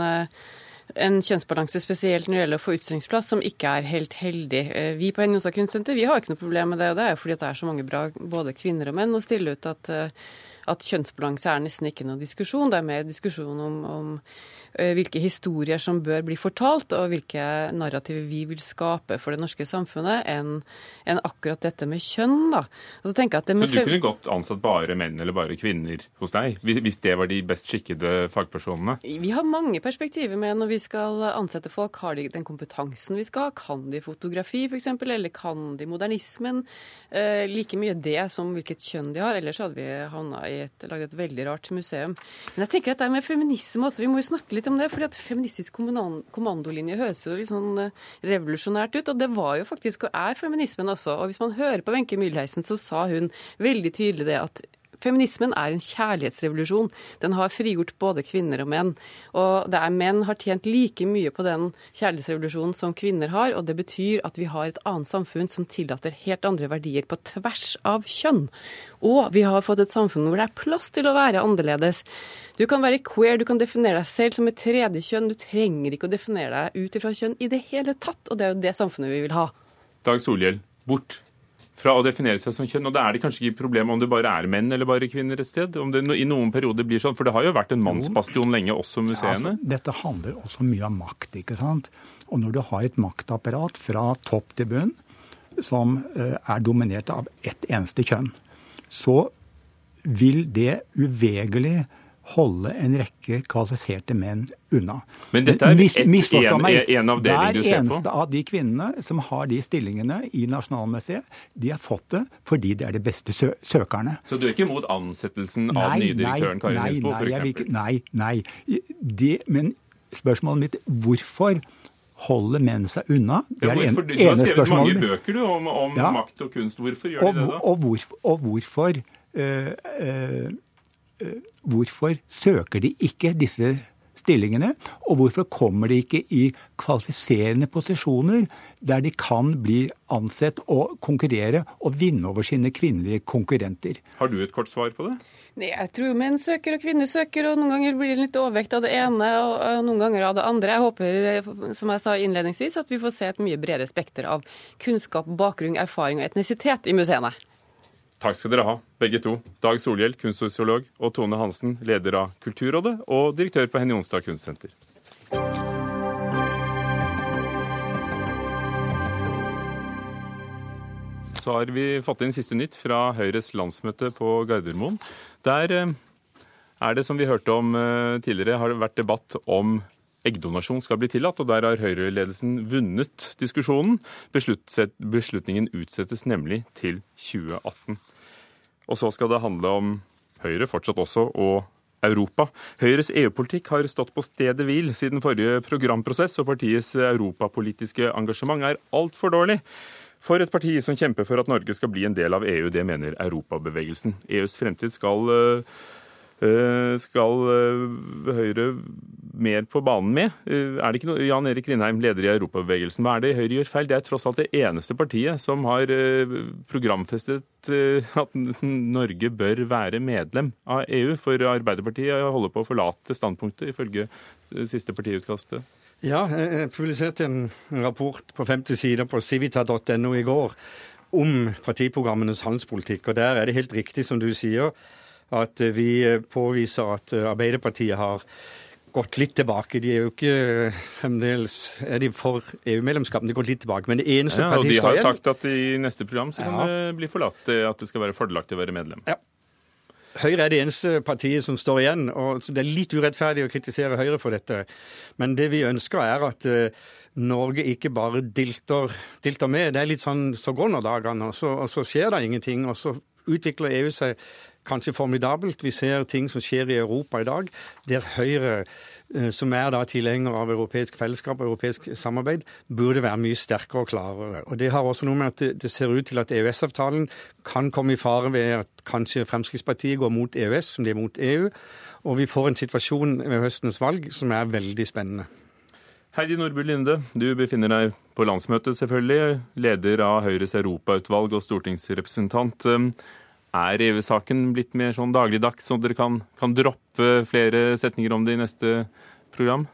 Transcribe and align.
en 0.96 1.20
kjønnsbalanse 1.24 1.82
spesielt 1.82 2.28
når 2.28 2.36
det 2.36 2.42
gjelder 2.42 2.60
å 2.60 2.64
få 2.64 2.76
utstillingsplass, 2.78 3.30
som 3.34 3.44
ikke 3.46 3.76
er 3.80 3.90
helt 3.90 4.18
heldig. 4.20 4.64
Eh, 4.78 4.92
vi 5.00 5.12
på 5.16 5.24
Henjosa 5.24 5.52
kunstsenter 5.56 5.98
vi 5.98 6.08
har 6.10 6.22
ikke 6.22 6.34
noe 6.34 6.42
problem 6.42 6.74
med 6.74 6.84
det, 6.84 6.92
og 6.92 7.00
det 7.00 7.06
er 7.06 7.16
jo 7.16 7.22
fordi 7.24 7.38
det 7.42 7.50
er 7.50 7.60
så 7.60 7.70
mange 7.70 7.86
bra 7.88 8.04
både 8.18 8.56
kvinner 8.58 8.92
og 8.92 8.98
menn 9.00 9.16
å 9.16 9.24
stille 9.24 9.56
ut 9.56 9.70
at, 9.70 9.90
eh, 9.90 10.34
at 10.70 10.86
kjønnsbalanse 10.90 11.50
er 11.50 11.64
nesten 11.64 11.90
ikke 11.90 12.08
noe 12.08 12.22
diskusjon. 12.22 12.70
Det 12.72 12.80
er 12.80 12.90
mer 12.92 13.08
diskusjon 13.08 13.64
om, 13.68 13.80
om 13.90 14.12
hvilke 14.74 15.22
historier 15.22 15.82
som 15.82 16.02
bør 16.04 16.24
bli 16.26 16.38
fortalt, 16.40 16.94
og 16.98 17.12
hvilke 17.14 17.44
narrativer 17.76 18.26
vi 18.30 18.44
vil 18.50 18.62
skape 18.64 19.20
for 19.22 19.36
det 19.36 19.44
norske 19.44 19.68
samfunnet, 19.70 20.26
enn 20.30 20.62
en 21.10 21.22
akkurat 21.24 21.62
dette 21.64 21.88
med 21.90 22.02
kjønn. 22.04 22.52
da. 22.54 22.64
så, 23.04 23.14
så 23.14 23.28
du 23.28 23.80
kunne 23.84 24.02
godt 24.04 24.30
ansatt 24.32 24.62
bare 24.64 24.96
menn 25.00 25.20
eller 25.22 25.36
bare 25.36 25.58
kvinner 25.60 26.02
hos 26.22 26.34
deg, 26.34 26.60
hvis 26.64 27.00
det 27.04 27.16
var 27.20 27.30
de 27.30 27.42
best 27.48 27.70
skikkede 27.70 28.28
fagpersonene? 28.34 28.98
Vi 29.04 29.34
har 29.36 29.46
mange 29.48 29.82
perspektiver 29.84 30.40
med 30.40 30.58
når 30.60 30.72
vi 30.74 30.80
skal 30.84 31.24
ansette 31.34 31.72
folk. 31.74 32.00
Har 32.04 32.18
de 32.18 32.28
den 32.34 32.46
kompetansen 32.48 33.20
vi 33.20 33.26
skal 33.28 33.50
ha? 33.50 33.56
Kan 33.58 33.90
de 33.94 34.02
fotografi 34.04 34.66
f.eks., 34.70 34.90
eller 35.04 35.34
kan 35.34 35.76
de 35.78 35.88
modernismen? 35.90 36.64
Eh, 37.14 37.46
like 37.50 37.78
mye 37.80 37.94
det 37.94 38.22
som 38.34 38.54
hvilket 38.56 38.82
kjønn 38.84 39.12
de 39.16 39.22
har. 39.24 39.38
Ellers 39.38 39.62
hadde 39.62 39.78
vi 39.78 39.88
havna 40.14 40.44
i 40.50 40.64
et, 40.66 40.88
laget 40.90 41.12
et 41.14 41.20
veldig 41.20 41.48
rart 41.50 41.72
museum. 41.76 42.16
Men 42.56 42.66
jeg 42.66 42.76
tenker 42.78 42.94
at 42.94 43.04
det 43.04 43.10
er 43.10 43.16
med 43.18 43.26
feminisme 43.26 43.90
også, 43.90 44.04
vi 44.04 44.10
må 44.12 44.22
jo 44.22 44.30
snakke 44.32 44.58
litt 44.58 44.63
litt 44.64 44.72
om 44.72 44.80
det. 44.80 44.90
fordi 44.92 45.08
at 45.10 45.18
Feministisk 45.20 45.76
kommandolinje 46.32 46.98
høres 47.00 47.24
jo 47.26 47.36
litt 47.36 47.52
sånn 47.52 47.90
eh, 47.90 47.92
revolusjonært 48.24 48.96
ut. 48.96 49.12
Og 49.12 49.20
det 49.20 49.30
var 49.36 49.58
jo 49.60 49.68
faktisk 49.68 50.08
og 50.08 50.16
er 50.16 50.40
feminismen 50.40 50.90
også. 50.90 51.18
Og 51.20 51.32
hvis 51.32 51.42
man 51.44 51.58
hører 51.58 51.84
på 51.84 51.94
Wenche 51.96 52.18
Mylheisen, 52.20 52.64
så 52.64 52.80
sa 52.80 53.08
hun 53.12 53.32
veldig 53.60 53.94
tydelig 53.94 54.30
det 54.30 54.40
at 54.40 54.64
Feminismen 55.04 55.54
er 55.60 55.74
en 55.74 55.84
kjærlighetsrevolusjon. 55.84 56.90
Den 57.24 57.36
har 57.38 57.52
frigjort 57.52 57.94
både 58.00 58.24
kvinner 58.26 58.64
og 58.64 58.70
menn. 58.72 58.94
Og 59.36 59.70
det 59.72 59.80
er 59.80 59.96
menn 59.96 60.24
har 60.28 60.40
tjent 60.40 60.68
like 60.70 61.08
mye 61.10 61.34
på 61.34 61.46
den 61.46 61.72
kjærlighetsrevolusjonen 62.00 62.76
som 62.78 62.96
kvinner 62.98 63.34
har. 63.34 63.56
Og 63.58 63.68
det 63.68 63.76
betyr 63.80 64.24
at 64.28 64.40
vi 64.40 64.48
har 64.52 64.72
et 64.72 64.80
annet 64.90 65.10
samfunn 65.10 65.52
som 65.52 65.68
tillater 65.68 66.16
helt 66.24 66.48
andre 66.48 66.70
verdier 66.72 67.08
på 67.10 67.20
tvers 67.34 67.74
av 67.88 68.08
kjønn. 68.08 68.48
Og 69.04 69.34
vi 69.36 69.44
har 69.48 69.66
fått 69.66 69.84
et 69.84 69.94
samfunn 69.94 70.30
hvor 70.30 70.40
det 70.40 70.48
er 70.48 70.58
plass 70.64 70.90
til 70.96 71.10
å 71.10 71.16
være 71.18 71.44
annerledes. 71.44 72.04
Du 72.60 72.66
kan 72.70 72.84
være 72.86 73.02
queer, 73.04 73.40
du 73.42 73.48
kan 73.50 73.60
definere 73.60 74.00
deg 74.00 74.08
selv 74.08 74.38
som 74.38 74.48
et 74.48 74.60
tredje 74.62 75.04
kjønn. 75.04 75.32
Du 75.32 75.36
trenger 75.40 75.96
ikke 75.96 76.08
å 76.08 76.14
definere 76.14 76.68
deg 76.70 76.86
ut 76.86 76.98
ifra 77.00 77.14
kjønn 77.18 77.38
i 77.44 77.52
det 77.52 77.64
hele 77.72 77.98
tatt. 77.98 78.22
Og 78.30 78.40
det 78.40 78.48
er 78.48 78.56
jo 78.56 78.64
det 78.64 78.76
samfunnet 78.78 79.12
vi 79.12 79.24
vil 79.26 79.36
ha. 79.36 79.50
Dag 80.04 80.20
Solhjell, 80.24 80.62
bort 80.88 81.22
fra 81.78 81.96
å 81.98 82.04
definere 82.06 82.40
seg 82.42 82.54
som 82.56 82.68
kjønn. 82.70 82.88
Og 82.90 82.96
da 82.96 83.06
er 83.08 83.16
det 83.16 83.24
kanskje 83.24 83.48
ikke 83.48 83.64
problem 83.64 83.94
om 83.94 84.02
det 84.02 84.10
bare 84.12 84.30
er 84.30 84.50
menn 84.52 84.72
eller 84.74 84.88
bare 84.90 85.10
kvinner 85.12 85.40
et 85.42 85.50
sted? 85.50 85.78
Om 85.80 85.94
det 85.94 86.04
i 86.20 86.28
noen 86.30 86.52
perioder 86.54 86.86
blir 86.88 87.02
sånn? 87.02 87.18
For 87.18 87.28
det 87.28 87.34
har 87.36 87.48
jo 87.48 87.56
vært 87.56 87.74
en 87.76 87.84
mannsbastion 87.84 88.54
lenge, 88.54 88.76
også 88.76 89.04
museene. 89.06 89.56
Ja, 89.56 89.56
altså, 89.56 89.72
dette 89.76 89.96
handler 90.04 90.38
også 90.44 90.68
mye 90.68 90.86
om 90.90 91.00
makt, 91.02 91.40
ikke 91.42 91.58
sant. 91.60 91.90
Og 92.30 92.44
når 92.44 92.56
du 92.56 92.62
har 92.70 92.86
et 92.86 93.00
maktapparat 93.02 93.80
fra 93.80 94.12
topp 94.28 94.56
til 94.58 94.70
bunn 94.70 94.94
som 95.62 96.00
uh, 96.18 96.38
er 96.50 96.64
dominert 96.66 97.12
av 97.14 97.28
ett 97.46 97.68
eneste 97.70 98.06
kjønn, 98.08 98.32
så 98.90 99.28
vil 100.04 100.44
det 100.54 100.84
uvegerlig 101.00 101.84
holde 102.24 102.72
en 102.80 102.96
rekke 103.02 103.42
kvalifiserte 103.52 104.16
menn 104.16 104.46
unna. 104.74 105.02
Men 105.36 105.48
dette 105.48 105.68
er 105.68 105.76
Mis, 105.76 105.96
en, 106.00 106.08
en 106.08 107.14
avdeling 107.14 107.58
du 107.58 107.64
ser 107.66 107.68
på? 107.68 107.68
Hver 107.68 107.80
eneste 107.82 108.14
av 108.14 108.30
de 108.32 108.44
kvinnene 108.48 109.04
som 109.04 109.20
har 109.28 109.50
de 109.52 109.60
stillingene 109.66 110.22
i 110.32 110.46
Nasjonalmuseet, 110.50 111.28
de 111.54 111.74
har 111.74 111.82
fått 111.84 112.08
det 112.16 112.24
fordi 112.48 112.74
de 112.80 112.88
er 112.88 112.96
de 112.96 113.04
beste 113.04 113.36
sø 113.36 113.52
søkerne. 113.62 114.18
Så 114.28 114.40
du 114.40 114.48
er 114.48 114.56
ikke 114.56 114.68
imot 114.68 114.88
ansettelsen 114.92 115.70
nei, 115.72 115.84
av 115.84 115.96
nye 116.00 116.18
direktøren 116.18 116.64
Kari 116.64 116.80
Nesbo, 116.80 117.16
f.eks.? 117.20 117.64
Nei, 117.74 118.00
nei. 118.16 118.36
Det, 119.02 119.36
men 119.52 119.74
spørsmålet 120.16 120.68
mitt 120.68 120.80
hvorfor 121.04 121.60
holder 122.30 122.64
menn 122.64 122.88
seg 122.88 123.10
unna? 123.12 123.42
Det 123.50 123.68
er 123.68 123.82
ja, 123.82 123.90
ene 123.90 123.98
spørsmålet. 123.98 124.16
du 124.16 124.30
har 124.30 124.38
skrevet 124.40 124.74
mange 124.78 124.96
bøker 125.02 125.36
du, 125.36 125.42
om, 125.44 125.68
om 125.68 125.98
ja. 126.00 126.14
makt 126.16 126.46
og 126.46 126.54
kunst. 126.56 126.80
Hvorfor 126.80 127.12
gjør 127.12 127.28
og, 127.28 127.36
de 127.36 127.44
det 127.44 127.50
da? 127.50 127.60
Og, 127.60 127.84
hvorfor, 127.84 128.22
og 128.24 128.46
hvorfor 128.48 129.02
øh, 129.34 129.72
Eh, 130.00 130.50
hvorfor 131.64 132.18
søker 132.30 132.84
de 132.84 132.94
ikke 133.00 133.34
disse 133.38 133.76
stillingene? 134.24 134.74
Og 135.10 135.20
hvorfor 135.20 135.48
kommer 135.50 135.92
de 135.92 136.00
ikke 136.04 136.24
i 136.34 136.48
kvalifiserende 136.80 137.68
posisjoner 137.72 138.48
der 138.80 139.04
de 139.04 139.12
kan 139.12 139.56
bli 139.64 139.86
ansett 140.14 140.62
og 140.68 140.98
konkurrere 141.04 141.64
og 141.82 141.98
vinne 142.00 142.28
over 142.30 142.46
sine 142.46 142.72
kvinnelige 142.76 143.24
konkurrenter? 143.28 144.00
Har 144.20 144.32
du 144.32 144.40
et 144.44 144.54
kort 144.56 144.72
svar 144.72 144.94
på 144.96 145.10
det? 145.10 145.18
Nei, 145.60 145.70
Jeg 145.70 145.92
tror 145.94 146.16
menn 146.18 146.40
søker 146.42 146.78
og 146.78 146.82
kvinner 146.82 147.10
søker, 147.10 147.52
og 147.52 147.60
noen 147.60 147.76
ganger 147.76 147.98
blir 147.98 148.16
det 148.16 148.24
litt 148.24 148.40
overvekt 148.42 148.74
av 148.74 148.86
det 148.86 148.94
ene 148.98 149.30
og 149.38 149.84
noen 149.86 150.02
ganger 150.02 150.28
av 150.30 150.38
det 150.40 150.46
andre. 150.50 150.74
Jeg 150.74 150.86
håper, 150.88 151.74
som 151.78 151.94
jeg 151.94 152.02
sa 152.06 152.18
innledningsvis, 152.18 152.78
at 152.82 152.90
vi 152.90 153.02
får 153.02 153.14
se 153.14 153.30
et 153.30 153.42
mye 153.44 153.60
bredere 153.62 153.90
spekter 153.90 154.30
av 154.30 154.46
kunnskap, 154.82 155.30
bakgrunn, 155.30 155.78
erfaring 155.78 156.24
og 156.24 156.30
etnisitet 156.32 156.90
i 156.90 156.98
museene. 156.98 157.34
Takk 158.24 158.38
skal 158.40 158.54
dere 158.54 158.64
ha, 158.64 158.74
begge 159.04 159.20
to. 159.20 159.34
Dag 159.60 159.82
Solhjell, 159.84 160.14
kunstsosiolog, 160.16 160.86
og 161.04 161.10
Tone 161.12 161.36
Hansen, 161.36 161.74
leder 161.84 162.16
av 162.22 162.30
Kulturrådet 162.46 162.94
og 163.12 163.34
direktør 163.36 163.68
på 163.68 163.82
Henny 163.82 163.92
Jonstad 163.92 164.24
kunstsenter. 164.24 164.72
Så 171.44 171.58
har 171.58 171.74
vi 171.76 172.00
fått 172.06 172.24
inn 172.24 172.32
siste 172.32 172.56
nytt 172.56 172.78
fra 172.80 173.10
Høyres 173.18 173.52
landsmøte 173.60 174.14
på 174.16 174.38
Gardermoen. 174.48 174.96
Der 175.44 175.76
eh, 175.76 175.92
er 176.80 176.96
det, 176.96 177.04
som 177.04 177.20
vi 177.20 177.28
hørte 177.28 177.52
om 177.52 177.76
eh, 177.76 178.22
tidligere, 178.24 178.56
har 178.62 178.72
det 178.72 178.80
vært 178.86 179.02
debatt 179.02 179.36
om 179.44 179.82
eggdonasjon 180.24 180.80
skal 180.80 181.02
bli 181.02 181.12
tillatt, 181.12 181.44
og 181.44 181.52
der 181.52 181.68
har 181.68 181.84
Høyre-ledelsen 181.84 182.70
vunnet 182.72 183.34
diskusjonen. 183.44 184.00
Beslutningen 184.32 185.68
utsettes 185.76 186.24
nemlig 186.24 186.64
til 186.80 187.04
2018. 187.20 188.00
Og 188.90 189.00
så 189.00 189.12
skal 189.14 189.32
det 189.32 189.44
handle 189.44 189.78
om 189.80 189.94
Høyre 190.44 190.68
fortsatt 190.68 191.00
også, 191.00 191.30
og 191.40 191.64
Europa. 192.04 192.50
Høyres 192.82 193.12
EU-politikk 193.16 193.70
har 193.72 193.88
stått 193.88 194.12
på 194.16 194.24
stedet 194.26 194.66
hvil 194.68 194.92
siden 194.96 195.24
forrige 195.24 195.62
programprosess, 195.64 196.36
og 196.42 196.50
partiets 196.52 196.94
europapolitiske 197.00 198.12
engasjement 198.12 198.66
er 198.68 198.82
altfor 198.96 199.32
dårlig. 199.34 199.62
For 200.24 200.40
et 200.40 200.52
parti 200.52 200.78
som 200.84 200.96
kjemper 201.00 201.28
for 201.28 201.42
at 201.42 201.50
Norge 201.52 201.76
skal 201.76 201.92
bli 201.92 202.06
en 202.08 202.16
del 202.16 202.36
av 202.36 202.46
EU, 202.48 202.70
det 202.72 202.86
mener 202.88 203.16
Europabevegelsen. 203.24 204.16
EUs 204.32 204.56
fremtid 204.60 204.94
skal 204.96 205.32
uh, 205.32 205.80
skal 207.02 207.44
eh, 207.54 207.84
Høyre 208.38 208.68
mer 209.34 209.66
på 209.70 209.82
banen 209.86 210.14
med? 210.16 210.34
Eh, 210.46 210.78
er 210.78 210.94
det 210.94 211.02
ikke 211.02 211.10
noe, 211.10 211.26
Jan 211.26 211.50
Erik 211.50 211.68
Rindheim, 211.70 212.02
leder 212.04 212.28
i 212.28 212.32
Europabevegelsen, 212.34 213.06
hva 213.06 213.18
er 213.18 213.26
det 213.26 213.34
Høyre 213.38 213.60
gjør 213.60 213.70
feil? 213.70 213.90
Det 213.90 213.98
er 213.98 214.06
tross 214.08 214.28
alt 214.30 214.42
det 214.42 214.50
eneste 214.60 214.98
partiet 215.00 215.42
som 215.42 215.66
har 215.70 215.92
programfestet 216.72 217.72
at 218.20 218.34
Norge 218.64 219.30
bør 219.32 219.64
være 219.70 220.02
medlem 220.04 220.52
av 220.68 220.84
EU. 220.88 221.14
For 221.20 221.40
Arbeiderpartiet 221.54 222.26
holder 222.36 222.52
på 222.54 222.64
å 222.64 222.68
forlate 222.68 223.16
standpunktet, 223.18 223.72
ifølge 223.72 224.10
siste 224.70 224.96
partiutkastet. 224.96 225.64
Ja, 226.04 226.26
jeg 226.28 226.68
publiserte 226.76 227.24
en 227.24 227.46
rapport 227.86 228.34
på 228.36 228.46
50 228.48 228.76
sider 228.76 229.08
på 229.08 229.22
civita.no 229.24 230.12
i 230.20 230.26
går 230.28 230.58
om 231.16 231.54
partiprogrammenes 231.64 232.44
handelspolitikk. 232.44 233.08
Og 233.08 233.18
der 233.18 233.40
er 233.40 233.48
det 233.48 233.56
helt 233.56 233.74
riktig 233.76 234.06
som 234.08 234.20
du 234.20 234.28
sier 234.36 234.74
at 235.34 235.64
vi 235.76 236.04
påviser 236.32 236.94
at 236.96 237.16
Arbeiderpartiet 237.34 237.98
har 238.00 238.26
gått 238.94 239.18
litt 239.18 239.36
tilbake. 239.40 239.82
De 239.82 239.92
er 239.94 240.06
jo 240.06 240.12
ikke 240.12 240.72
fremdeles 241.00 241.58
er 241.88 242.02
de 242.04 242.12
for 242.14 242.46
EU-medlemskap, 242.70 243.24
men 243.24 243.32
de 243.32 243.36
har 243.36 243.42
gått 243.42 243.52
litt 243.54 243.64
tilbake. 243.66 243.90
Men 243.90 244.02
det 244.02 244.08
eneste 244.20 244.46
ja, 244.46 244.58
og 244.58 244.68
De 244.70 244.80
har 244.86 245.00
sagt 245.02 245.30
at 245.32 245.46
i 245.50 245.76
neste 245.82 246.08
program 246.10 246.34
så 246.36 246.46
kan 246.46 246.60
ja. 246.62 246.66
det 246.70 246.98
bli 247.00 247.10
forlatt, 247.12 247.46
at 247.50 247.82
det 247.82 247.90
skal 247.90 248.06
være 248.06 248.18
fordelaktig 248.18 248.58
å 248.58 248.62
være 248.62 248.76
medlem. 248.76 249.06
Ja. 249.10 249.18
Høyre 250.22 250.46
er 250.46 250.54
det 250.54 250.60
eneste 250.62 251.00
partiet 251.02 251.42
som 251.42 251.56
står 251.58 251.80
igjen. 251.82 252.10
og 252.14 252.44
Det 252.46 252.62
er 252.62 252.70
litt 252.70 252.94
urettferdig 252.94 253.48
å 253.48 253.50
kritisere 253.50 253.98
Høyre 253.98 254.20
for 254.22 254.36
dette. 254.36 254.62
Men 255.18 255.34
det 255.40 255.50
vi 255.50 255.64
ønsker, 255.66 256.04
er 256.06 256.28
at 256.28 256.46
Norge 257.18 257.66
ikke 257.70 257.90
bare 257.94 258.22
dilter, 258.22 258.94
dilter, 259.26 259.50
med. 259.50 259.74
Det 259.74 259.82
er 259.82 259.90
litt 259.90 260.02
sånn 260.02 260.32
så 260.38 260.54
går 260.54 260.70
nå 260.74 260.84
dagene, 260.86 261.30
og 261.30 261.38
så, 261.38 261.52
og 261.66 261.70
så 261.70 261.86
skjer 261.86 262.14
det 262.14 262.24
ingenting. 262.28 262.68
Og 262.70 262.78
så 262.78 262.94
utvikler 263.30 263.74
EU 263.80 263.92
seg 263.94 264.22
kanskje 264.66 264.94
formidabelt. 264.94 265.64
Vi 265.64 265.72
ser 265.72 266.04
ting 266.04 266.30
som 266.32 266.42
skjer 266.42 266.70
i 266.70 266.78
Europa 266.78 267.22
i 267.22 267.28
dag, 267.28 267.48
der 267.90 268.06
Høyre, 268.16 268.66
eh, 269.16 269.30
som 269.32 269.54
er 269.54 269.70
da 269.72 269.84
tilhenger 269.84 270.36
av 270.36 270.50
europeisk 270.50 270.98
fellesskap 270.98 271.42
og 271.42 271.48
europeisk 271.48 271.90
samarbeid, 271.94 272.42
burde 272.68 273.04
være 273.04 273.18
mye 273.18 273.36
sterkere 273.36 273.82
og 273.82 273.88
klarere. 273.88 274.44
Og 274.48 274.60
Det 274.60 274.72
har 274.72 274.82
også 274.82 275.06
noe 275.06 275.16
med 275.16 275.28
at 275.34 275.62
det 275.62 275.72
ser 275.72 275.88
ut 275.88 276.06
til 276.06 276.20
at 276.20 276.32
EØS-avtalen 276.32 277.10
kan 277.46 277.72
komme 277.72 277.94
i 277.94 277.96
fare 277.96 278.32
ved 278.34 278.60
at 278.64 278.68
kanskje 278.86 279.26
Fremskrittspartiet 279.26 280.00
går 280.00 280.10
mot 280.10 280.36
EØS, 280.36 280.66
som 280.66 280.84
de 280.84 280.90
er 280.90 280.96
mot 280.96 281.18
EU. 281.18 281.50
Og 282.04 282.18
vi 282.18 282.26
får 282.26 282.48
en 282.48 282.56
situasjon 282.56 283.20
ved 283.30 283.40
høstens 283.40 283.82
valg 283.82 284.12
som 284.12 284.32
er 284.32 284.46
veldig 284.46 284.88
spennende. 284.88 285.26
Heidi 286.14 286.36
Nordby 286.38 286.62
Linde, 286.62 287.00
du 287.18 287.32
befinner 287.34 287.72
deg 287.72 287.94
på 288.14 288.26
landsmøtet, 288.28 288.78
selvfølgelig. 288.78 289.40
Leder 289.58 290.04
av 290.06 290.20
Høyres 290.22 290.54
europautvalg 290.60 291.34
og 291.34 291.42
stortingsrepresentant. 291.42 292.68
Er 293.54 293.82
EU-saken 293.86 294.48
blitt 294.56 294.74
mer 294.74 294.96
sånn 294.98 295.14
dagligdags, 295.14 295.68
så 295.70 295.78
dere 295.78 295.94
kan, 295.98 296.22
kan 296.42 296.56
droppe 296.58 297.22
flere 297.30 297.76
setninger 297.78 298.16
om 298.16 298.26
det 298.26 298.34
i 298.34 298.40
neste 298.42 298.72
program? 299.36 299.68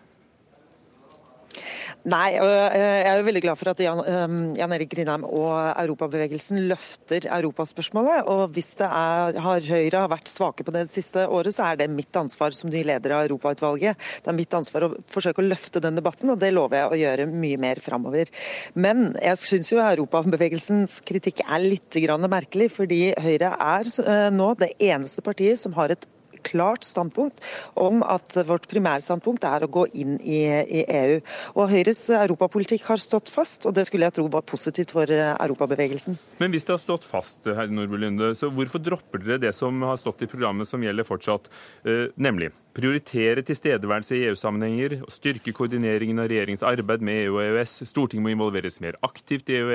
Nei, 2.09 2.29
jeg 2.31 2.99
er 3.09 3.19
jo 3.19 3.25
veldig 3.27 3.41
glad 3.43 3.59
for 3.59 3.71
at 3.73 3.81
Jan, 3.83 3.99
eh, 4.07 4.35
Jan 4.59 4.73
Erik 4.75 4.91
Grindheim 4.93 5.25
og 5.27 5.51
Europabevegelsen 5.73 6.61
løfter 6.69 7.27
europaspørsmålet. 7.27 8.29
Og 8.31 8.53
hvis 8.55 8.71
det 8.79 8.87
er, 8.87 9.39
har 9.43 9.67
Høyre 9.67 10.03
har 10.05 10.11
vært 10.11 10.31
svake 10.31 10.63
på 10.65 10.73
det 10.75 10.85
siste 10.93 11.25
året, 11.27 11.55
så 11.55 11.69
er 11.69 11.81
det 11.81 11.89
mitt 11.91 12.15
ansvar 12.15 12.55
som 12.55 12.71
ny 12.71 12.85
leder 12.87 13.15
av 13.17 13.25
Europautvalget. 13.27 13.99
Det 14.23 14.31
er 14.31 14.37
mitt 14.37 14.55
ansvar 14.55 14.87
å 14.87 14.93
forsøke 15.11 15.43
å 15.43 15.49
løfte 15.49 15.83
den 15.83 15.99
debatten, 15.99 16.31
og 16.31 16.39
det 16.41 16.53
lover 16.55 16.83
jeg 16.83 16.91
å 16.91 17.01
gjøre 17.03 17.27
mye 17.33 17.59
mer 17.61 17.83
framover. 17.83 18.31
Men 18.79 19.11
jeg 19.19 19.41
syns 19.43 19.73
jo 19.73 19.81
Europabevegelsens 19.83 20.99
kritikk 21.07 21.43
er 21.45 21.65
litt 21.65 21.99
merkelig, 22.29 22.69
fordi 22.71 23.01
Høyre 23.19 23.51
er 23.59 23.91
eh, 24.05 24.29
nå 24.31 24.53
det 24.59 24.71
eneste 24.79 25.23
partiet 25.25 25.59
som 25.59 25.75
har 25.77 25.91
et 25.93 26.07
klart 26.47 26.87
standpunkt 26.87 27.41
om 27.79 28.03
at 28.03 28.37
vårt 28.47 28.67
primærstandpunkt 28.71 29.45
er 29.47 29.65
å 29.65 29.71
gå 29.71 29.85
inn 29.93 30.17
i, 30.19 30.41
i, 30.47 30.83
EU. 30.83 31.19
Og 31.55 31.73
Høyres 31.73 32.05
europapolitikk 32.15 32.87
har 32.89 33.01
stått 33.01 33.31
fast, 33.33 33.67
og 33.69 33.75
det 33.77 33.87
skulle 33.89 34.09
jeg 34.09 34.17
tro 34.19 34.27
var 34.31 34.45
positivt 34.47 34.93
for 34.95 35.09
europabevegelsen. 35.09 36.17
Men 36.39 36.53
hvis 36.53 36.67
det 36.67 36.75
har 36.75 36.81
stått 36.83 37.07
fast, 37.07 37.43
Heidi 37.45 37.75
Nordby 37.75 37.99
Lunde, 38.01 38.31
så 38.37 38.51
hvorfor 38.53 38.81
dropper 38.83 39.23
dere 39.23 39.43
det 39.49 39.53
som 39.57 39.81
har 39.85 39.99
stått 39.99 40.23
i 40.25 40.29
programmet 40.31 40.69
som 40.69 40.83
gjelder 40.83 41.07
fortsatt, 41.07 41.49
eh, 41.85 42.09
nemlig 42.15 42.51
prioritere 42.79 43.43
tilstedeværelse 43.43 44.15
i 44.15 44.25
EU-sammenhenger, 44.29 44.99
styrke 45.11 45.53
koordineringen 45.55 46.21
av 46.21 46.29
regjeringens 46.31 46.63
arbeid 46.63 47.03
med 47.03 47.25
EU 47.25 47.37
og 47.39 47.45
EØS, 47.47 47.79
Stortinget 47.89 48.25
må 48.25 48.33
involveres 48.35 48.79
mer 48.83 48.99
aktivt 49.05 49.49
i 49.49 49.59
EU, 49.59 49.71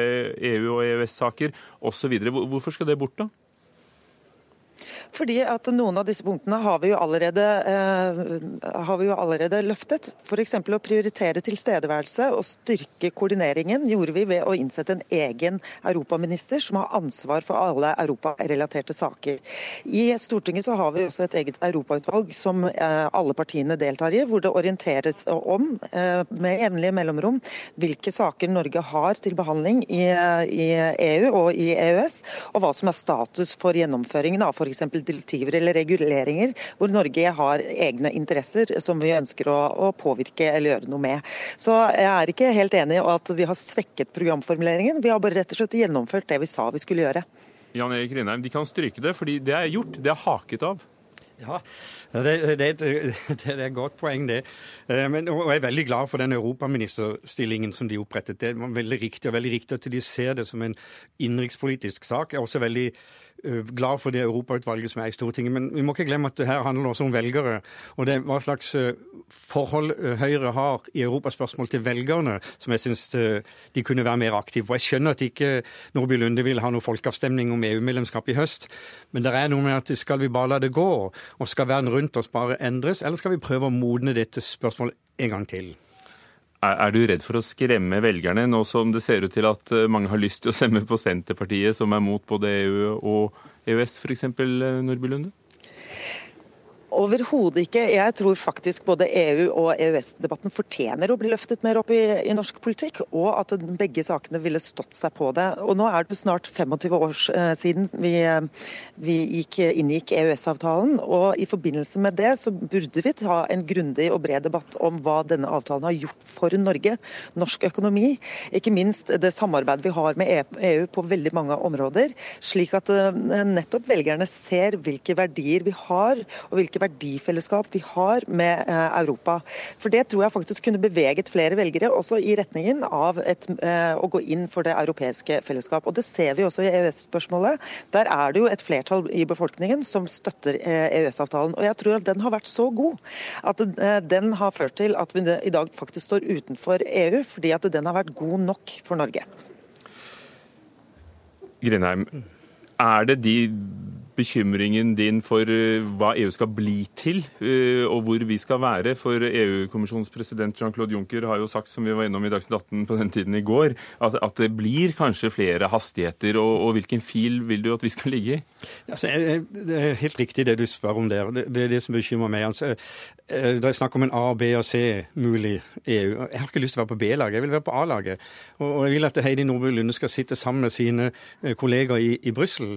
EU 0.52 0.76
og 0.76 0.84
EØS-saker 0.86 1.54
osv. 1.84 2.18
Hvorfor 2.30 2.74
skal 2.74 2.88
det 2.88 2.98
bort, 3.00 3.16
da? 3.18 3.28
Fordi 5.12 5.40
at 5.44 5.68
Noen 5.74 5.98
av 5.98 6.06
disse 6.06 6.24
punktene 6.24 6.60
har 6.62 6.78
vi 6.82 6.90
jo 6.92 6.98
allerede, 7.00 7.44
eh, 7.66 8.80
har 8.86 8.98
vi 9.00 9.08
jo 9.08 9.16
allerede 9.18 9.62
løftet. 9.66 10.12
F.eks. 10.24 10.54
å 10.54 10.78
prioritere 10.78 11.42
tilstedeværelse 11.44 12.30
og 12.34 12.44
styrke 12.46 13.10
koordineringen 13.10 13.88
gjorde 13.90 14.14
vi 14.16 14.24
ved 14.24 14.44
å 14.46 14.54
innsette 14.56 14.96
en 14.96 15.04
egen 15.10 15.60
europaminister 15.84 16.62
som 16.62 16.78
har 16.80 16.94
ansvar 16.96 17.44
for 17.46 17.58
alle 17.58 17.94
europarelaterte 17.98 18.94
saker. 18.94 19.40
I 19.84 20.06
Stortinget 20.18 20.64
så 20.64 20.76
har 20.78 20.92
vi 20.94 21.06
også 21.06 21.26
et 21.26 21.38
eget 21.42 21.60
europautvalg 21.60 22.32
som 22.34 22.64
eh, 22.70 23.08
alle 23.12 23.34
partiene 23.34 23.78
deltar 23.80 24.14
i, 24.14 24.24
hvor 24.28 24.44
det 24.44 24.52
orienteres 24.54 25.24
om 25.26 25.74
eh, 25.90 26.22
med 26.30 26.60
jevnlige 26.62 26.94
mellomrom 26.94 27.40
hvilke 27.80 28.12
saker 28.14 28.52
Norge 28.52 28.82
har 28.92 29.20
til 29.22 29.34
behandling 29.38 29.82
i, 29.88 30.04
i 30.48 30.68
EU 31.08 31.30
og 31.32 31.48
i 31.54 31.72
EØS, 31.74 32.20
og 32.54 32.64
hva 32.64 32.72
som 32.76 32.90
er 32.90 32.96
status 32.96 33.54
for 33.58 33.76
gjennomføringen 33.76 34.44
av 34.44 34.54
f.eks 34.54 34.84
direktiver 35.02 35.58
eller 35.58 35.76
reguleringer 35.76 36.54
hvor 36.78 36.92
Norge 36.92 37.34
har 37.38 37.64
egne 37.74 38.12
interesser 38.14 38.76
som 38.84 39.02
vi 39.02 39.14
ønsker 39.16 39.50
å, 39.50 39.58
å 39.88 39.92
påvirke 39.96 40.50
eller 40.52 40.74
gjøre 40.74 40.92
noe 40.92 41.02
med. 41.02 41.34
Så 41.60 41.74
jeg 41.96 42.10
er 42.10 42.34
ikke 42.34 42.54
helt 42.54 42.78
enig 42.78 43.00
i 43.00 43.06
at 43.14 43.34
vi 43.34 43.48
har 43.48 43.58
svekket 43.58 44.14
programformuleringen. 44.14 45.02
Vi 45.04 45.12
har 45.12 45.22
bare 45.22 45.40
rett 45.40 45.54
og 45.54 45.62
slett 45.62 45.78
gjennomført 45.82 46.28
det 46.30 46.40
vi 46.42 46.50
sa 46.50 46.70
vi 46.74 46.82
skulle 46.82 47.06
gjøre. 47.06 47.24
Jan 47.74 47.92
Erik 47.92 48.12
Rinheim, 48.14 48.42
de 48.42 48.52
kan 48.54 48.66
stryke 48.66 49.02
det, 49.02 49.16
fordi 49.18 49.40
det 49.42 49.54
er 49.58 49.72
gjort. 49.72 49.96
Det 49.98 50.12
er 50.12 50.20
haket 50.28 50.62
av. 50.62 50.82
Ja, 51.42 51.58
det, 52.12 52.56
det, 52.58 52.68
det, 52.78 53.46
er 53.50 53.64
et 53.66 53.74
godt 53.74 53.96
poeng, 53.98 54.28
det. 54.28 54.44
Eh, 54.86 55.06
men, 55.10 55.28
og 55.32 55.50
jeg 55.50 55.58
er 55.58 55.66
veldig 55.66 55.84
glad 55.88 56.10
for 56.10 56.22
den 56.22 56.36
europaministerstillingen 56.36 57.74
som 57.74 57.90
de 57.90 57.98
opprettet. 57.98 58.38
Det 58.40 58.52
er 58.52 58.76
veldig 58.78 59.00
riktig, 59.02 59.28
og 59.28 59.34
veldig 59.34 59.52
riktig 59.56 59.78
at 59.78 59.90
de 59.90 60.00
ser 60.04 60.38
det 60.38 60.46
som 60.48 60.62
en 60.62 60.76
innenrikspolitisk 61.18 62.06
sak. 62.06 62.32
Jeg 62.32 62.38
er 62.38 62.46
også 62.46 62.62
veldig 62.62 62.86
glad 63.76 64.00
for 64.00 64.10
det 64.10 64.22
europautvalget 64.24 64.90
som 64.90 65.02
er 65.02 65.10
i 65.10 65.14
Stortinget. 65.14 65.52
Men 65.52 65.68
vi 65.74 65.82
må 65.82 65.92
ikke 65.92 66.06
glemme 66.08 66.30
at 66.30 66.36
det 66.38 66.46
her 66.46 66.62
handler 66.62 66.88
også 66.88 67.04
om 67.04 67.12
velgere. 67.12 67.60
Og 67.96 68.06
det 68.06 68.14
er 68.14 68.24
hva 68.24 68.38
slags 68.40 68.74
eh, 68.74 68.94
forhold 69.28 69.92
eh, 69.98 70.16
Høyre 70.20 70.52
har 70.52 70.88
i 70.94 71.02
europaspørsmål 71.02 71.68
til 71.68 71.84
velgerne, 71.84 72.38
som 72.58 72.72
jeg 72.72 72.80
syns 72.80 73.08
de 73.74 73.82
kunne 73.84 74.04
være 74.04 74.16
mer 74.16 74.38
aktive 74.38 74.66
på. 74.66 74.78
Jeg 74.78 74.86
skjønner 74.88 75.16
at 75.16 75.20
ikke 75.20 75.62
Nordby 75.94 76.18
Lunde 76.18 76.44
vil 76.44 76.60
ha 76.64 76.70
noe 76.72 76.84
folkeavstemning 76.84 77.52
om 77.52 77.64
EU-medlemskap 77.64 78.28
i 78.28 78.38
høst, 78.38 78.68
men 79.12 79.24
det 79.24 79.34
er 79.34 79.48
noe 79.52 79.64
med 79.64 79.76
at 79.76 79.92
skal 79.98 80.20
vi 80.22 80.32
bare 80.32 80.54
la 80.54 80.58
det 80.62 80.72
gå, 80.72 80.90
og 81.12 81.48
skal 81.48 81.68
verden 81.68 81.92
rundt 81.92 82.16
oss 82.16 82.32
bare 82.32 82.60
endres, 82.62 83.02
eller 83.02 83.20
skal 83.20 83.36
vi 83.36 83.42
prøve 83.42 83.68
å 83.68 83.74
modne 83.74 84.16
dette 84.16 84.42
spørsmålet 84.44 84.96
en 85.18 85.34
gang 85.36 85.48
til? 85.48 85.74
Er 86.64 86.94
du 86.94 87.02
redd 87.04 87.24
for 87.24 87.38
å 87.38 87.44
skremme 87.44 88.00
velgerne, 88.00 88.46
nå 88.48 88.62
som 88.68 88.92
det 88.94 89.02
ser 89.04 89.26
ut 89.26 89.34
til 89.34 89.48
at 89.48 89.72
eh, 89.74 89.88
mange 89.90 90.08
har 90.12 90.20
lyst 90.20 90.44
til 90.44 90.52
å 90.52 90.56
stemme 90.56 90.84
på 90.88 90.98
Senterpartiet, 91.00 91.76
som 91.76 91.92
er 91.92 92.02
mot 92.04 92.24
både 92.30 92.52
EU 92.62 92.94
og 92.96 93.40
EØS, 93.68 93.98
f.eks., 94.00 94.28
Nordby 94.32 95.10
Lunde? 95.12 95.32
Overhodet 96.94 97.64
ikke. 97.66 97.82
Jeg 97.90 98.14
tror 98.18 98.36
faktisk 98.38 98.84
både 98.86 99.08
EU 99.08 99.48
og 99.50 99.80
EØS-debatten 99.82 100.52
fortjener 100.54 101.10
å 101.10 101.16
bli 101.18 101.30
løftet 101.32 101.64
mer 101.66 101.80
opp 101.80 101.90
i, 101.94 102.00
i, 102.22 102.34
norsk 102.36 102.60
politikk, 102.62 103.00
og 103.10 103.32
at 103.40 103.54
begge 103.78 104.04
sakene 104.06 104.40
ville 104.42 104.60
stått 104.62 104.94
seg 104.96 105.14
på 105.16 105.30
det. 105.36 105.46
Og 105.64 105.74
Nå 105.78 105.88
er 105.90 106.06
det 106.06 106.18
snart 106.20 106.48
25 106.50 106.94
år 106.94 107.16
eh, 107.34 107.50
siden 107.60 107.88
vi, 107.92 108.14
vi 109.02 109.16
gikk, 109.40 109.58
inngikk 109.72 110.14
EØS-avtalen. 110.20 110.96
og 111.02 111.40
I 111.40 111.48
forbindelse 111.50 112.02
med 112.02 112.18
det 112.20 112.36
så 112.42 112.52
burde 112.54 113.04
vi 113.04 113.14
ta 113.24 113.42
en 113.50 113.66
grundig 113.66 114.10
og 114.14 114.22
bred 114.26 114.46
debatt 114.46 114.78
om 114.78 115.00
hva 115.04 115.20
denne 115.26 115.50
avtalen 115.50 115.88
har 115.88 115.98
gjort 116.06 116.28
for 116.30 116.54
Norge, 116.60 116.96
norsk 117.38 117.66
økonomi. 117.70 118.14
Ikke 118.54 118.72
minst 118.74 119.10
det 119.10 119.34
samarbeidet 119.34 119.88
vi 119.88 119.94
har 119.94 120.20
med 120.20 120.54
EU 120.62 120.86
på 120.94 121.06
veldig 121.10 121.34
mange 121.36 121.58
områder, 121.58 122.14
slik 122.44 122.76
at 122.78 122.92
eh, 122.92 123.10
nettopp 123.50 123.90
velgerne 123.90 124.28
ser 124.30 124.78
hvilke 124.78 125.18
verdier 125.18 125.66
vi 125.66 125.74
har 125.84 126.22
og 126.50 126.58
hvilke 126.58 126.83
verdifellesskap 126.84 127.68
vi 127.74 127.82
har 127.84 128.24
med 128.28 128.64
eh, 128.68 128.98
Europa. 129.00 129.40
For 129.80 129.92
Det 129.92 130.06
tror 130.08 130.24
jeg 130.24 130.34
faktisk 130.34 130.64
kunne 130.66 130.82
beveget 130.82 131.30
flere 131.32 131.58
velgere 131.58 131.90
også 131.92 132.20
i 132.20 132.36
retningen 132.38 132.84
av 132.86 133.20
et, 133.24 133.48
eh, 133.58 133.94
å 133.96 134.10
gå 134.10 134.22
inn 134.22 134.46
for 134.50 134.66
det 134.66 134.76
europeiske 134.76 135.40
fellesskap. 135.46 135.86
Og 135.86 135.96
Det 135.96 136.04
ser 136.06 136.34
vi 136.38 136.46
også 136.46 136.64
i 136.64 136.72
EØS-spørsmålet. 136.72 137.62
Der 137.94 138.10
er 138.10 138.32
det 138.32 138.42
jo 138.42 138.50
et 138.50 138.64
flertall 138.64 139.08
i 139.12 139.26
befolkningen 139.28 139.84
som 139.86 140.08
støtter 140.10 140.58
EØS-avtalen. 140.64 141.56
Og 141.58 141.64
jeg 141.64 141.78
tror 141.80 141.98
at 141.98 142.08
den 142.08 142.20
har 142.24 142.34
vært 142.34 142.50
så 142.50 142.68
god 142.74 143.00
at 143.44 143.60
den 144.08 144.32
har 144.38 144.54
ført 144.54 144.76
til 144.78 144.94
at 144.98 145.12
vi 145.14 145.24
i 145.24 145.52
dag 145.52 145.70
faktisk 145.74 146.06
står 146.06 146.26
utenfor 146.28 146.84
EU, 146.84 147.22
fordi 147.24 147.52
at 147.54 147.66
den 147.72 147.86
har 147.86 147.96
vært 147.96 148.14
god 148.16 148.38
nok 148.40 148.78
for 148.84 149.00
Norge. 149.00 149.24
Grindheim, 151.64 152.06
er 152.80 153.06
det 153.08 153.22
de 153.24 153.36
bekymringen 154.16 154.94
din 154.98 155.20
for 155.24 155.48
eh, 155.50 155.82
hva 155.98 156.12
EU 156.20 156.30
skal 156.34 156.50
bli 156.54 156.84
til, 156.98 157.22
eh, 157.42 157.84
og 157.86 158.04
hvor 158.06 158.24
vi 158.28 158.38
skal 158.38 158.60
være. 158.62 158.94
For 158.98 159.22
EU-kommisjonens 159.26 160.12
president 160.14 160.60
Jean-Claude 160.60 160.94
Juncker 160.94 161.26
har 161.26 161.40
jo 161.42 161.48
sagt, 161.50 161.68
som 161.70 161.86
vi 161.86 161.94
var 161.94 162.06
innom 162.08 162.24
i 162.24 162.32
Dagsnytt 162.32 162.56
18 162.60 162.86
på 162.86 162.98
den 163.00 163.10
tiden 163.14 163.34
i 163.34 163.42
går, 163.44 163.74
at, 164.00 164.18
at, 164.22 164.34
det 164.38 164.50
blir 164.56 164.94
kanskje 164.98 165.30
flere 165.30 165.68
hastigheter. 165.70 166.38
Og, 166.40 166.66
og, 166.66 166.72
hvilken 166.78 167.00
fil 167.00 167.42
vil 167.48 167.64
du 167.64 167.72
at 167.74 167.82
vi 167.82 167.92
skal 167.92 168.14
ligge 168.14 168.38
i? 168.38 168.42
Altså, 168.88 169.10
det 169.50 169.78
er 169.80 170.00
helt 170.00 170.18
riktig 170.20 170.46
det 170.46 170.58
du 170.58 170.66
spør 170.66 171.02
om 171.02 171.08
der. 171.08 171.30
Det, 171.30 171.64
er 171.64 171.68
det 171.68 171.82
som 171.82 171.94
bekymrer 171.94 172.30
meg. 172.30 172.46
Altså, 172.50 172.74
det 173.28 173.64
er 173.64 173.76
snakk 173.76 173.94
om 173.96 174.06
en 174.06 174.14
A, 174.14 174.24
B 174.38 174.50
og 174.58 174.64
C 174.66 175.04
mulig 175.14 175.60
EU. 175.86 176.26
Jeg 176.26 176.40
har 176.40 176.48
ikke 176.48 176.62
lyst 176.62 176.76
til 176.76 176.82
å 176.82 176.84
være 176.84 176.92
på 176.94 177.00
B-laget, 177.00 177.38
jeg 177.38 177.46
vil 177.46 177.54
være 177.54 177.66
på 177.66 177.76
A-laget. 177.82 178.26
Og 178.58 178.84
jeg 178.86 178.96
vil 178.96 179.08
at 179.08 179.22
Heidi 179.24 179.46
Nordby 179.46 179.72
Lunde 179.74 179.94
skal 179.96 180.12
sitte 180.12 180.36
sammen 180.36 180.66
med 180.66 180.74
sine 180.74 181.10
kolleger 181.56 181.96
i, 181.96 182.18
i 182.22 182.34
Brussel, 182.34 182.76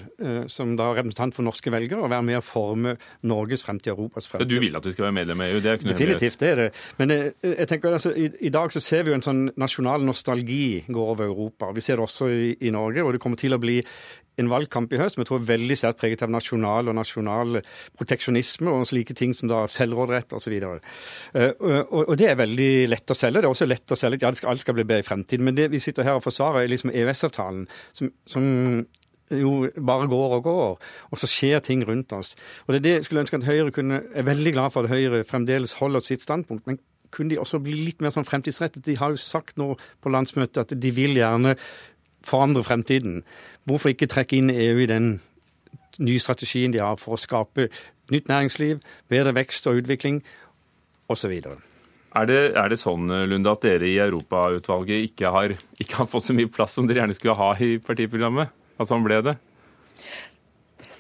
som 0.52 0.76
da 0.80 0.92
representant 0.96 1.27
for 1.36 1.48
norske 1.48 1.72
velgere, 1.74 2.04
og 2.04 2.12
være 2.14 2.26
med 2.28 2.40
å 2.40 2.44
forme 2.46 2.96
Norges 3.28 3.66
fremtid, 3.66 3.94
Europas 3.94 4.30
fremtid. 4.32 4.52
Du 4.52 4.62
vil 4.64 4.78
at 4.78 4.86
vi 4.86 4.94
skal 4.96 5.08
være 5.08 5.18
medlem 5.20 5.44
av 5.44 5.54
EU? 5.54 5.64
Det 5.64 5.72
er 5.72 5.80
ikke 5.80 5.90
noe 5.90 5.98
Definitivt, 5.98 6.40
det 6.42 6.52
er 6.52 6.62
det. 6.62 6.70
Men 7.00 7.16
jeg 7.16 7.72
tenker, 7.72 7.98
altså, 7.98 8.14
i, 8.14 8.30
i, 8.50 8.54
dag 8.54 8.74
så 8.74 8.84
ser 8.84 9.04
vi 9.06 9.14
jo 9.14 9.18
en 9.18 9.26
sånn 9.26 9.44
nasjonal 9.58 10.06
nostalgi 10.08 10.86
gå 10.88 11.10
over 11.16 11.28
Europa. 11.28 11.74
Vi 11.76 11.84
ser 11.86 12.00
det 12.00 12.08
også 12.08 12.32
i, 12.32 12.54
i 12.68 12.74
Norge, 12.74 13.04
og 13.04 13.16
det 13.16 13.24
kommer 13.24 13.40
til 13.40 13.58
å 13.58 13.62
bli 13.62 13.82
en 14.38 14.52
valgkamp 14.52 14.92
i 14.94 15.00
høst 15.02 15.18
som 15.18 15.24
jeg 15.24 15.30
tror 15.32 15.40
er 15.42 15.50
veldig 15.50 15.78
sterkt 15.80 16.02
preget 16.02 16.24
av 16.26 16.32
nasjonal 16.34 16.92
og 16.92 16.98
nasjonal 16.98 17.60
proteksjonisme 17.98 18.74
og 18.74 18.86
slike 18.90 19.16
ting 19.18 19.34
som 19.38 19.50
da 19.50 19.64
selvråderett 19.72 20.36
osv. 20.38 20.54
Og, 20.68 20.92
eh, 21.34 21.54
og, 21.58 22.04
og 22.04 22.14
det 22.20 22.30
er 22.32 22.40
veldig 22.40 22.72
lett 22.92 23.14
å 23.14 23.18
selge. 23.18 23.42
Det 23.42 23.50
er 23.50 23.56
også 23.56 23.70
lett 23.70 23.96
å 23.96 24.00
selge 24.00 24.22
ja, 24.22 24.34
alt 24.52 24.62
skal 24.62 24.78
bli 24.78 24.86
bedre 24.86 25.06
i 25.06 25.08
fremtiden. 25.08 25.48
Men 25.48 25.58
det 25.58 25.72
vi 25.74 25.82
sitter 25.84 26.06
her 26.08 26.20
og 26.20 26.26
forsvarer, 26.26 26.64
er 26.64 26.74
liksom 26.74 26.94
EØS-avtalen, 26.94 27.66
som, 27.98 28.14
som 28.30 28.48
jo 29.32 29.70
bare 29.76 30.08
går 30.08 30.36
og 30.38 30.44
går, 30.44 30.78
og 31.12 31.20
så 31.20 31.28
skjer 31.28 31.60
ting 31.60 31.84
rundt 31.88 32.14
oss. 32.16 32.36
Og 32.66 32.74
det 32.74 32.80
er 32.80 32.86
det 32.86 32.94
jeg 32.96 33.08
skulle 33.08 33.24
ønske 33.26 33.38
at 33.38 33.48
Høyre 33.48 33.72
kunne 33.72 34.02
Jeg 34.02 34.22
er 34.22 34.30
veldig 34.30 34.54
glad 34.54 34.72
for 34.72 34.84
at 34.84 34.90
Høyre 34.90 35.24
fremdeles 35.24 35.74
holder 35.82 36.00
sitt 36.00 36.22
standpunkt. 36.22 36.68
men 36.68 36.80
kunne 37.12 37.30
de 37.30 37.40
også 37.40 37.60
bli 37.64 37.72
litt 37.72 38.02
mer 38.02 38.12
sånn 38.12 38.28
fremtidsrettet? 38.28 38.86
De 38.86 38.98
har 39.00 39.10
jo 39.10 39.16
sagt 39.22 39.58
nå 39.58 39.78
på 40.04 40.12
landsmøtet 40.12 40.58
at 40.58 40.82
de 40.82 40.92
vil 40.92 41.16
gjerne 41.16 41.56
forandre 42.28 42.64
fremtiden. 42.64 43.24
Hvorfor 43.64 43.94
ikke 43.94 44.10
trekke 44.12 44.38
inn 44.38 44.52
EU 44.52 44.82
i 44.84 44.90
den 44.90 45.20
nye 46.00 46.20
strategien 46.20 46.74
de 46.74 46.84
har 46.84 47.00
for 47.00 47.16
å 47.16 47.22
skape 47.22 47.70
nytt 48.12 48.28
næringsliv, 48.30 48.84
bedre 49.10 49.34
vekst 49.36 49.68
og 49.68 49.82
utvikling 49.82 50.22
osv. 51.12 51.34
Er 52.18 52.30
det, 52.30 52.40
er 52.58 52.70
det 52.72 52.80
sånn 52.80 53.10
Lunde, 53.30 53.52
at 53.52 53.66
dere 53.66 53.88
i 53.88 53.98
Europautvalget 54.02 55.10
ikke 55.10 55.32
ikke 55.80 56.00
har 56.00 56.10
fått 56.10 56.30
så 56.30 56.36
mye 56.38 56.52
plass 56.52 56.78
som 56.78 56.88
dere 56.88 57.04
gjerne 57.04 57.18
skulle 57.18 57.38
ha 57.40 57.52
i 57.60 57.78
partiprogrammet? 57.84 58.54
At 58.78 58.92
sånn 58.92 59.06
ble 59.06 59.22
det? 59.26 59.38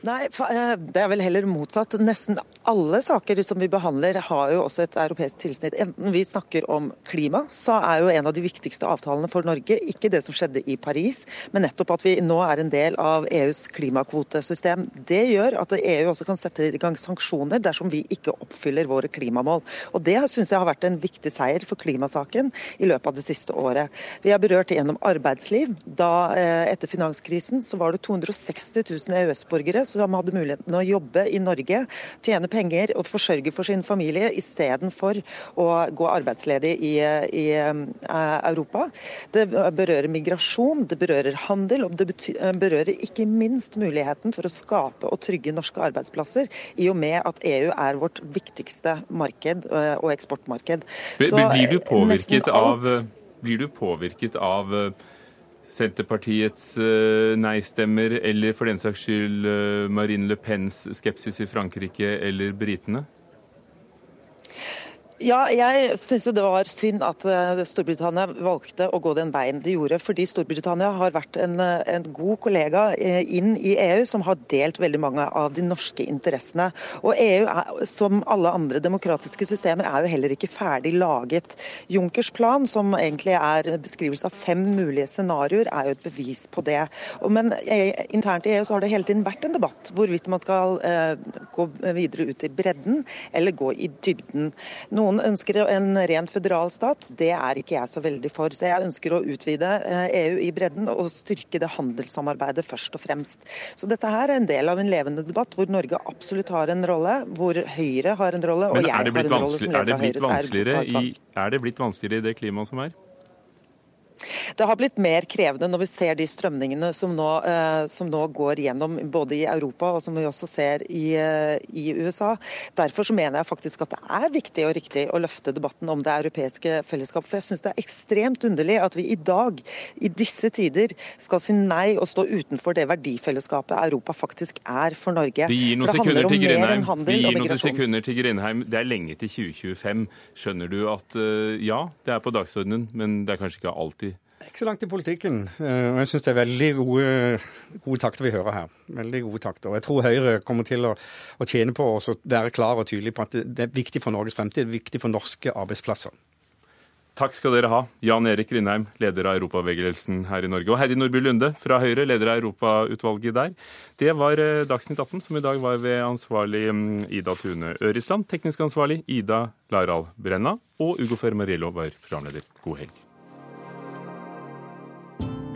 Nei, 0.05 0.27
eh, 0.27 0.75
det 0.77 1.01
er 1.01 1.07
vel 1.09 1.23
heller 1.25 1.45
motsatt. 1.49 1.95
Nesten 1.97 2.37
alle 2.69 2.99
saker 3.01 3.39
som 3.41 3.57
vi 3.57 3.69
behandler 3.71 4.19
har 4.27 4.51
jo 4.53 4.59
også 4.67 4.83
et 4.83 4.97
europeisk 5.01 5.39
tilsnitt. 5.41 5.73
Enten 5.81 6.13
vi 6.13 6.21
snakker 6.27 6.67
om 6.69 6.91
klima, 7.07 7.45
så 7.49 7.79
er 7.81 8.03
jo 8.03 8.11
en 8.13 8.29
av 8.29 8.35
de 8.35 8.43
viktigste 8.45 8.85
avtalene 8.85 9.29
for 9.31 9.47
Norge 9.47 9.79
ikke 9.89 10.11
det 10.13 10.21
som 10.25 10.35
skjedde 10.37 10.61
i 10.69 10.75
Paris, 10.77 11.23
men 11.51 11.65
nettopp 11.65 11.95
at 11.95 12.05
vi 12.05 12.13
nå 12.21 12.37
er 12.45 12.61
en 12.61 12.69
del 12.69 12.97
av 13.01 13.25
EUs 13.25 13.63
klimakvotesystem. 13.73 14.85
Det 15.09 15.23
gjør 15.31 15.57
at 15.63 15.73
EU 15.79 16.11
også 16.11 16.27
kan 16.29 16.37
sette 16.37 16.69
i 16.69 16.81
gang 16.81 16.99
sanksjoner 16.99 17.63
dersom 17.63 17.89
vi 17.89 18.03
ikke 18.13 18.35
oppfyller 18.37 18.85
våre 18.85 19.09
klimamål. 19.09 19.65
Og 19.97 20.05
Det 20.07 20.19
syns 20.29 20.53
jeg 20.53 20.59
har 20.61 20.69
vært 20.69 20.85
en 20.87 20.99
viktig 21.01 21.33
seier 21.33 21.65
for 21.65 21.79
klimasaken 21.79 22.53
i 22.77 22.87
løpet 22.87 23.09
av 23.09 23.17
det 23.17 23.25
siste 23.25 23.55
året. 23.57 23.89
Vi 24.21 24.29
har 24.31 24.39
berørt 24.39 24.69
gjennom 24.75 25.01
arbeidsliv. 25.01 25.73
Da, 25.83 26.33
eh, 26.37 26.69
etter 26.71 26.87
finanskrisen 26.87 27.65
så 27.65 27.81
var 27.81 27.91
det 27.91 28.03
260 28.05 28.85
000 28.85 29.17
EØS-borgere 29.23 29.86
som 29.87 30.15
hadde 30.17 30.35
muligheten 30.35 30.75
å 30.75 30.83
jobbe 30.85 31.25
i 31.31 31.39
Norge, 31.41 31.83
tjene 32.25 32.49
penger 32.51 32.93
og 32.97 33.07
forsørge 33.07 33.53
for 33.55 33.67
sin 33.67 33.83
familie, 33.85 34.29
istedenfor 34.37 35.21
å 35.59 35.67
gå 35.97 36.09
arbeidsledig 36.11 36.73
i, 36.77 36.93
i 37.01 37.45
uh, 37.57 37.83
Europa. 38.47 38.87
Det 39.35 39.47
berører 39.49 40.09
migrasjon, 40.11 40.85
det 40.91 40.99
berører 41.01 41.39
handel, 41.47 41.87
og 41.87 41.97
det 41.99 42.09
betyr, 42.11 42.39
berører 42.59 42.93
ikke 43.07 43.27
minst 43.29 43.79
muligheten 43.79 44.35
for 44.35 44.47
å 44.47 44.53
skape 44.53 45.09
og 45.09 45.21
trygge 45.25 45.55
norske 45.55 45.81
arbeidsplasser, 45.89 46.51
i 46.77 46.89
og 46.91 46.97
med 46.99 47.19
at 47.23 47.43
EU 47.47 47.73
er 47.73 48.01
vårt 48.01 48.21
viktigste 48.35 48.99
marked 49.09 49.67
uh, 49.71 49.95
og 50.01 50.11
eksportmarked. 50.15 50.87
Så, 51.19 51.35
blir 51.53 51.71
du 51.71 51.79
påvirket 51.83 52.49
av, 52.51 52.83
blir 53.43 53.61
du 53.61 53.69
påvirket 53.71 54.35
av 54.39 54.73
Senterpartiets 55.67 56.77
eh, 56.79 57.35
nei-stemmer, 57.35 58.17
eller 58.23 58.55
for 58.55 58.69
den 58.69 58.79
saks 58.79 59.03
skyld 59.03 59.47
eh, 59.47 59.87
Marine 59.91 60.29
Le 60.29 60.37
Pens 60.39 60.85
skepsis 60.95 61.41
i 61.43 61.47
Frankrike 61.49 62.13
eller 62.23 62.53
britene? 62.55 63.03
Ja, 65.17 65.47
jeg 65.49 65.95
syns 65.97 66.27
det 66.29 66.43
var 66.45 66.67
synd 66.69 67.01
at 67.01 67.23
eh, 67.25 67.59
Storbritannia 67.65 68.27
valgte 68.29 68.85
å 68.93 68.99
gå 69.01 69.15
den 69.17 69.31
veien 69.33 69.57
de 69.63 69.73
gjorde. 69.73 69.97
Fordi 69.97 70.27
Storbritannia 70.29 70.91
har 70.93 71.15
vært 71.15 71.39
en, 71.41 71.55
eh, 71.63 71.81
en, 71.89 72.05
god 72.13 72.37
kollega 72.43 72.83
eh, 72.93 73.23
inn 73.25 73.55
i 73.57 73.73
EU, 73.81 74.03
som 74.05 74.21
har 74.27 74.37
delt 74.53 74.77
veldig 74.77 75.01
mange 75.01 75.25
av 75.25 75.55
de 75.57 75.63
norske 75.65 76.05
interessene. 76.05 76.67
Og 77.01 77.17
EU, 77.17 77.47
er, 77.49 77.71
som 77.89 78.21
alle 78.29 78.51
andre 78.59 78.81
demokratiske 78.83 79.47
systemer, 79.49 79.89
er 79.89 80.05
jo 80.05 80.11
heller 80.11 80.35
ikke 80.35 80.51
ferdig 80.53 80.93
laget. 80.99 81.57
Junkers 81.89 82.29
plan, 82.37 82.69
som 82.69 82.93
egentlig 82.99 83.33
er 83.39 83.71
beskrivelse 83.81 84.29
av 84.29 84.37
fem 84.37 84.61
mulige 84.77 85.09
scenarioer, 85.09 85.71
er 85.73 85.89
jo 85.89 85.97
et 85.97 86.05
bevis 86.05 86.45
på 86.53 86.61
det. 86.67 86.83
Men 87.25 87.55
internt 88.13 88.45
i 88.45 88.53
EU 88.59 88.69
så 88.69 88.77
har 88.77 88.85
det 88.85 88.93
hele 88.93 89.09
tiden 89.09 89.25
vært 89.25 89.49
en 89.49 89.57
debatt 89.57 89.89
hvorvidt 89.97 90.29
man 90.29 90.43
skal 90.43 90.77
gå 91.55 91.67
videre 91.97 92.29
ut 92.29 92.45
i 92.45 92.53
bredden 92.53 93.01
eller 93.33 93.55
gå 93.57 93.73
i 93.73 93.89
dybden. 94.05 94.51
Noen 94.93 95.06
noen 95.07 95.23
ønsker 95.23 95.61
en 95.63 95.95
ren 96.09 96.27
føderal 96.29 96.71
stat. 96.73 97.05
Det 97.07 97.31
er 97.35 97.61
ikke 97.61 97.77
jeg 97.77 97.91
så 97.91 98.03
veldig 98.03 98.31
for. 98.33 98.53
Så 98.55 98.67
jeg 98.67 98.87
ønsker 98.87 99.15
å 99.15 99.21
utvide 99.23 99.71
EU 99.87 100.35
eh, 100.35 100.43
e 100.43 100.47
i 100.47 100.51
bredden 100.55 100.91
og 100.91 101.09
styrke 101.13 101.61
det 101.61 101.71
handelssamarbeidet 101.77 102.65
først 102.67 102.97
og 102.97 103.03
fremst. 103.03 103.47
Så 103.79 103.89
dette 103.89 104.11
her 104.11 104.29
er 104.29 104.41
en 104.41 104.49
del 104.49 104.71
av 104.71 104.81
en 104.81 104.91
levende 104.91 105.25
debatt 105.27 105.57
hvor 105.57 105.71
Norge 105.71 105.99
absolutt 106.11 106.51
har 106.53 106.71
en 106.73 106.85
rolle, 106.87 107.19
hvor 107.37 107.57
Høyre 107.77 108.15
har 108.19 108.37
en 108.37 108.47
rolle, 108.51 108.71
og 108.71 108.83
jeg 108.83 108.93
har 108.93 109.11
en 109.11 109.33
rolle 109.33 109.51
som 109.51 109.73
leder 109.73 109.93
av 109.95 110.05
Høyres 110.05 111.19
Er 111.37 111.53
det 111.53 111.61
blitt 111.63 111.81
vanskeligere 111.81 112.23
i 112.23 112.29
det 112.29 112.37
klimaet 112.39 112.71
som 112.71 112.83
er? 112.83 112.95
Det 114.57 114.67
har 114.67 114.77
blitt 114.79 114.99
mer 115.01 115.27
krevende 115.29 115.69
når 115.69 115.83
vi 115.83 115.89
ser 115.89 116.17
de 116.17 116.27
strømningene 116.29 116.91
som 116.95 117.13
nå, 117.17 117.29
eh, 117.47 117.83
som 117.91 118.09
nå 118.11 118.23
går 118.35 118.61
gjennom 118.65 118.97
både 119.11 119.37
i 119.39 119.43
Europa 119.49 119.93
og 119.95 120.03
som 120.03 120.17
vi 120.17 120.25
også 120.27 120.49
ser 120.49 120.85
i, 120.89 121.15
eh, 121.19 121.57
i, 121.71 121.89
USA. 121.97 122.35
Derfor 122.77 123.07
så 123.07 123.15
mener 123.17 123.39
jeg 123.41 123.49
faktisk 123.49 123.85
at 123.85 123.95
det 123.95 124.01
er 124.19 124.33
viktig 124.33 124.65
og 124.67 124.75
riktig 124.77 125.05
å 125.13 125.21
løfte 125.21 125.53
debatten 125.55 125.89
om 125.89 126.03
det 126.05 126.13
europeiske 126.13 126.81
fellesskapet. 126.87 127.29
For 127.29 127.39
jeg 127.39 127.47
syns 127.49 127.65
det 127.65 127.73
er 127.73 127.83
ekstremt 127.83 128.45
underlig 128.47 128.79
at 128.83 128.97
vi 128.97 129.07
i 129.13 129.17
dag, 129.17 129.61
i 130.01 130.11
disse 130.11 130.51
tider, 130.53 130.93
skal 131.21 131.41
si 131.43 131.55
nei 131.57 131.95
og 131.97 132.07
stå 132.09 132.27
utenfor 132.27 132.77
det 132.77 132.87
verdifellesskapet 132.91 133.77
Europa 133.77 134.15
faktisk 134.17 134.61
er 134.65 134.97
for 134.97 135.15
Norge. 135.17 135.47
Vi 135.49 135.59
gir 135.69 135.81
noen 135.81 135.93
sekunder 135.95 136.29
til 136.29 136.43
Grindheim. 136.43 137.05
Vi 137.07 137.19
gir 137.23 137.39
noen 137.39 137.61
sekunder 137.61 138.05
til 138.05 138.19
Grindheim. 138.19 138.63
Det 138.67 138.81
er 138.81 138.87
lenge 138.87 139.17
til 139.19 139.31
2025. 139.31 140.07
Skjønner 140.37 140.71
du 140.71 140.79
at 140.91 141.17
eh, 141.19 141.57
ja, 141.65 141.83
det 142.05 142.15
er 142.15 142.23
på 142.23 142.33
dagsordenen, 142.35 142.87
men 142.97 143.21
det 143.27 143.35
er 143.35 143.41
kanskje 143.41 143.63
ikke 143.63 143.75
alltid 143.75 144.16
Ikke 144.47 144.61
så 144.63 144.67
langt 144.69 144.85
i 144.85 144.89
politikken. 144.89 145.41
Eh, 145.59 145.89
og 145.91 145.99
jeg 146.01 146.11
syns 146.13 146.25
det 146.25 146.31
er 146.31 146.39
veldig 146.39 146.69
gode, 146.79 147.09
gode, 147.83 147.99
takter 148.03 148.27
vi 148.27 148.33
hører 148.35 148.55
her. 148.55 148.71
Veldig 149.01 149.21
gode 149.27 149.43
takter. 149.43 149.71
Og 149.71 149.77
jeg 149.77 149.85
tror 149.87 150.07
Høyre 150.07 150.37
kommer 150.47 150.67
til 150.67 150.87
å, 150.87 150.95
å 150.95 151.49
tjene 151.49 151.75
på 151.75 151.91
å 151.97 152.15
være 152.23 152.53
klar 152.55 152.79
og 152.79 152.87
tydelig 152.89 153.13
på 153.17 153.27
at 153.27 153.37
det 153.43 153.67
er 153.67 153.75
viktig 153.75 154.01
for 154.03 154.15
Norges 154.15 154.39
fremtid, 154.39 154.63
det 154.63 154.69
er 154.69 154.79
viktig 154.79 155.03
for 155.03 155.13
norske 155.13 155.53
arbeidsplasser. 155.53 156.15
Takk 157.17 157.33
skal 157.33 157.55
dere 157.55 157.69
ha, 157.71 157.79
Jan 158.05 158.29
Erik 158.29 158.51
Rindheim, 158.53 158.83
leder 159.01 159.25
av 159.25 159.39
Europabevegelsen 159.39 160.19
her 160.29 160.45
i 160.45 160.51
Norge, 160.53 160.69
og 160.69 160.77
Heidi 160.77 160.93
Nordby 160.99 161.23
Lunde 161.23 161.49
fra 161.57 161.79
Høyre, 161.81 162.05
leder 162.05 162.29
av 162.29 162.43
Europautvalget 162.43 163.33
der. 163.33 163.55
Det 163.97 164.13
var 164.19 164.37
eh, 164.43 164.67
Dagsnytt 164.69 165.01
18, 165.01 165.23
som 165.25 165.39
i 165.39 165.41
dag 165.41 165.57
var 165.63 165.81
ved 165.81 165.97
ansvarlig 166.05 166.67
mm, 166.69 166.93
Ida 167.09 167.33
Tune 167.41 167.73
Ørisland, 167.81 168.29
teknisk 168.29 168.61
ansvarlig 168.67 169.01
Ida 169.09 169.47
Laral 169.73 170.11
Brenna, 170.13 170.53
og 170.77 171.01
Ugo 171.01 171.17
Fermariello 171.17 171.73
var 171.73 171.89
programleder. 172.05 172.45
God 172.61 172.83
helg. 172.85 173.06